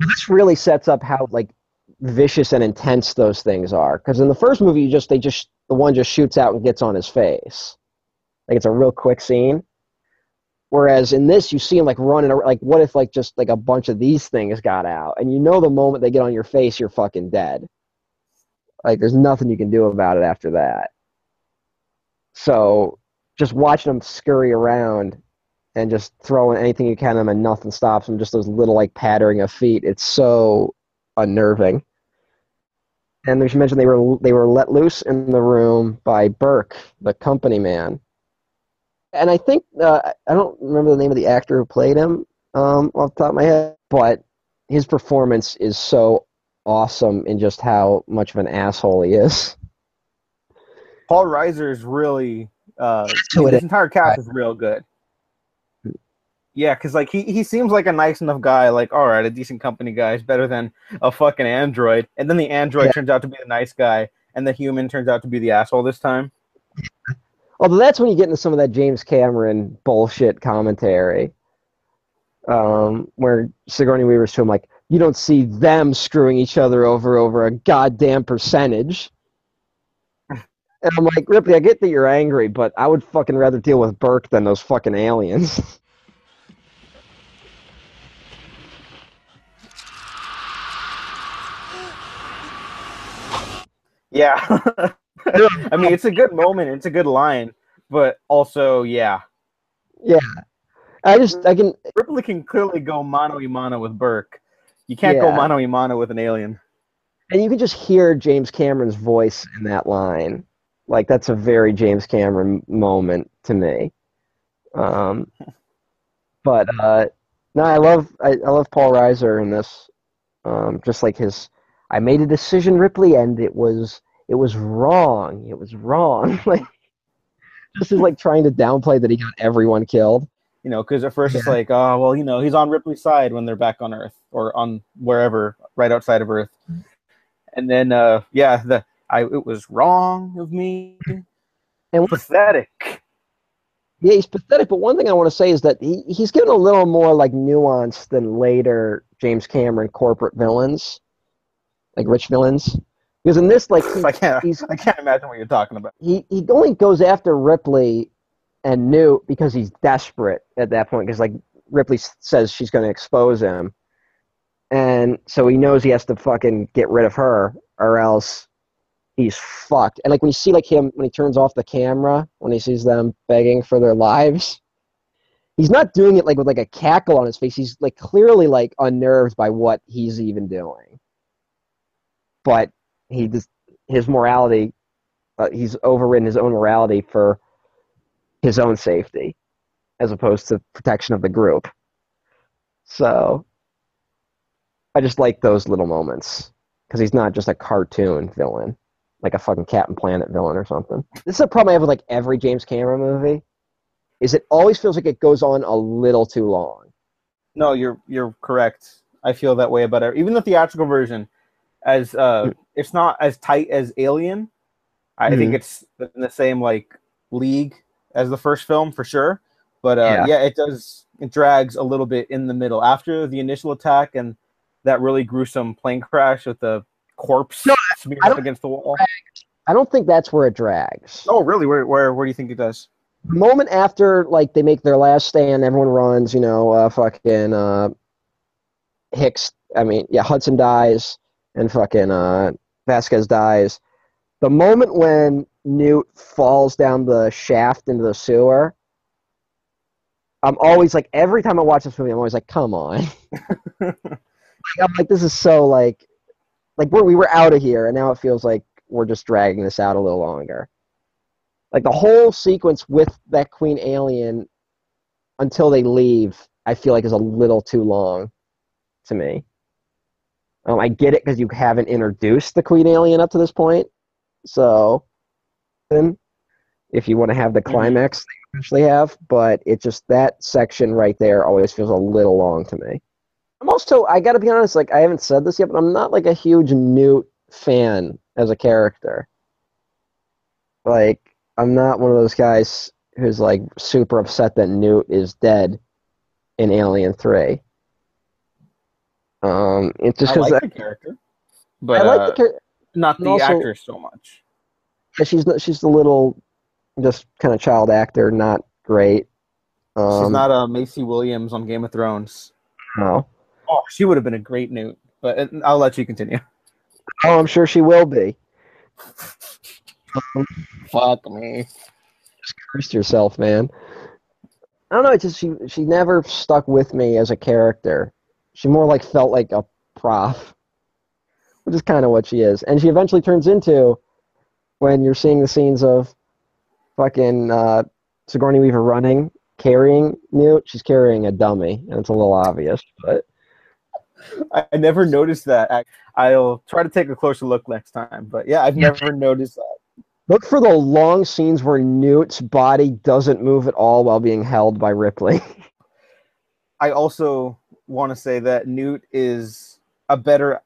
this 0.00 0.28
really 0.28 0.54
sets 0.54 0.88
up 0.88 1.02
how 1.02 1.26
like 1.30 1.50
vicious 2.00 2.52
and 2.52 2.64
intense 2.64 3.14
those 3.14 3.42
things 3.42 3.72
are. 3.72 3.98
Because 3.98 4.20
in 4.20 4.28
the 4.28 4.34
first 4.34 4.60
movie, 4.60 4.82
you 4.82 4.90
just 4.90 5.08
they 5.08 5.18
just 5.18 5.48
the 5.68 5.74
one 5.74 5.94
just 5.94 6.10
shoots 6.10 6.36
out 6.38 6.54
and 6.54 6.64
gets 6.64 6.82
on 6.82 6.94
his 6.94 7.06
face, 7.08 7.76
like 8.48 8.56
it's 8.56 8.66
a 8.66 8.70
real 8.70 8.92
quick 8.92 9.20
scene. 9.20 9.62
Whereas 10.70 11.12
in 11.12 11.26
this, 11.26 11.52
you 11.52 11.58
see 11.58 11.78
him 11.78 11.84
like 11.84 11.98
running. 11.98 12.30
ar- 12.30 12.46
Like, 12.46 12.60
what 12.60 12.80
if 12.80 12.94
like 12.94 13.12
just 13.12 13.36
like 13.36 13.48
a 13.48 13.56
bunch 13.56 13.88
of 13.88 13.98
these 13.98 14.28
things 14.28 14.60
got 14.60 14.86
out, 14.86 15.14
and 15.18 15.32
you 15.32 15.40
know 15.40 15.60
the 15.60 15.68
moment 15.68 16.02
they 16.02 16.10
get 16.12 16.22
on 16.22 16.32
your 16.32 16.44
face, 16.44 16.78
you're 16.78 16.88
fucking 16.88 17.30
dead. 17.30 17.66
Like, 18.84 19.00
there's 19.00 19.14
nothing 19.14 19.50
you 19.50 19.56
can 19.56 19.70
do 19.70 19.84
about 19.84 20.16
it 20.16 20.22
after 20.22 20.50
that. 20.52 20.90
So, 22.34 22.98
just 23.38 23.52
watching 23.52 23.90
them 23.90 24.00
scurry 24.00 24.52
around 24.52 25.20
and 25.74 25.90
just 25.90 26.12
throwing 26.22 26.58
anything 26.58 26.86
you 26.86 26.96
can 26.96 27.10
at 27.10 27.14
them 27.14 27.28
and 27.28 27.42
nothing 27.42 27.70
stops 27.70 28.06
them, 28.06 28.18
just 28.18 28.32
those 28.32 28.48
little 28.48 28.74
like 28.74 28.92
pattering 28.94 29.40
of 29.40 29.50
feet. 29.50 29.84
It's 29.84 30.02
so 30.02 30.74
unnerving. 31.16 31.82
And 33.26 33.42
as 33.42 33.52
you 33.52 33.58
mentioned, 33.58 33.80
they 33.80 33.86
were 33.86 34.16
they 34.20 34.32
were 34.32 34.48
let 34.48 34.72
loose 34.72 35.02
in 35.02 35.30
the 35.30 35.42
room 35.42 36.00
by 36.04 36.28
Burke, 36.28 36.76
the 37.00 37.12
company 37.12 37.58
man. 37.58 38.00
And 39.12 39.28
I 39.30 39.36
think 39.36 39.64
uh, 39.80 40.12
I 40.28 40.34
don't 40.34 40.56
remember 40.60 40.90
the 40.90 40.96
name 40.96 41.10
of 41.10 41.16
the 41.16 41.26
actor 41.26 41.58
who 41.58 41.66
played 41.66 41.96
him 41.96 42.26
um, 42.54 42.90
off 42.94 43.14
the 43.14 43.24
top 43.24 43.30
of 43.30 43.34
my 43.34 43.42
head, 43.42 43.76
but 43.90 44.24
his 44.68 44.86
performance 44.86 45.56
is 45.56 45.76
so 45.76 46.26
awesome 46.70 47.26
in 47.26 47.38
just 47.38 47.60
how 47.60 48.04
much 48.06 48.30
of 48.30 48.36
an 48.36 48.46
asshole 48.46 49.02
he 49.02 49.14
is. 49.14 49.56
Paul 51.08 51.24
Reiser 51.26 51.72
is 51.72 51.82
really. 51.82 52.48
Uh, 52.78 53.12
this 53.34 53.62
entire 53.62 53.88
cast 53.88 54.20
is 54.20 54.28
real 54.32 54.54
good. 54.54 54.84
Yeah, 56.54 56.74
because 56.74 56.94
like 56.94 57.10
he, 57.10 57.22
he 57.22 57.42
seems 57.42 57.72
like 57.72 57.86
a 57.86 57.92
nice 57.92 58.20
enough 58.20 58.40
guy. 58.40 58.68
Like, 58.68 58.92
all 58.92 59.06
right, 59.06 59.24
a 59.26 59.30
decent 59.30 59.60
company 59.60 59.92
guy 59.92 60.14
is 60.14 60.22
better 60.22 60.46
than 60.46 60.72
a 61.02 61.10
fucking 61.10 61.46
android. 61.46 62.08
And 62.16 62.30
then 62.30 62.36
the 62.36 62.48
android 62.48 62.86
Yeah. 62.86 62.92
turns 62.92 63.10
out 63.10 63.22
to 63.22 63.28
be 63.28 63.36
the 63.40 63.48
nice 63.48 63.72
guy, 63.72 64.08
and 64.34 64.46
the 64.46 64.52
human 64.52 64.88
turns 64.88 65.08
out 65.08 65.22
to 65.22 65.28
be 65.28 65.40
the 65.40 65.50
asshole 65.50 65.82
this 65.82 65.98
time. 65.98 66.30
Although 67.58 67.76
that's 67.76 67.98
when 68.00 68.08
you 68.10 68.16
get 68.16 68.24
into 68.24 68.36
some 68.36 68.52
of 68.52 68.58
that 68.58 68.72
James 68.72 69.04
Cameron 69.04 69.76
bullshit 69.84 70.40
commentary, 70.40 71.32
um, 72.48 73.10
where 73.16 73.50
Sigourney 73.68 74.04
Weaver's 74.04 74.32
to 74.32 74.42
him 74.42 74.48
like, 74.48 74.68
"You 74.90 75.00
don't 75.00 75.16
see 75.16 75.44
them 75.46 75.94
screwing 75.94 76.38
each 76.38 76.58
other 76.58 76.84
over 76.86 77.18
over 77.18 77.46
a 77.46 77.52
goddamn 77.52 78.24
percentage." 78.24 79.10
And 80.82 80.92
I'm 80.98 81.04
like, 81.06 81.26
Ripley, 81.28 81.54
I 81.56 81.60
get 81.60 81.80
that 81.82 81.88
you're 81.90 82.08
angry, 82.08 82.48
but 82.48 82.72
I 82.78 82.86
would 82.86 83.04
fucking 83.04 83.36
rather 83.36 83.60
deal 83.60 83.80
with 83.80 83.98
Burke 83.98 84.30
than 84.30 84.44
those 84.44 84.62
fucking 84.62 84.94
aliens. 84.96 85.60
Yeah. 94.10 94.36
I 95.26 95.76
mean, 95.76 95.92
it's 95.92 96.06
a 96.06 96.10
good 96.10 96.32
moment. 96.32 96.70
It's 96.70 96.86
a 96.86 96.90
good 96.90 97.06
line, 97.06 97.54
but 97.90 98.18
also, 98.28 98.82
yeah, 98.82 99.20
Yeah. 100.02 100.18
I 101.04 101.18
just, 101.18 101.46
I 101.46 101.54
can, 101.54 101.74
Ripley 101.96 102.22
can 102.22 102.42
clearly 102.42 102.80
go 102.80 103.02
mano 103.02 103.38
a 103.40 103.48
mano 103.48 103.78
with 103.80 103.98
Burke. 103.98 104.39
You 104.90 104.96
can't 104.96 105.20
go 105.20 105.28
Yeah. 105.28 105.36
mano 105.36 105.56
a 105.56 105.66
mano 105.68 105.96
with 105.96 106.10
an 106.10 106.18
alien. 106.18 106.58
and 107.30 107.40
you 107.40 107.48
can 107.48 107.58
just 107.60 107.74
hear 107.74 108.12
James 108.12 108.50
Cameron's 108.50 108.96
voice 108.96 109.46
in 109.56 109.62
that 109.62 109.86
line. 109.86 110.42
Like 110.88 111.06
that's 111.06 111.28
a 111.28 111.34
very 111.36 111.72
James 111.72 112.08
Cameron 112.08 112.64
moment 112.66 113.30
to 113.44 113.54
me. 113.54 113.92
Um, 114.74 115.30
but 116.44 116.68
uh, 116.80 117.06
no, 117.54 117.62
I 117.62 117.76
love 117.76 118.08
I, 118.20 118.30
I 118.30 118.50
love 118.50 118.68
Paul 118.72 118.90
Reiser 118.92 119.40
in 119.40 119.48
this. 119.48 119.88
Um, 120.44 120.80
just 120.84 121.04
like 121.04 121.16
his, 121.16 121.50
I 121.92 122.00
made 122.00 122.20
a 122.20 122.26
decision, 122.26 122.76
Ripley, 122.76 123.14
and 123.14 123.38
it 123.38 123.54
was 123.54 124.02
it 124.28 124.34
was 124.34 124.56
wrong. 124.56 125.46
It 125.48 125.56
was 125.56 125.72
wrong. 125.76 126.40
like 126.46 126.64
just 127.78 127.92
is 127.92 128.00
like 128.00 128.18
trying 128.18 128.42
to 128.42 128.50
downplay 128.50 129.00
that 129.00 129.10
he 129.12 129.18
got 129.18 129.34
everyone 129.38 129.86
killed. 129.86 130.26
You 130.62 130.70
know, 130.70 130.82
because 130.82 131.04
at 131.04 131.14
first 131.14 131.34
it's 131.34 131.46
like, 131.46 131.70
oh, 131.70 131.98
well, 131.98 132.14
you 132.14 132.24
know, 132.24 132.40
he's 132.40 132.54
on 132.54 132.68
Ripley's 132.68 133.02
side 133.02 133.32
when 133.32 133.46
they're 133.46 133.56
back 133.56 133.76
on 133.80 133.94
Earth 133.94 134.14
or 134.30 134.54
on 134.54 134.82
wherever, 134.98 135.56
right 135.76 135.90
outside 135.90 136.20
of 136.20 136.30
Earth. 136.30 136.50
And 137.54 137.68
then, 137.68 137.92
uh, 137.92 138.22
yeah, 138.32 138.62
the 138.64 138.84
I 139.08 139.22
it 139.24 139.46
was 139.46 139.68
wrong 139.70 140.36
of 140.38 140.52
me. 140.52 140.98
And 141.92 142.08
Pathetic. 142.08 143.02
Yeah, 144.00 144.14
he's 144.14 144.26
pathetic. 144.26 144.68
But 144.68 144.76
one 144.76 144.96
thing 144.96 145.08
I 145.08 145.12
want 145.12 145.26
to 145.26 145.36
say 145.36 145.50
is 145.50 145.60
that 145.60 145.76
he, 145.80 146.02
he's 146.08 146.30
given 146.30 146.48
a 146.48 146.54
little 146.54 146.86
more 146.86 147.12
like 147.12 147.34
nuance 147.34 148.06
than 148.06 148.38
later 148.38 149.04
James 149.20 149.46
Cameron 149.46 149.88
corporate 149.88 150.34
villains, 150.36 151.00
like 151.96 152.06
rich 152.08 152.28
villains. 152.28 152.78
Because 153.22 153.36
in 153.36 153.48
this, 153.48 153.70
like 153.70 153.84
he, 153.94 154.02
I 154.04 154.12
can't. 154.12 154.42
he's 154.42 154.62
I 154.64 154.76
can't 154.76 154.98
imagine 154.98 155.28
what 155.28 155.36
you're 155.36 155.46
talking 155.46 155.76
about. 155.76 155.92
he 156.00 156.24
he 156.30 156.46
only 156.48 156.74
goes 156.74 157.02
after 157.02 157.36
Ripley 157.36 158.10
and 158.64 158.90
Newt 158.90 159.22
because 159.26 159.52
he's 159.52 159.70
desperate 159.82 160.42
at 160.58 160.70
that 160.70 160.90
point. 160.90 161.06
Because 161.06 161.20
like 161.20 161.32
Ripley 161.70 161.98
says 162.20 162.52
she's 162.52 162.70
going 162.70 162.84
to 162.84 162.90
expose 162.90 163.40
him, 163.40 163.74
and 164.70 165.18
so 165.26 165.48
he 165.48 165.56
knows 165.56 165.82
he 165.82 165.90
has 165.90 166.04
to 166.06 166.16
fucking 166.16 166.68
get 166.74 166.88
rid 166.88 167.06
of 167.06 167.14
her, 167.14 167.54
or 167.78 167.98
else 167.98 168.48
he's 169.16 169.36
fucked. 169.36 170.00
And 170.04 170.10
like 170.10 170.22
when 170.22 170.28
you 170.28 170.34
see 170.34 170.52
like 170.52 170.66
him 170.66 170.90
when 170.94 171.04
he 171.04 171.10
turns 171.10 171.36
off 171.36 171.54
the 171.54 171.64
camera 171.64 172.28
when 172.38 172.52
he 172.52 172.58
sees 172.58 172.84
them 172.84 173.14
begging 173.28 173.62
for 173.62 173.80
their 173.80 173.94
lives, 173.94 174.60
he's 175.56 175.70
not 175.70 175.92
doing 175.92 176.16
it 176.16 176.24
like 176.24 176.38
with 176.38 176.46
like 176.46 176.58
a 176.58 176.66
cackle 176.66 177.18
on 177.18 177.26
his 177.26 177.36
face. 177.36 177.54
He's 177.54 177.76
like 177.80 177.96
clearly 177.96 178.46
like 178.46 178.74
unnerved 178.78 179.36
by 179.36 179.50
what 179.50 179.80
he's 179.86 180.20
even 180.20 180.48
doing. 180.48 180.98
But 182.44 182.70
he 183.08 183.28
just 183.28 183.48
his 183.88 184.08
morality 184.08 184.72
uh, 185.38 185.48
he's 185.52 185.76
overridden 185.82 186.26
his 186.26 186.36
own 186.36 186.52
morality 186.52 187.00
for 187.00 187.40
his 188.42 188.58
own 188.58 188.76
safety 188.76 189.36
as 189.98 190.10
opposed 190.12 190.48
to 190.48 190.60
protection 190.74 191.14
of 191.14 191.22
the 191.22 191.28
group. 191.28 191.68
So 192.84 193.44
I 194.94 195.00
just 195.00 195.18
like 195.18 195.40
those 195.40 195.68
little 195.68 195.86
moments 195.86 196.52
because 196.88 197.00
he's 197.00 197.14
not 197.14 197.32
just 197.32 197.48
a 197.48 197.54
cartoon 197.54 198.30
villain, 198.36 198.76
like 199.22 199.34
a 199.34 199.38
fucking 199.38 199.66
Captain 199.66 199.94
Planet 199.94 200.30
villain 200.30 200.56
or 200.56 200.64
something. 200.64 201.04
This 201.24 201.36
is 201.36 201.40
a 201.40 201.46
problem 201.46 201.70
I 201.70 201.72
have 201.74 201.82
with 201.82 201.88
like 201.88 202.02
every 202.08 202.38
James 202.38 202.64
Cameron 202.64 203.00
movie. 203.00 203.42
Is 204.20 204.34
it 204.34 204.46
always 204.50 204.78
feels 204.78 204.96
like 204.96 205.06
it 205.06 205.20
goes 205.20 205.42
on 205.42 205.62
a 205.64 205.74
little 205.74 206.26
too 206.26 206.46
long. 206.46 206.86
No, 207.54 207.72
you're 207.72 208.00
you're 208.06 208.34
correct. 208.40 209.02
I 209.22 209.32
feel 209.32 209.54
that 209.56 209.70
way 209.70 209.82
about 209.84 210.02
it. 210.02 210.16
Even 210.16 210.34
the 210.34 210.42
theatrical 210.42 210.86
version, 210.86 211.28
as 211.84 212.14
uh, 212.14 212.50
it's 212.74 212.92
not 212.94 213.16
as 213.20 213.36
tight 213.38 213.68
as 213.68 213.92
Alien. 213.96 214.50
I 215.18 215.30
think 215.36 215.52
Mhm. 215.52 215.54
it's 215.54 215.84
in 215.98 216.20
the 216.20 216.30
same 216.30 216.60
like 216.60 216.98
league 217.30 217.74
as 218.14 218.30
the 218.30 218.36
first 218.38 218.64
film 218.64 218.92
for 218.92 219.04
sure. 219.04 219.40
But 219.82 219.98
uh, 219.98 220.02
Yeah. 220.02 220.26
yeah. 220.26 220.42
it 220.42 220.54
does. 220.56 221.06
It 221.20 221.32
drags 221.32 221.76
a 221.76 221.82
little 221.82 222.06
bit 222.06 222.30
in 222.30 222.46
the 222.46 222.54
middle 222.54 222.82
after 222.82 223.26
the 223.26 223.40
initial 223.40 223.72
attack 223.72 224.14
and 224.14 224.36
that 224.84 225.00
really 225.00 225.22
gruesome 225.24 225.74
plane 225.74 226.00
crash 226.00 226.46
with 226.46 226.58
the 226.60 226.82
corpse 227.16 227.66
No, 227.66 227.74
smeared 227.98 228.24
up 228.24 228.38
against 228.38 228.62
the 228.62 228.68
wall. 228.68 228.96
I 229.66 229.72
don't 229.74 229.90
think 229.92 230.06
that's 230.06 230.32
where 230.32 230.46
it 230.46 230.54
drags. 230.54 231.26
Oh, 231.28 231.44
really? 231.44 231.66
Where 231.66 231.86
where 231.86 232.14
where 232.14 232.24
do 232.26 232.30
you 232.30 232.34
think 232.34 232.50
it 232.50 232.56
does? 232.56 232.88
the 233.26 233.34
moment 233.34 233.68
after 233.68 234.24
like 234.30 234.54
they 234.54 234.62
make 234.62 234.80
their 234.80 234.96
last 234.96 235.26
stand, 235.28 235.62
everyone 235.62 235.88
runs. 235.88 236.32
You 236.32 236.40
know, 236.40 236.70
uh, 236.70 236.88
fucking 236.88 237.52
uh, 237.52 237.90
Hicks. 239.12 239.52
I 239.76 239.84
mean, 239.84 240.06
yeah, 240.08 240.22
Hudson 240.22 240.56
dies, 240.56 241.18
and 241.54 241.70
fucking 241.70 242.10
uh, 242.10 242.52
Vasquez 242.86 243.26
dies. 243.26 243.78
The 244.40 244.48
moment 244.50 244.94
when 244.94 245.46
Newt 245.64 246.06
falls 246.14 246.76
down 246.76 247.04
the 247.04 247.30
shaft 247.30 247.88
into 247.88 248.02
the 248.02 248.14
sewer, 248.14 248.74
I'm 250.42 250.56
always 250.58 250.94
like, 250.94 251.08
every 251.12 251.42
time 251.42 251.58
I 251.58 251.62
watch 251.62 251.84
this 251.84 251.98
movie, 251.98 252.12
I'm 252.12 252.16
always 252.16 252.34
like, 252.34 252.46
come 252.46 252.72
on. 252.72 253.06
I'm 253.82 254.94
like, 254.98 255.08
this 255.08 255.22
is 255.22 255.34
so 255.34 255.66
like, 255.66 256.06
like 256.78 256.88
we're, 256.90 257.02
we 257.02 257.14
were 257.14 257.28
out 257.28 257.52
of 257.52 257.60
here, 257.60 257.86
and 257.86 257.94
now 257.94 258.10
it 258.10 258.18
feels 258.18 258.42
like 258.42 258.62
we're 258.88 259.04
just 259.04 259.26
dragging 259.26 259.62
this 259.62 259.78
out 259.78 259.96
a 259.96 260.00
little 260.00 260.18
longer. 260.18 260.68
Like 261.72 261.82
the 261.82 261.90
whole 261.90 262.32
sequence 262.32 262.88
with 262.88 263.16
that 263.28 263.50
queen 263.50 263.78
alien 263.78 264.48
until 265.40 265.70
they 265.70 265.82
leave 265.82 266.38
i 266.66 266.74
feel 266.74 266.92
like 266.92 267.04
is 267.04 267.12
a 267.12 267.16
little 267.16 267.60
too 267.60 267.82
long 267.82 268.30
to 269.06 269.14
me. 269.14 269.44
Um, 270.66 270.78
i 270.78 270.88
get 270.88 271.14
it 271.14 271.24
because 271.24 271.40
you 271.40 271.48
haven't 271.50 271.88
introduced 271.88 272.54
the 272.54 272.62
queen 272.62 272.86
alien 272.86 273.20
up 273.20 273.30
to 273.30 273.38
this 273.38 273.50
point 273.50 273.86
so 274.46 275.04
then 275.90 276.18
if 276.90 277.08
you 277.08 277.16
want 277.16 277.30
to 277.30 277.34
have 277.34 277.54
the 277.54 277.62
climax 277.62 278.18
that 278.18 278.26
you 278.32 278.48
eventually 278.54 278.82
have 278.82 279.16
but 279.28 279.62
it 279.66 279.80
just 279.80 280.04
that 280.08 280.42
section 280.42 280.92
right 280.92 281.18
there 281.18 281.44
always 281.44 281.72
feels 281.72 281.90
a 281.90 281.94
little 281.94 282.36
long 282.36 282.64
to 282.64 282.76
me 282.76 283.00
I'm 283.60 283.68
also 283.68 284.06
I 284.06 284.20
gotta 284.20 284.38
be 284.38 284.48
honest, 284.48 284.74
like 284.74 284.92
I 284.92 285.00
haven't 285.00 285.20
said 285.20 285.44
this 285.44 285.58
yet, 285.58 285.68
but 285.68 285.76
I'm 285.76 285.92
not 285.92 286.12
like 286.12 286.26
a 286.26 286.32
huge 286.32 286.72
Newt 286.72 287.28
fan 287.50 288.18
as 288.36 288.50
a 288.50 288.56
character. 288.56 289.28
Like 290.84 291.20
I'm 291.58 291.74
not 291.74 292.00
one 292.00 292.10
of 292.10 292.16
those 292.16 292.34
guys 292.34 292.90
who's 293.16 293.38
like 293.38 293.60
super 293.78 294.18
upset 294.18 294.54
that 294.56 294.68
Newt 294.68 295.06
is 295.10 295.34
dead 295.34 295.78
in 296.56 296.72
Alien 296.72 297.12
Three. 297.12 297.60
Um, 299.42 299.92
it's 299.98 300.18
just 300.18 300.32
I 300.32 300.36
because 300.36 300.50
like 300.50 300.62
the 300.62 300.68
character, 300.70 301.16
but 301.82 302.00
I 302.00 302.04
like 302.04 302.20
uh, 302.20 302.26
the 302.28 302.32
character. 302.32 302.60
not 302.94 303.18
the 303.18 303.28
also- 303.28 303.44
actor 303.44 303.74
so 303.74 303.98
much. 303.98 304.42
She's 305.12 305.44
she's 305.58 305.80
the 305.80 305.88
little, 305.88 306.40
just 307.00 307.26
kind 307.38 307.54
of 307.54 307.60
child 307.60 307.90
actor, 307.90 308.30
not 308.30 308.64
great. 308.84 309.26
Um, 309.96 310.24
She's 310.24 310.30
not 310.30 310.50
a 310.50 310.68
Maisie 310.68 311.02
Williams 311.02 311.52
on 311.52 311.66
Game 311.66 311.84
of 311.84 311.92
Thrones. 311.92 312.52
no. 312.96 313.26
Oh, 313.68 313.82
she 313.88 314.04
would 314.04 314.16
have 314.16 314.24
been 314.24 314.34
a 314.34 314.38
great 314.38 314.72
Newt. 314.72 314.98
But 315.20 315.38
uh, 315.38 315.46
I'll 315.64 315.78
let 315.78 315.96
you 315.98 316.04
continue. 316.06 316.40
Oh, 317.24 317.38
I'm 317.38 317.46
sure 317.46 317.66
she 317.66 317.80
will 317.80 318.06
be. 318.06 318.36
Fuck 320.90 321.30
me. 321.30 321.66
cursed 322.72 322.94
yourself, 322.94 323.38
man. 323.38 323.70
I 324.90 324.94
don't 324.94 325.04
know. 325.04 325.10
It's 325.10 325.22
just 325.22 325.38
she 325.38 325.52
she 325.68 325.82
never 325.82 326.22
stuck 326.24 326.66
with 326.66 326.94
me 326.94 327.16
as 327.16 327.30
a 327.30 327.36
character. 327.36 328.12
She 328.54 328.68
more 328.68 328.86
like 328.86 329.04
felt 329.04 329.30
like 329.30 329.52
a 329.52 329.64
prof, 329.96 330.54
which 331.64 331.74
is 331.74 331.82
kind 331.82 332.04
of 332.04 332.10
what 332.10 332.26
she 332.26 332.40
is. 332.40 332.62
And 332.64 332.80
she 332.80 332.88
eventually 332.88 333.20
turns 333.20 333.46
into 333.46 333.98
when 334.80 335.04
you're 335.04 335.14
seeing 335.14 335.40
the 335.40 335.48
scenes 335.48 335.84
of 335.84 336.12
fucking 336.96 337.50
uh, 337.50 337.84
Sigourney 338.26 338.58
Weaver 338.58 338.82
running, 338.82 339.30
carrying 339.58 340.16
Newt. 340.32 340.64
She's 340.66 340.82
carrying 340.82 341.26
a 341.26 341.32
dummy, 341.32 341.84
and 341.88 342.00
it's 342.00 342.08
a 342.08 342.12
little 342.12 342.32
obvious, 342.32 342.82
but 343.04 343.24
I, 344.52 344.66
I 344.72 344.76
never 344.78 345.06
noticed 345.06 345.44
that. 345.44 345.70
I, 345.70 345.84
I'll 346.16 346.64
try 346.68 346.82
to 346.82 346.88
take 346.88 347.08
a 347.08 347.16
closer 347.16 347.46
look 347.46 347.68
next 347.68 347.92
time. 347.92 348.26
But 348.26 348.48
yeah, 348.48 348.62
I've 348.62 348.76
never 348.76 349.12
noticed 349.12 349.56
that. 349.56 350.04
look 350.28 350.44
for 350.44 350.60
the 350.60 350.70
long 350.70 351.24
scenes 351.24 351.62
where 351.62 351.78
Newt's 351.78 352.40
body 352.40 352.90
doesn't 352.90 353.42
move 353.42 353.68
at 353.68 353.74
all 353.74 354.04
while 354.04 354.20
being 354.20 354.42
held 354.42 354.78
by 354.78 354.90
Ripley. 354.90 355.40
I 356.80 356.90
also 356.92 357.58
want 357.86 358.10
to 358.10 358.16
say 358.16 358.38
that 358.40 358.66
Newt 358.66 359.04
is 359.12 359.78
a 360.08 360.16
better 360.16 360.62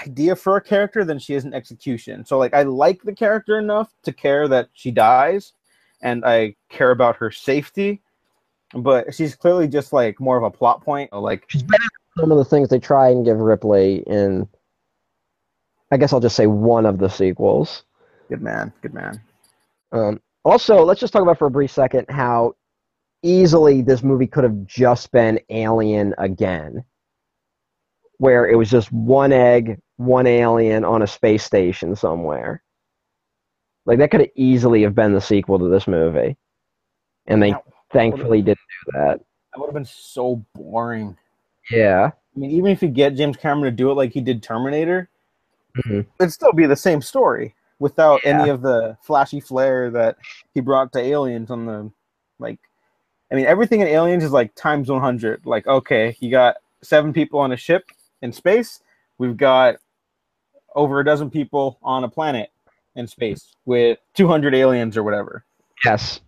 idea 0.00 0.34
for 0.34 0.56
a 0.56 0.60
character 0.60 1.04
than 1.04 1.18
she 1.18 1.34
is 1.34 1.44
an 1.44 1.54
execution. 1.54 2.24
So 2.24 2.38
like 2.38 2.54
I 2.54 2.62
like 2.62 3.02
the 3.02 3.14
character 3.14 3.58
enough 3.58 3.92
to 4.04 4.12
care 4.12 4.48
that 4.48 4.68
she 4.72 4.90
dies 4.90 5.52
and 6.02 6.24
I 6.24 6.56
care 6.68 6.90
about 6.90 7.16
her 7.16 7.30
safety. 7.30 8.02
But 8.74 9.14
she's 9.14 9.34
clearly 9.34 9.68
just 9.68 9.92
like 9.92 10.18
more 10.18 10.36
of 10.36 10.44
a 10.44 10.50
plot 10.50 10.82
point. 10.82 11.12
Like 11.12 11.44
some 12.18 12.32
of 12.32 12.38
the 12.38 12.44
things 12.44 12.68
they 12.68 12.78
try 12.78 13.10
and 13.10 13.24
give 13.24 13.38
Ripley 13.38 14.02
in, 14.06 14.48
I 15.90 15.98
guess 15.98 16.12
I'll 16.12 16.20
just 16.20 16.36
say 16.36 16.46
one 16.46 16.86
of 16.86 16.98
the 16.98 17.08
sequels. 17.08 17.84
good 18.28 18.40
man, 18.40 18.72
good 18.80 18.94
man. 18.94 19.20
Um, 19.92 20.20
also, 20.44 20.82
let's 20.82 21.00
just 21.00 21.12
talk 21.12 21.22
about 21.22 21.38
for 21.38 21.46
a 21.46 21.50
brief 21.50 21.70
second 21.70 22.06
how 22.08 22.54
easily 23.22 23.82
this 23.82 24.02
movie 24.02 24.26
could 24.26 24.44
have 24.44 24.66
just 24.66 25.12
been 25.12 25.38
Alien 25.50 26.14
again, 26.18 26.82
where 28.22 28.46
it 28.46 28.54
was 28.54 28.70
just 28.70 28.92
one 28.92 29.32
egg, 29.32 29.80
one 29.96 30.28
alien 30.28 30.84
on 30.84 31.02
a 31.02 31.06
space 31.08 31.42
station 31.42 31.96
somewhere. 31.96 32.62
Like 33.84 33.98
that 33.98 34.12
could 34.12 34.20
have 34.20 34.30
easily 34.36 34.82
have 34.82 34.94
been 34.94 35.12
the 35.12 35.20
sequel 35.20 35.58
to 35.58 35.68
this 35.68 35.88
movie, 35.88 36.36
and 37.26 37.42
they 37.42 37.48
Yeah. 37.48 37.58
thankfully 37.90 38.40
didn't 38.40 38.60
do 38.86 38.92
that. 38.92 39.18
That 39.18 39.58
would 39.58 39.66
have 39.66 39.74
been 39.74 39.84
so 39.84 40.36
boring. 40.54 41.16
Yeah. 41.68 42.12
I 42.14 42.38
mean, 42.38 42.52
even 42.52 42.70
if 42.70 42.80
you 42.80 42.90
get 42.90 43.16
James 43.16 43.36
Cameron 43.36 43.72
to 43.72 43.76
do 43.76 43.90
it 43.90 43.94
like 43.94 44.12
he 44.12 44.20
did 44.20 44.40
Terminator, 44.40 45.08
Mhm. 45.78 46.06
it'd 46.20 46.32
still 46.32 46.52
be 46.52 46.66
the 46.66 46.76
same 46.76 47.02
story 47.02 47.56
without 47.80 48.24
Yeah. 48.24 48.38
any 48.40 48.50
of 48.50 48.62
the 48.62 48.96
flashy 49.02 49.40
flair 49.40 49.90
that 49.90 50.16
he 50.54 50.60
brought 50.60 50.92
to 50.92 51.00
Aliens 51.00 51.50
on 51.50 51.66
the 51.66 51.90
like. 52.38 52.60
I 53.32 53.34
mean, 53.34 53.46
everything 53.46 53.80
in 53.80 53.88
Aliens 53.88 54.22
is 54.22 54.30
like 54.30 54.54
times 54.54 54.88
100. 54.88 55.44
Like, 55.44 55.66
okay, 55.66 56.16
you 56.20 56.30
got 56.30 56.58
seven 56.82 57.12
people 57.12 57.40
on 57.40 57.50
a 57.50 57.56
ship 57.56 57.86
in 58.22 58.32
space. 58.32 58.80
We've 59.18 59.36
got 59.36 59.76
over 60.74 61.00
a 61.00 61.04
dozen 61.04 61.30
people 61.30 61.78
on 61.82 62.04
a 62.04 62.08
planet 62.08 62.50
in 62.96 63.06
space 63.06 63.54
with 63.64 63.98
200 64.14 64.54
aliens 64.54 64.96
or 64.96 65.02
whatever. 65.02 65.44
Yes. 65.84 66.20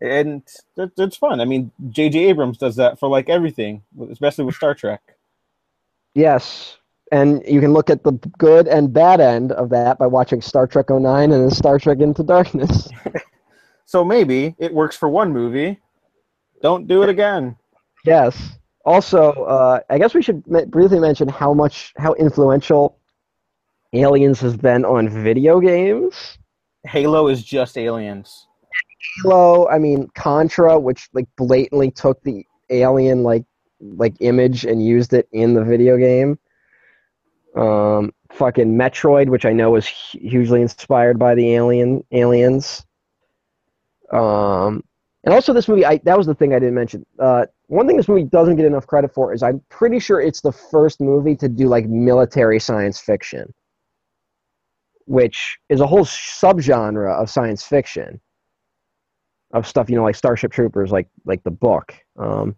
And 0.00 0.42
that, 0.76 0.94
that's 0.96 1.16
fun. 1.16 1.40
I 1.40 1.44
mean, 1.44 1.72
J.J. 1.90 2.26
Abrams 2.26 2.58
does 2.58 2.76
that 2.76 3.00
for 3.00 3.08
like 3.08 3.28
everything, 3.28 3.82
especially 4.10 4.44
with 4.44 4.54
Star 4.54 4.74
Trek. 4.74 5.02
Yes. 6.14 6.76
And 7.10 7.42
you 7.48 7.60
can 7.60 7.72
look 7.72 7.90
at 7.90 8.04
the 8.04 8.12
good 8.38 8.68
and 8.68 8.92
bad 8.92 9.20
end 9.20 9.52
of 9.52 9.70
that 9.70 9.98
by 9.98 10.06
watching 10.06 10.40
Star 10.40 10.66
Trek 10.66 10.90
09 10.90 11.32
and 11.32 11.32
then 11.32 11.50
Star 11.50 11.78
Trek 11.78 11.98
Into 11.98 12.22
Darkness. 12.22 12.88
So 13.88 14.04
maybe 14.04 14.54
it 14.58 14.74
works 14.74 14.98
for 14.98 15.08
one 15.08 15.32
movie. 15.32 15.80
Don't 16.60 16.86
do 16.86 17.02
it 17.04 17.08
again. 17.08 17.56
yes. 18.04 18.57
Also, 18.88 19.32
uh, 19.44 19.80
I 19.90 19.98
guess 19.98 20.14
we 20.14 20.22
should 20.22 20.42
briefly 20.70 20.98
mention 20.98 21.28
how 21.28 21.52
much, 21.52 21.92
how 21.98 22.14
influential 22.14 22.98
Aliens 23.92 24.40
has 24.40 24.56
been 24.56 24.86
on 24.86 25.10
video 25.10 25.60
games. 25.60 26.38
Halo 26.84 27.28
is 27.28 27.44
just 27.44 27.76
aliens. 27.76 28.46
Halo, 29.22 29.68
I 29.68 29.78
mean 29.78 30.08
Contra, 30.14 30.78
which 30.78 31.10
like 31.12 31.26
blatantly 31.36 31.90
took 31.90 32.22
the 32.22 32.46
alien 32.70 33.22
like 33.24 33.44
like 33.78 34.14
image 34.20 34.64
and 34.64 34.82
used 34.82 35.12
it 35.12 35.28
in 35.32 35.52
the 35.52 35.62
video 35.62 35.98
game. 35.98 36.38
Um, 37.56 38.14
fucking 38.32 38.74
Metroid, 38.74 39.28
which 39.28 39.44
I 39.44 39.52
know 39.52 39.72
was 39.72 39.86
hugely 39.86 40.62
inspired 40.62 41.18
by 41.18 41.34
the 41.34 41.54
alien 41.54 42.02
aliens. 42.10 42.86
Um, 44.10 44.82
and 45.24 45.34
also 45.34 45.52
this 45.52 45.68
movie, 45.68 45.84
I 45.84 45.98
that 46.04 46.16
was 46.16 46.26
the 46.26 46.34
thing 46.34 46.54
I 46.54 46.58
didn't 46.58 46.74
mention. 46.74 47.04
Uh, 47.18 47.44
one 47.68 47.86
thing 47.86 47.96
this 47.96 48.08
movie 48.08 48.24
doesn't 48.24 48.56
get 48.56 48.64
enough 48.64 48.86
credit 48.86 49.12
for 49.14 49.32
is 49.32 49.42
I'm 49.42 49.62
pretty 49.68 49.98
sure 49.98 50.20
it's 50.20 50.40
the 50.40 50.52
first 50.52 51.00
movie 51.00 51.36
to 51.36 51.48
do 51.48 51.68
like 51.68 51.86
military 51.86 52.58
science 52.58 52.98
fiction, 52.98 53.52
which 55.06 55.58
is 55.68 55.80
a 55.80 55.86
whole 55.86 56.04
subgenre 56.04 57.14
of 57.14 57.30
science 57.30 57.62
fiction 57.64 58.20
of 59.52 59.66
stuff, 59.66 59.88
you 59.88 59.96
know, 59.96 60.02
like 60.02 60.14
Starship 60.14 60.50
Troopers, 60.52 60.90
like 60.90 61.08
like 61.24 61.42
the 61.44 61.50
book. 61.50 61.94
Um, 62.18 62.56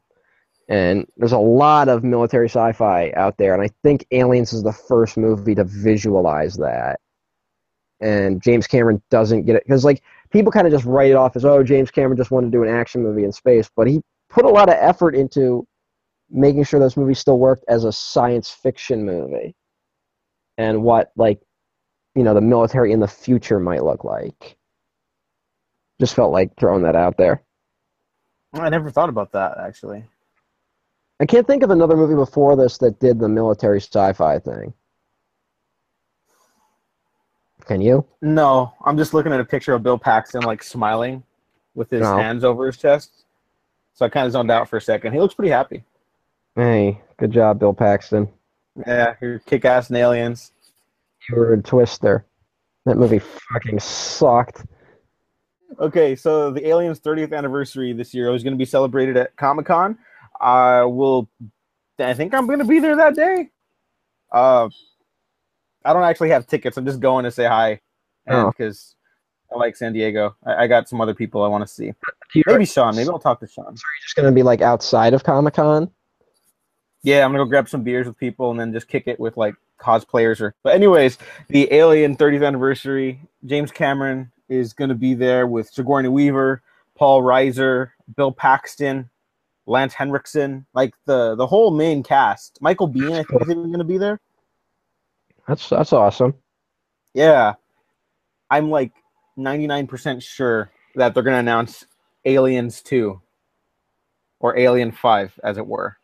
and 0.68 1.06
there's 1.16 1.32
a 1.32 1.38
lot 1.38 1.88
of 1.88 2.04
military 2.04 2.48
sci-fi 2.48 3.10
out 3.16 3.36
there, 3.36 3.52
and 3.54 3.62
I 3.62 3.68
think 3.82 4.06
Aliens 4.12 4.52
is 4.52 4.62
the 4.62 4.72
first 4.72 5.16
movie 5.16 5.56
to 5.56 5.64
visualize 5.64 6.56
that. 6.56 7.00
And 8.00 8.40
James 8.40 8.66
Cameron 8.68 9.02
doesn't 9.10 9.44
get 9.44 9.56
it 9.56 9.64
because, 9.64 9.84
like, 9.84 10.02
people 10.30 10.52
kind 10.52 10.66
of 10.66 10.72
just 10.72 10.84
write 10.86 11.10
it 11.10 11.16
off 11.16 11.36
as, 11.36 11.44
"Oh, 11.44 11.62
James 11.64 11.90
Cameron 11.90 12.16
just 12.16 12.30
wanted 12.30 12.52
to 12.52 12.58
do 12.58 12.62
an 12.62 12.68
action 12.70 13.02
movie 13.02 13.24
in 13.24 13.32
space," 13.32 13.68
but 13.76 13.88
he 13.88 14.00
put 14.30 14.44
a 14.46 14.48
lot 14.48 14.68
of 14.68 14.76
effort 14.78 15.14
into 15.14 15.66
making 16.30 16.64
sure 16.64 16.80
this 16.80 16.96
movie 16.96 17.14
still 17.14 17.38
worked 17.38 17.64
as 17.68 17.84
a 17.84 17.92
science 17.92 18.48
fiction 18.48 19.04
movie, 19.04 19.54
and 20.56 20.82
what, 20.82 21.10
like, 21.16 21.40
you 22.14 22.22
know, 22.22 22.32
the 22.34 22.40
military 22.40 22.92
in 22.92 23.00
the 23.00 23.08
future 23.08 23.60
might 23.60 23.84
look 23.84 24.04
like. 24.04 24.56
Just 26.00 26.14
felt 26.14 26.32
like 26.32 26.56
throwing 26.58 26.82
that 26.84 26.96
out 26.96 27.16
there. 27.16 27.42
I 28.54 28.68
never 28.68 28.90
thought 28.90 29.08
about 29.08 29.32
that 29.32 29.58
actually. 29.58 30.04
I 31.20 31.26
can't 31.26 31.46
think 31.46 31.62
of 31.62 31.70
another 31.70 31.96
movie 31.96 32.14
before 32.14 32.56
this 32.56 32.78
that 32.78 32.98
did 32.98 33.18
the 33.20 33.28
military 33.28 33.80
sci-fi 33.80 34.38
thing. 34.38 34.72
Can 37.66 37.80
you? 37.80 38.06
No, 38.22 38.72
I'm 38.84 38.96
just 38.96 39.12
looking 39.14 39.32
at 39.32 39.38
a 39.38 39.44
picture 39.44 39.74
of 39.74 39.82
Bill 39.82 39.98
Paxton 39.98 40.42
like 40.42 40.62
smiling 40.62 41.22
with 41.74 41.90
his 41.90 42.00
No. 42.00 42.16
hands 42.16 42.42
over 42.42 42.66
his 42.66 42.76
chest. 42.76 43.24
So 43.94 44.06
I 44.06 44.08
kind 44.08 44.26
of 44.26 44.32
zoned 44.32 44.50
out 44.50 44.68
for 44.68 44.76
a 44.76 44.80
second. 44.80 45.12
He 45.12 45.20
looks 45.20 45.34
pretty 45.34 45.50
happy. 45.50 45.84
Hey, 46.56 47.00
good 47.18 47.30
job, 47.32 47.58
Bill 47.58 47.74
Paxton. 47.74 48.28
Yeah, 48.86 49.14
you're 49.20 49.38
kick 49.40 49.64
ass 49.64 49.90
in 49.90 49.96
aliens. 49.96 50.52
You 51.28 51.36
were 51.36 51.52
a 51.52 51.62
twister. 51.62 52.24
That 52.86 52.96
movie 52.96 53.18
fucking 53.18 53.78
sucked. 53.80 54.64
Okay, 55.78 56.16
so 56.16 56.50
the 56.50 56.66
Aliens 56.66 56.98
30th 57.00 57.36
anniversary 57.36 57.92
this 57.92 58.12
year 58.14 58.34
is 58.34 58.42
going 58.42 58.54
to 58.54 58.58
be 58.58 58.64
celebrated 58.64 59.16
at 59.16 59.36
Comic 59.36 59.66
Con. 59.66 59.98
I 60.40 60.82
will. 60.84 61.28
I 61.98 62.14
think 62.14 62.32
I'm 62.34 62.46
going 62.46 62.58
to 62.58 62.64
be 62.64 62.80
there 62.80 62.96
that 62.96 63.14
day. 63.14 63.50
Uh, 64.32 64.68
I 65.84 65.92
don't 65.92 66.02
actually 66.02 66.30
have 66.30 66.46
tickets. 66.46 66.76
I'm 66.76 66.86
just 66.86 67.00
going 67.00 67.24
to 67.24 67.30
say 67.30 67.44
hi, 67.46 67.80
Oh. 68.28 68.46
because 68.50 68.96
I 69.52 69.56
like 69.56 69.76
San 69.76 69.92
Diego. 69.92 70.36
I, 70.44 70.64
I 70.64 70.66
got 70.66 70.88
some 70.88 71.00
other 71.00 71.14
people 71.14 71.42
I 71.42 71.48
want 71.48 71.66
to 71.66 71.72
see. 71.72 71.92
You're 72.34 72.44
Maybe 72.46 72.66
Sean. 72.66 72.94
Maybe 72.96 73.08
I'll 73.08 73.18
talk 73.18 73.40
to 73.40 73.46
Sean. 73.46 73.64
So 73.64 73.70
are 73.70 73.72
you 73.72 74.02
just 74.02 74.16
gonna 74.16 74.32
be 74.32 74.42
like 74.42 74.60
outside 74.60 75.14
of 75.14 75.24
Comic 75.24 75.54
Con. 75.54 75.90
Yeah, 77.02 77.24
I'm 77.24 77.32
gonna 77.32 77.44
go 77.44 77.48
grab 77.48 77.68
some 77.68 77.82
beers 77.82 78.06
with 78.06 78.16
people 78.16 78.50
and 78.50 78.60
then 78.60 78.72
just 78.72 78.88
kick 78.88 79.04
it 79.06 79.18
with 79.18 79.36
like 79.36 79.54
cosplayers 79.80 80.40
or. 80.40 80.54
But 80.62 80.74
anyways, 80.74 81.18
the 81.48 81.72
Alien 81.72 82.16
30th 82.16 82.46
anniversary. 82.46 83.20
James 83.44 83.70
Cameron 83.70 84.30
is 84.48 84.72
gonna 84.72 84.94
be 84.94 85.14
there 85.14 85.46
with 85.46 85.70
Sigourney 85.70 86.08
Weaver, 86.08 86.62
Paul 86.96 87.22
Reiser, 87.22 87.90
Bill 88.16 88.32
Paxton, 88.32 89.08
Lance 89.70 89.94
Henriksen, 89.94 90.66
like 90.74 90.94
the 91.06 91.34
the 91.36 91.46
whole 91.46 91.70
main 91.70 92.02
cast. 92.02 92.58
Michael 92.60 92.88
Biehn, 92.92 93.12
I 93.12 93.22
think, 93.22 93.42
is 93.42 93.50
even 93.50 93.66
going 93.66 93.78
to 93.78 93.84
be 93.84 93.98
there. 93.98 94.20
That's 95.46 95.68
that's 95.68 95.92
awesome. 95.92 96.34
Yeah, 97.14 97.54
I'm 98.50 98.70
like 98.70 98.92
99% 99.40 100.22
sure 100.22 100.70
that 100.94 101.14
they're 101.14 101.22
going 101.22 101.34
to 101.34 101.40
announce 101.40 101.84
Aliens 102.24 102.80
2 102.82 103.20
or 104.40 104.56
Alien 104.58 104.92
5, 104.92 105.40
as 105.42 105.58
it 105.58 105.66
were. 105.66 105.96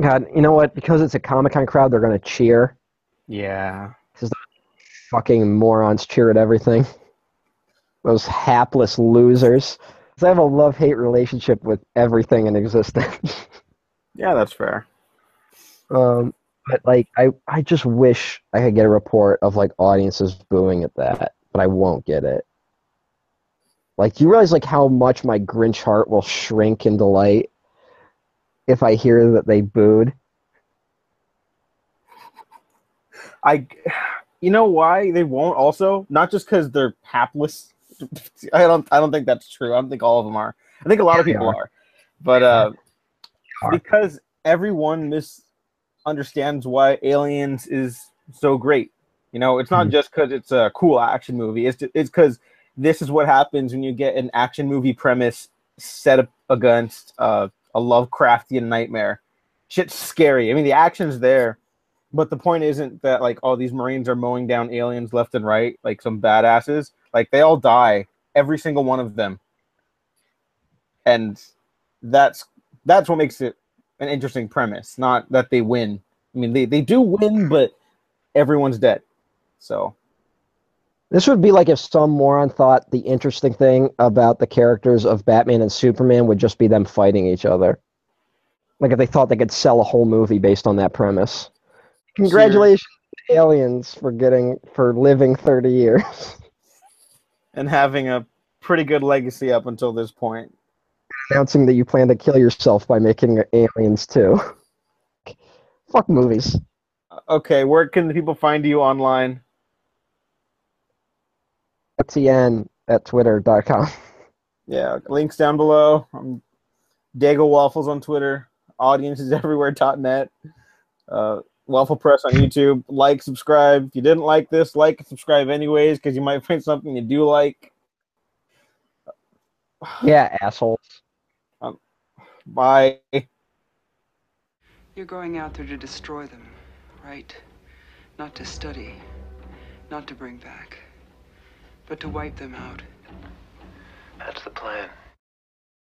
God, 0.00 0.26
you 0.34 0.42
know 0.42 0.52
what? 0.52 0.74
Because 0.74 1.00
it's 1.02 1.14
a 1.14 1.20
Comic 1.20 1.52
Con 1.52 1.66
crowd, 1.66 1.92
they're 1.92 2.00
gonna 2.00 2.18
cheer. 2.18 2.76
Yeah. 3.28 3.92
Fucking 5.10 5.54
morons 5.56 6.06
cheer 6.06 6.30
at 6.30 6.36
everything. 6.36 6.84
Those 8.02 8.26
hapless 8.26 8.98
losers. 8.98 9.78
'Cause 10.16 10.24
I 10.24 10.28
have 10.28 10.38
a 10.38 10.42
love 10.42 10.76
hate 10.76 10.94
relationship 10.94 11.62
with 11.62 11.80
everything 11.94 12.46
in 12.48 12.56
existence. 12.56 13.46
Yeah, 14.16 14.34
that's 14.34 14.52
fair. 14.52 14.86
um, 15.90 16.32
but 16.66 16.80
like, 16.84 17.08
I 17.16 17.28
I 17.46 17.62
just 17.62 17.84
wish 17.84 18.42
I 18.52 18.60
could 18.60 18.74
get 18.74 18.86
a 18.86 18.90
report 18.90 19.38
of 19.42 19.56
like 19.56 19.72
audiences 19.78 20.34
booing 20.34 20.84
at 20.84 20.94
that, 20.96 21.34
but 21.52 21.60
I 21.60 21.66
won't 21.66 22.06
get 22.06 22.24
it. 22.24 22.46
Like, 23.96 24.20
you 24.20 24.28
realize 24.28 24.52
like 24.52 24.64
how 24.64 24.88
much 24.88 25.24
my 25.24 25.38
Grinch 25.38 25.82
heart 25.82 26.08
will 26.08 26.22
shrink 26.22 26.86
in 26.86 26.96
delight 26.96 27.50
if 28.66 28.82
I 28.82 28.94
hear 28.94 29.32
that 29.32 29.46
they 29.46 29.60
booed. 29.60 30.12
I, 33.44 33.66
you 34.40 34.50
know 34.50 34.64
why 34.64 35.10
they 35.10 35.22
won't 35.22 35.56
also? 35.56 36.06
Not 36.08 36.30
just 36.30 36.46
because 36.46 36.70
they're 36.70 36.94
hapless. 37.02 37.72
I 38.52 38.60
don't. 38.60 38.88
I 38.90 39.00
don't 39.00 39.12
think 39.12 39.26
that's 39.26 39.48
true. 39.48 39.74
I 39.74 39.80
don't 39.80 39.90
think 39.90 40.02
all 40.02 40.18
of 40.18 40.26
them 40.26 40.36
are. 40.36 40.56
I 40.84 40.88
think 40.88 41.00
a 41.00 41.04
lot 41.04 41.20
of 41.20 41.26
people 41.26 41.48
are. 41.48 41.54
are, 41.54 41.70
but 42.20 42.42
uh, 42.42 42.72
are. 43.62 43.70
because 43.70 44.18
everyone 44.44 45.10
misunderstands 46.04 46.66
why 46.66 46.98
Aliens 47.02 47.66
is 47.66 48.10
so 48.32 48.58
great. 48.58 48.92
You 49.32 49.40
know, 49.40 49.58
it's 49.58 49.70
not 49.70 49.88
Mhm. 49.88 49.92
just 49.92 50.10
because 50.10 50.32
it's 50.32 50.52
a 50.52 50.70
cool 50.74 51.00
action 51.00 51.36
movie. 51.36 51.66
It's 51.66 51.82
it's 51.94 52.10
because 52.10 52.38
this 52.76 53.02
is 53.02 53.10
what 53.10 53.26
happens 53.26 53.72
when 53.72 53.82
you 53.82 53.92
get 53.92 54.16
an 54.16 54.30
action 54.34 54.68
movie 54.68 54.92
premise 54.92 55.48
set 55.78 56.18
up 56.20 56.28
against 56.50 57.14
uh, 57.18 57.48
a 57.74 57.80
Lovecraftian 57.80 58.64
nightmare. 58.64 59.20
Shit's 59.68 59.94
scary. 59.94 60.50
I 60.50 60.54
mean, 60.54 60.64
the 60.64 60.72
action's 60.72 61.18
there, 61.18 61.58
but 62.12 62.30
the 62.30 62.36
point 62.36 62.62
isn't 62.64 63.02
that 63.02 63.22
like 63.22 63.38
all 63.42 63.56
these 63.56 63.72
Marines 63.72 64.08
are 64.08 64.14
mowing 64.16 64.46
down 64.46 64.72
aliens 64.72 65.12
left 65.12 65.34
and 65.34 65.44
right, 65.44 65.78
like 65.82 66.00
some 66.00 66.20
badasses. 66.20 66.92
Like 67.12 67.30
they 67.30 67.40
all 67.40 67.56
die, 67.56 68.06
every 68.34 68.58
single 68.58 68.84
one 68.84 69.00
of 69.00 69.16
them, 69.16 69.40
and 71.06 71.42
that's 72.02 72.44
that's 72.84 73.08
what 73.08 73.18
makes 73.18 73.40
it 73.40 73.56
an 74.04 74.12
interesting 74.12 74.48
premise. 74.48 74.98
Not 74.98 75.30
that 75.32 75.50
they 75.50 75.60
win. 75.62 76.00
I 76.34 76.38
mean, 76.38 76.52
they 76.52 76.64
they 76.66 76.80
do 76.80 77.00
win, 77.00 77.48
but 77.48 77.72
everyone's 78.34 78.78
dead. 78.78 79.02
So 79.58 79.94
This 81.10 81.26
would 81.28 81.40
be 81.40 81.52
like 81.52 81.68
if 81.68 81.78
some 81.78 82.10
moron 82.10 82.50
thought 82.50 82.90
the 82.90 82.98
interesting 83.00 83.54
thing 83.54 83.90
about 83.98 84.38
the 84.38 84.46
characters 84.46 85.04
of 85.06 85.24
Batman 85.24 85.62
and 85.62 85.70
Superman 85.72 86.26
would 86.26 86.38
just 86.38 86.58
be 86.58 86.66
them 86.66 86.84
fighting 86.84 87.26
each 87.26 87.44
other. 87.46 87.78
Like 88.80 88.90
if 88.92 88.98
they 88.98 89.06
thought 89.06 89.28
they 89.28 89.36
could 89.36 89.52
sell 89.52 89.80
a 89.80 89.84
whole 89.84 90.04
movie 90.04 90.38
based 90.38 90.66
on 90.66 90.76
that 90.76 90.92
premise. 90.92 91.50
Congratulations, 92.16 92.82
aliens, 93.30 93.94
for 93.94 94.12
getting 94.12 94.58
for 94.74 94.92
living 94.94 95.36
thirty 95.36 95.70
years. 95.70 96.36
and 97.54 97.68
having 97.68 98.08
a 98.08 98.26
pretty 98.60 98.84
good 98.84 99.02
legacy 99.02 99.52
up 99.52 99.66
until 99.66 99.92
this 99.92 100.10
point. 100.10 100.56
Announcing 101.30 101.66
that 101.66 101.74
you 101.74 101.84
plan 101.84 102.08
to 102.08 102.16
kill 102.16 102.36
yourself 102.36 102.86
by 102.86 102.98
making 102.98 103.42
aliens 103.52 104.06
too. 104.06 104.40
Fuck 105.90 106.08
movies. 106.08 106.58
Okay, 107.28 107.64
where 107.64 107.88
can 107.88 108.08
the 108.08 108.14
people 108.14 108.34
find 108.34 108.64
you 108.64 108.80
online? 108.80 109.40
TN 112.02 112.66
at 112.88 113.04
twitter.com. 113.04 113.88
Yeah, 114.66 114.98
links 115.08 115.36
down 115.36 115.56
below. 115.56 116.06
I'm 116.12 116.42
Diego 117.16 117.46
Waffles 117.46 117.88
on 117.88 118.00
Twitter. 118.00 118.48
Audiences 118.78 119.32
everywhere.net. 119.32 120.30
Uh, 121.08 121.40
Waffle 121.66 121.96
Press 121.96 122.24
on 122.24 122.32
YouTube. 122.32 122.84
Like, 122.88 123.22
subscribe. 123.22 123.86
If 123.88 123.96
you 123.96 124.02
didn't 124.02 124.24
like 124.24 124.50
this, 124.50 124.76
like 124.76 125.06
subscribe 125.06 125.48
anyways, 125.48 125.98
because 125.98 126.16
you 126.16 126.22
might 126.22 126.44
find 126.44 126.62
something 126.62 126.94
you 126.94 127.02
do 127.02 127.24
like. 127.24 127.72
Yeah, 130.02 130.36
assholes. 130.40 131.02
Bye. 132.46 133.00
You're 134.96 135.06
going 135.06 135.38
out 135.38 135.54
there 135.54 135.66
to 135.66 135.76
destroy 135.76 136.26
them, 136.26 136.48
right? 137.04 137.34
Not 138.18 138.34
to 138.36 138.44
study, 138.44 138.94
not 139.90 140.06
to 140.08 140.14
bring 140.14 140.38
back, 140.38 140.78
but 141.86 142.00
to 142.00 142.08
wipe 142.08 142.36
them 142.36 142.54
out. 142.54 142.82
That's 144.18 144.42
the 144.44 144.50
plan. 144.50 144.90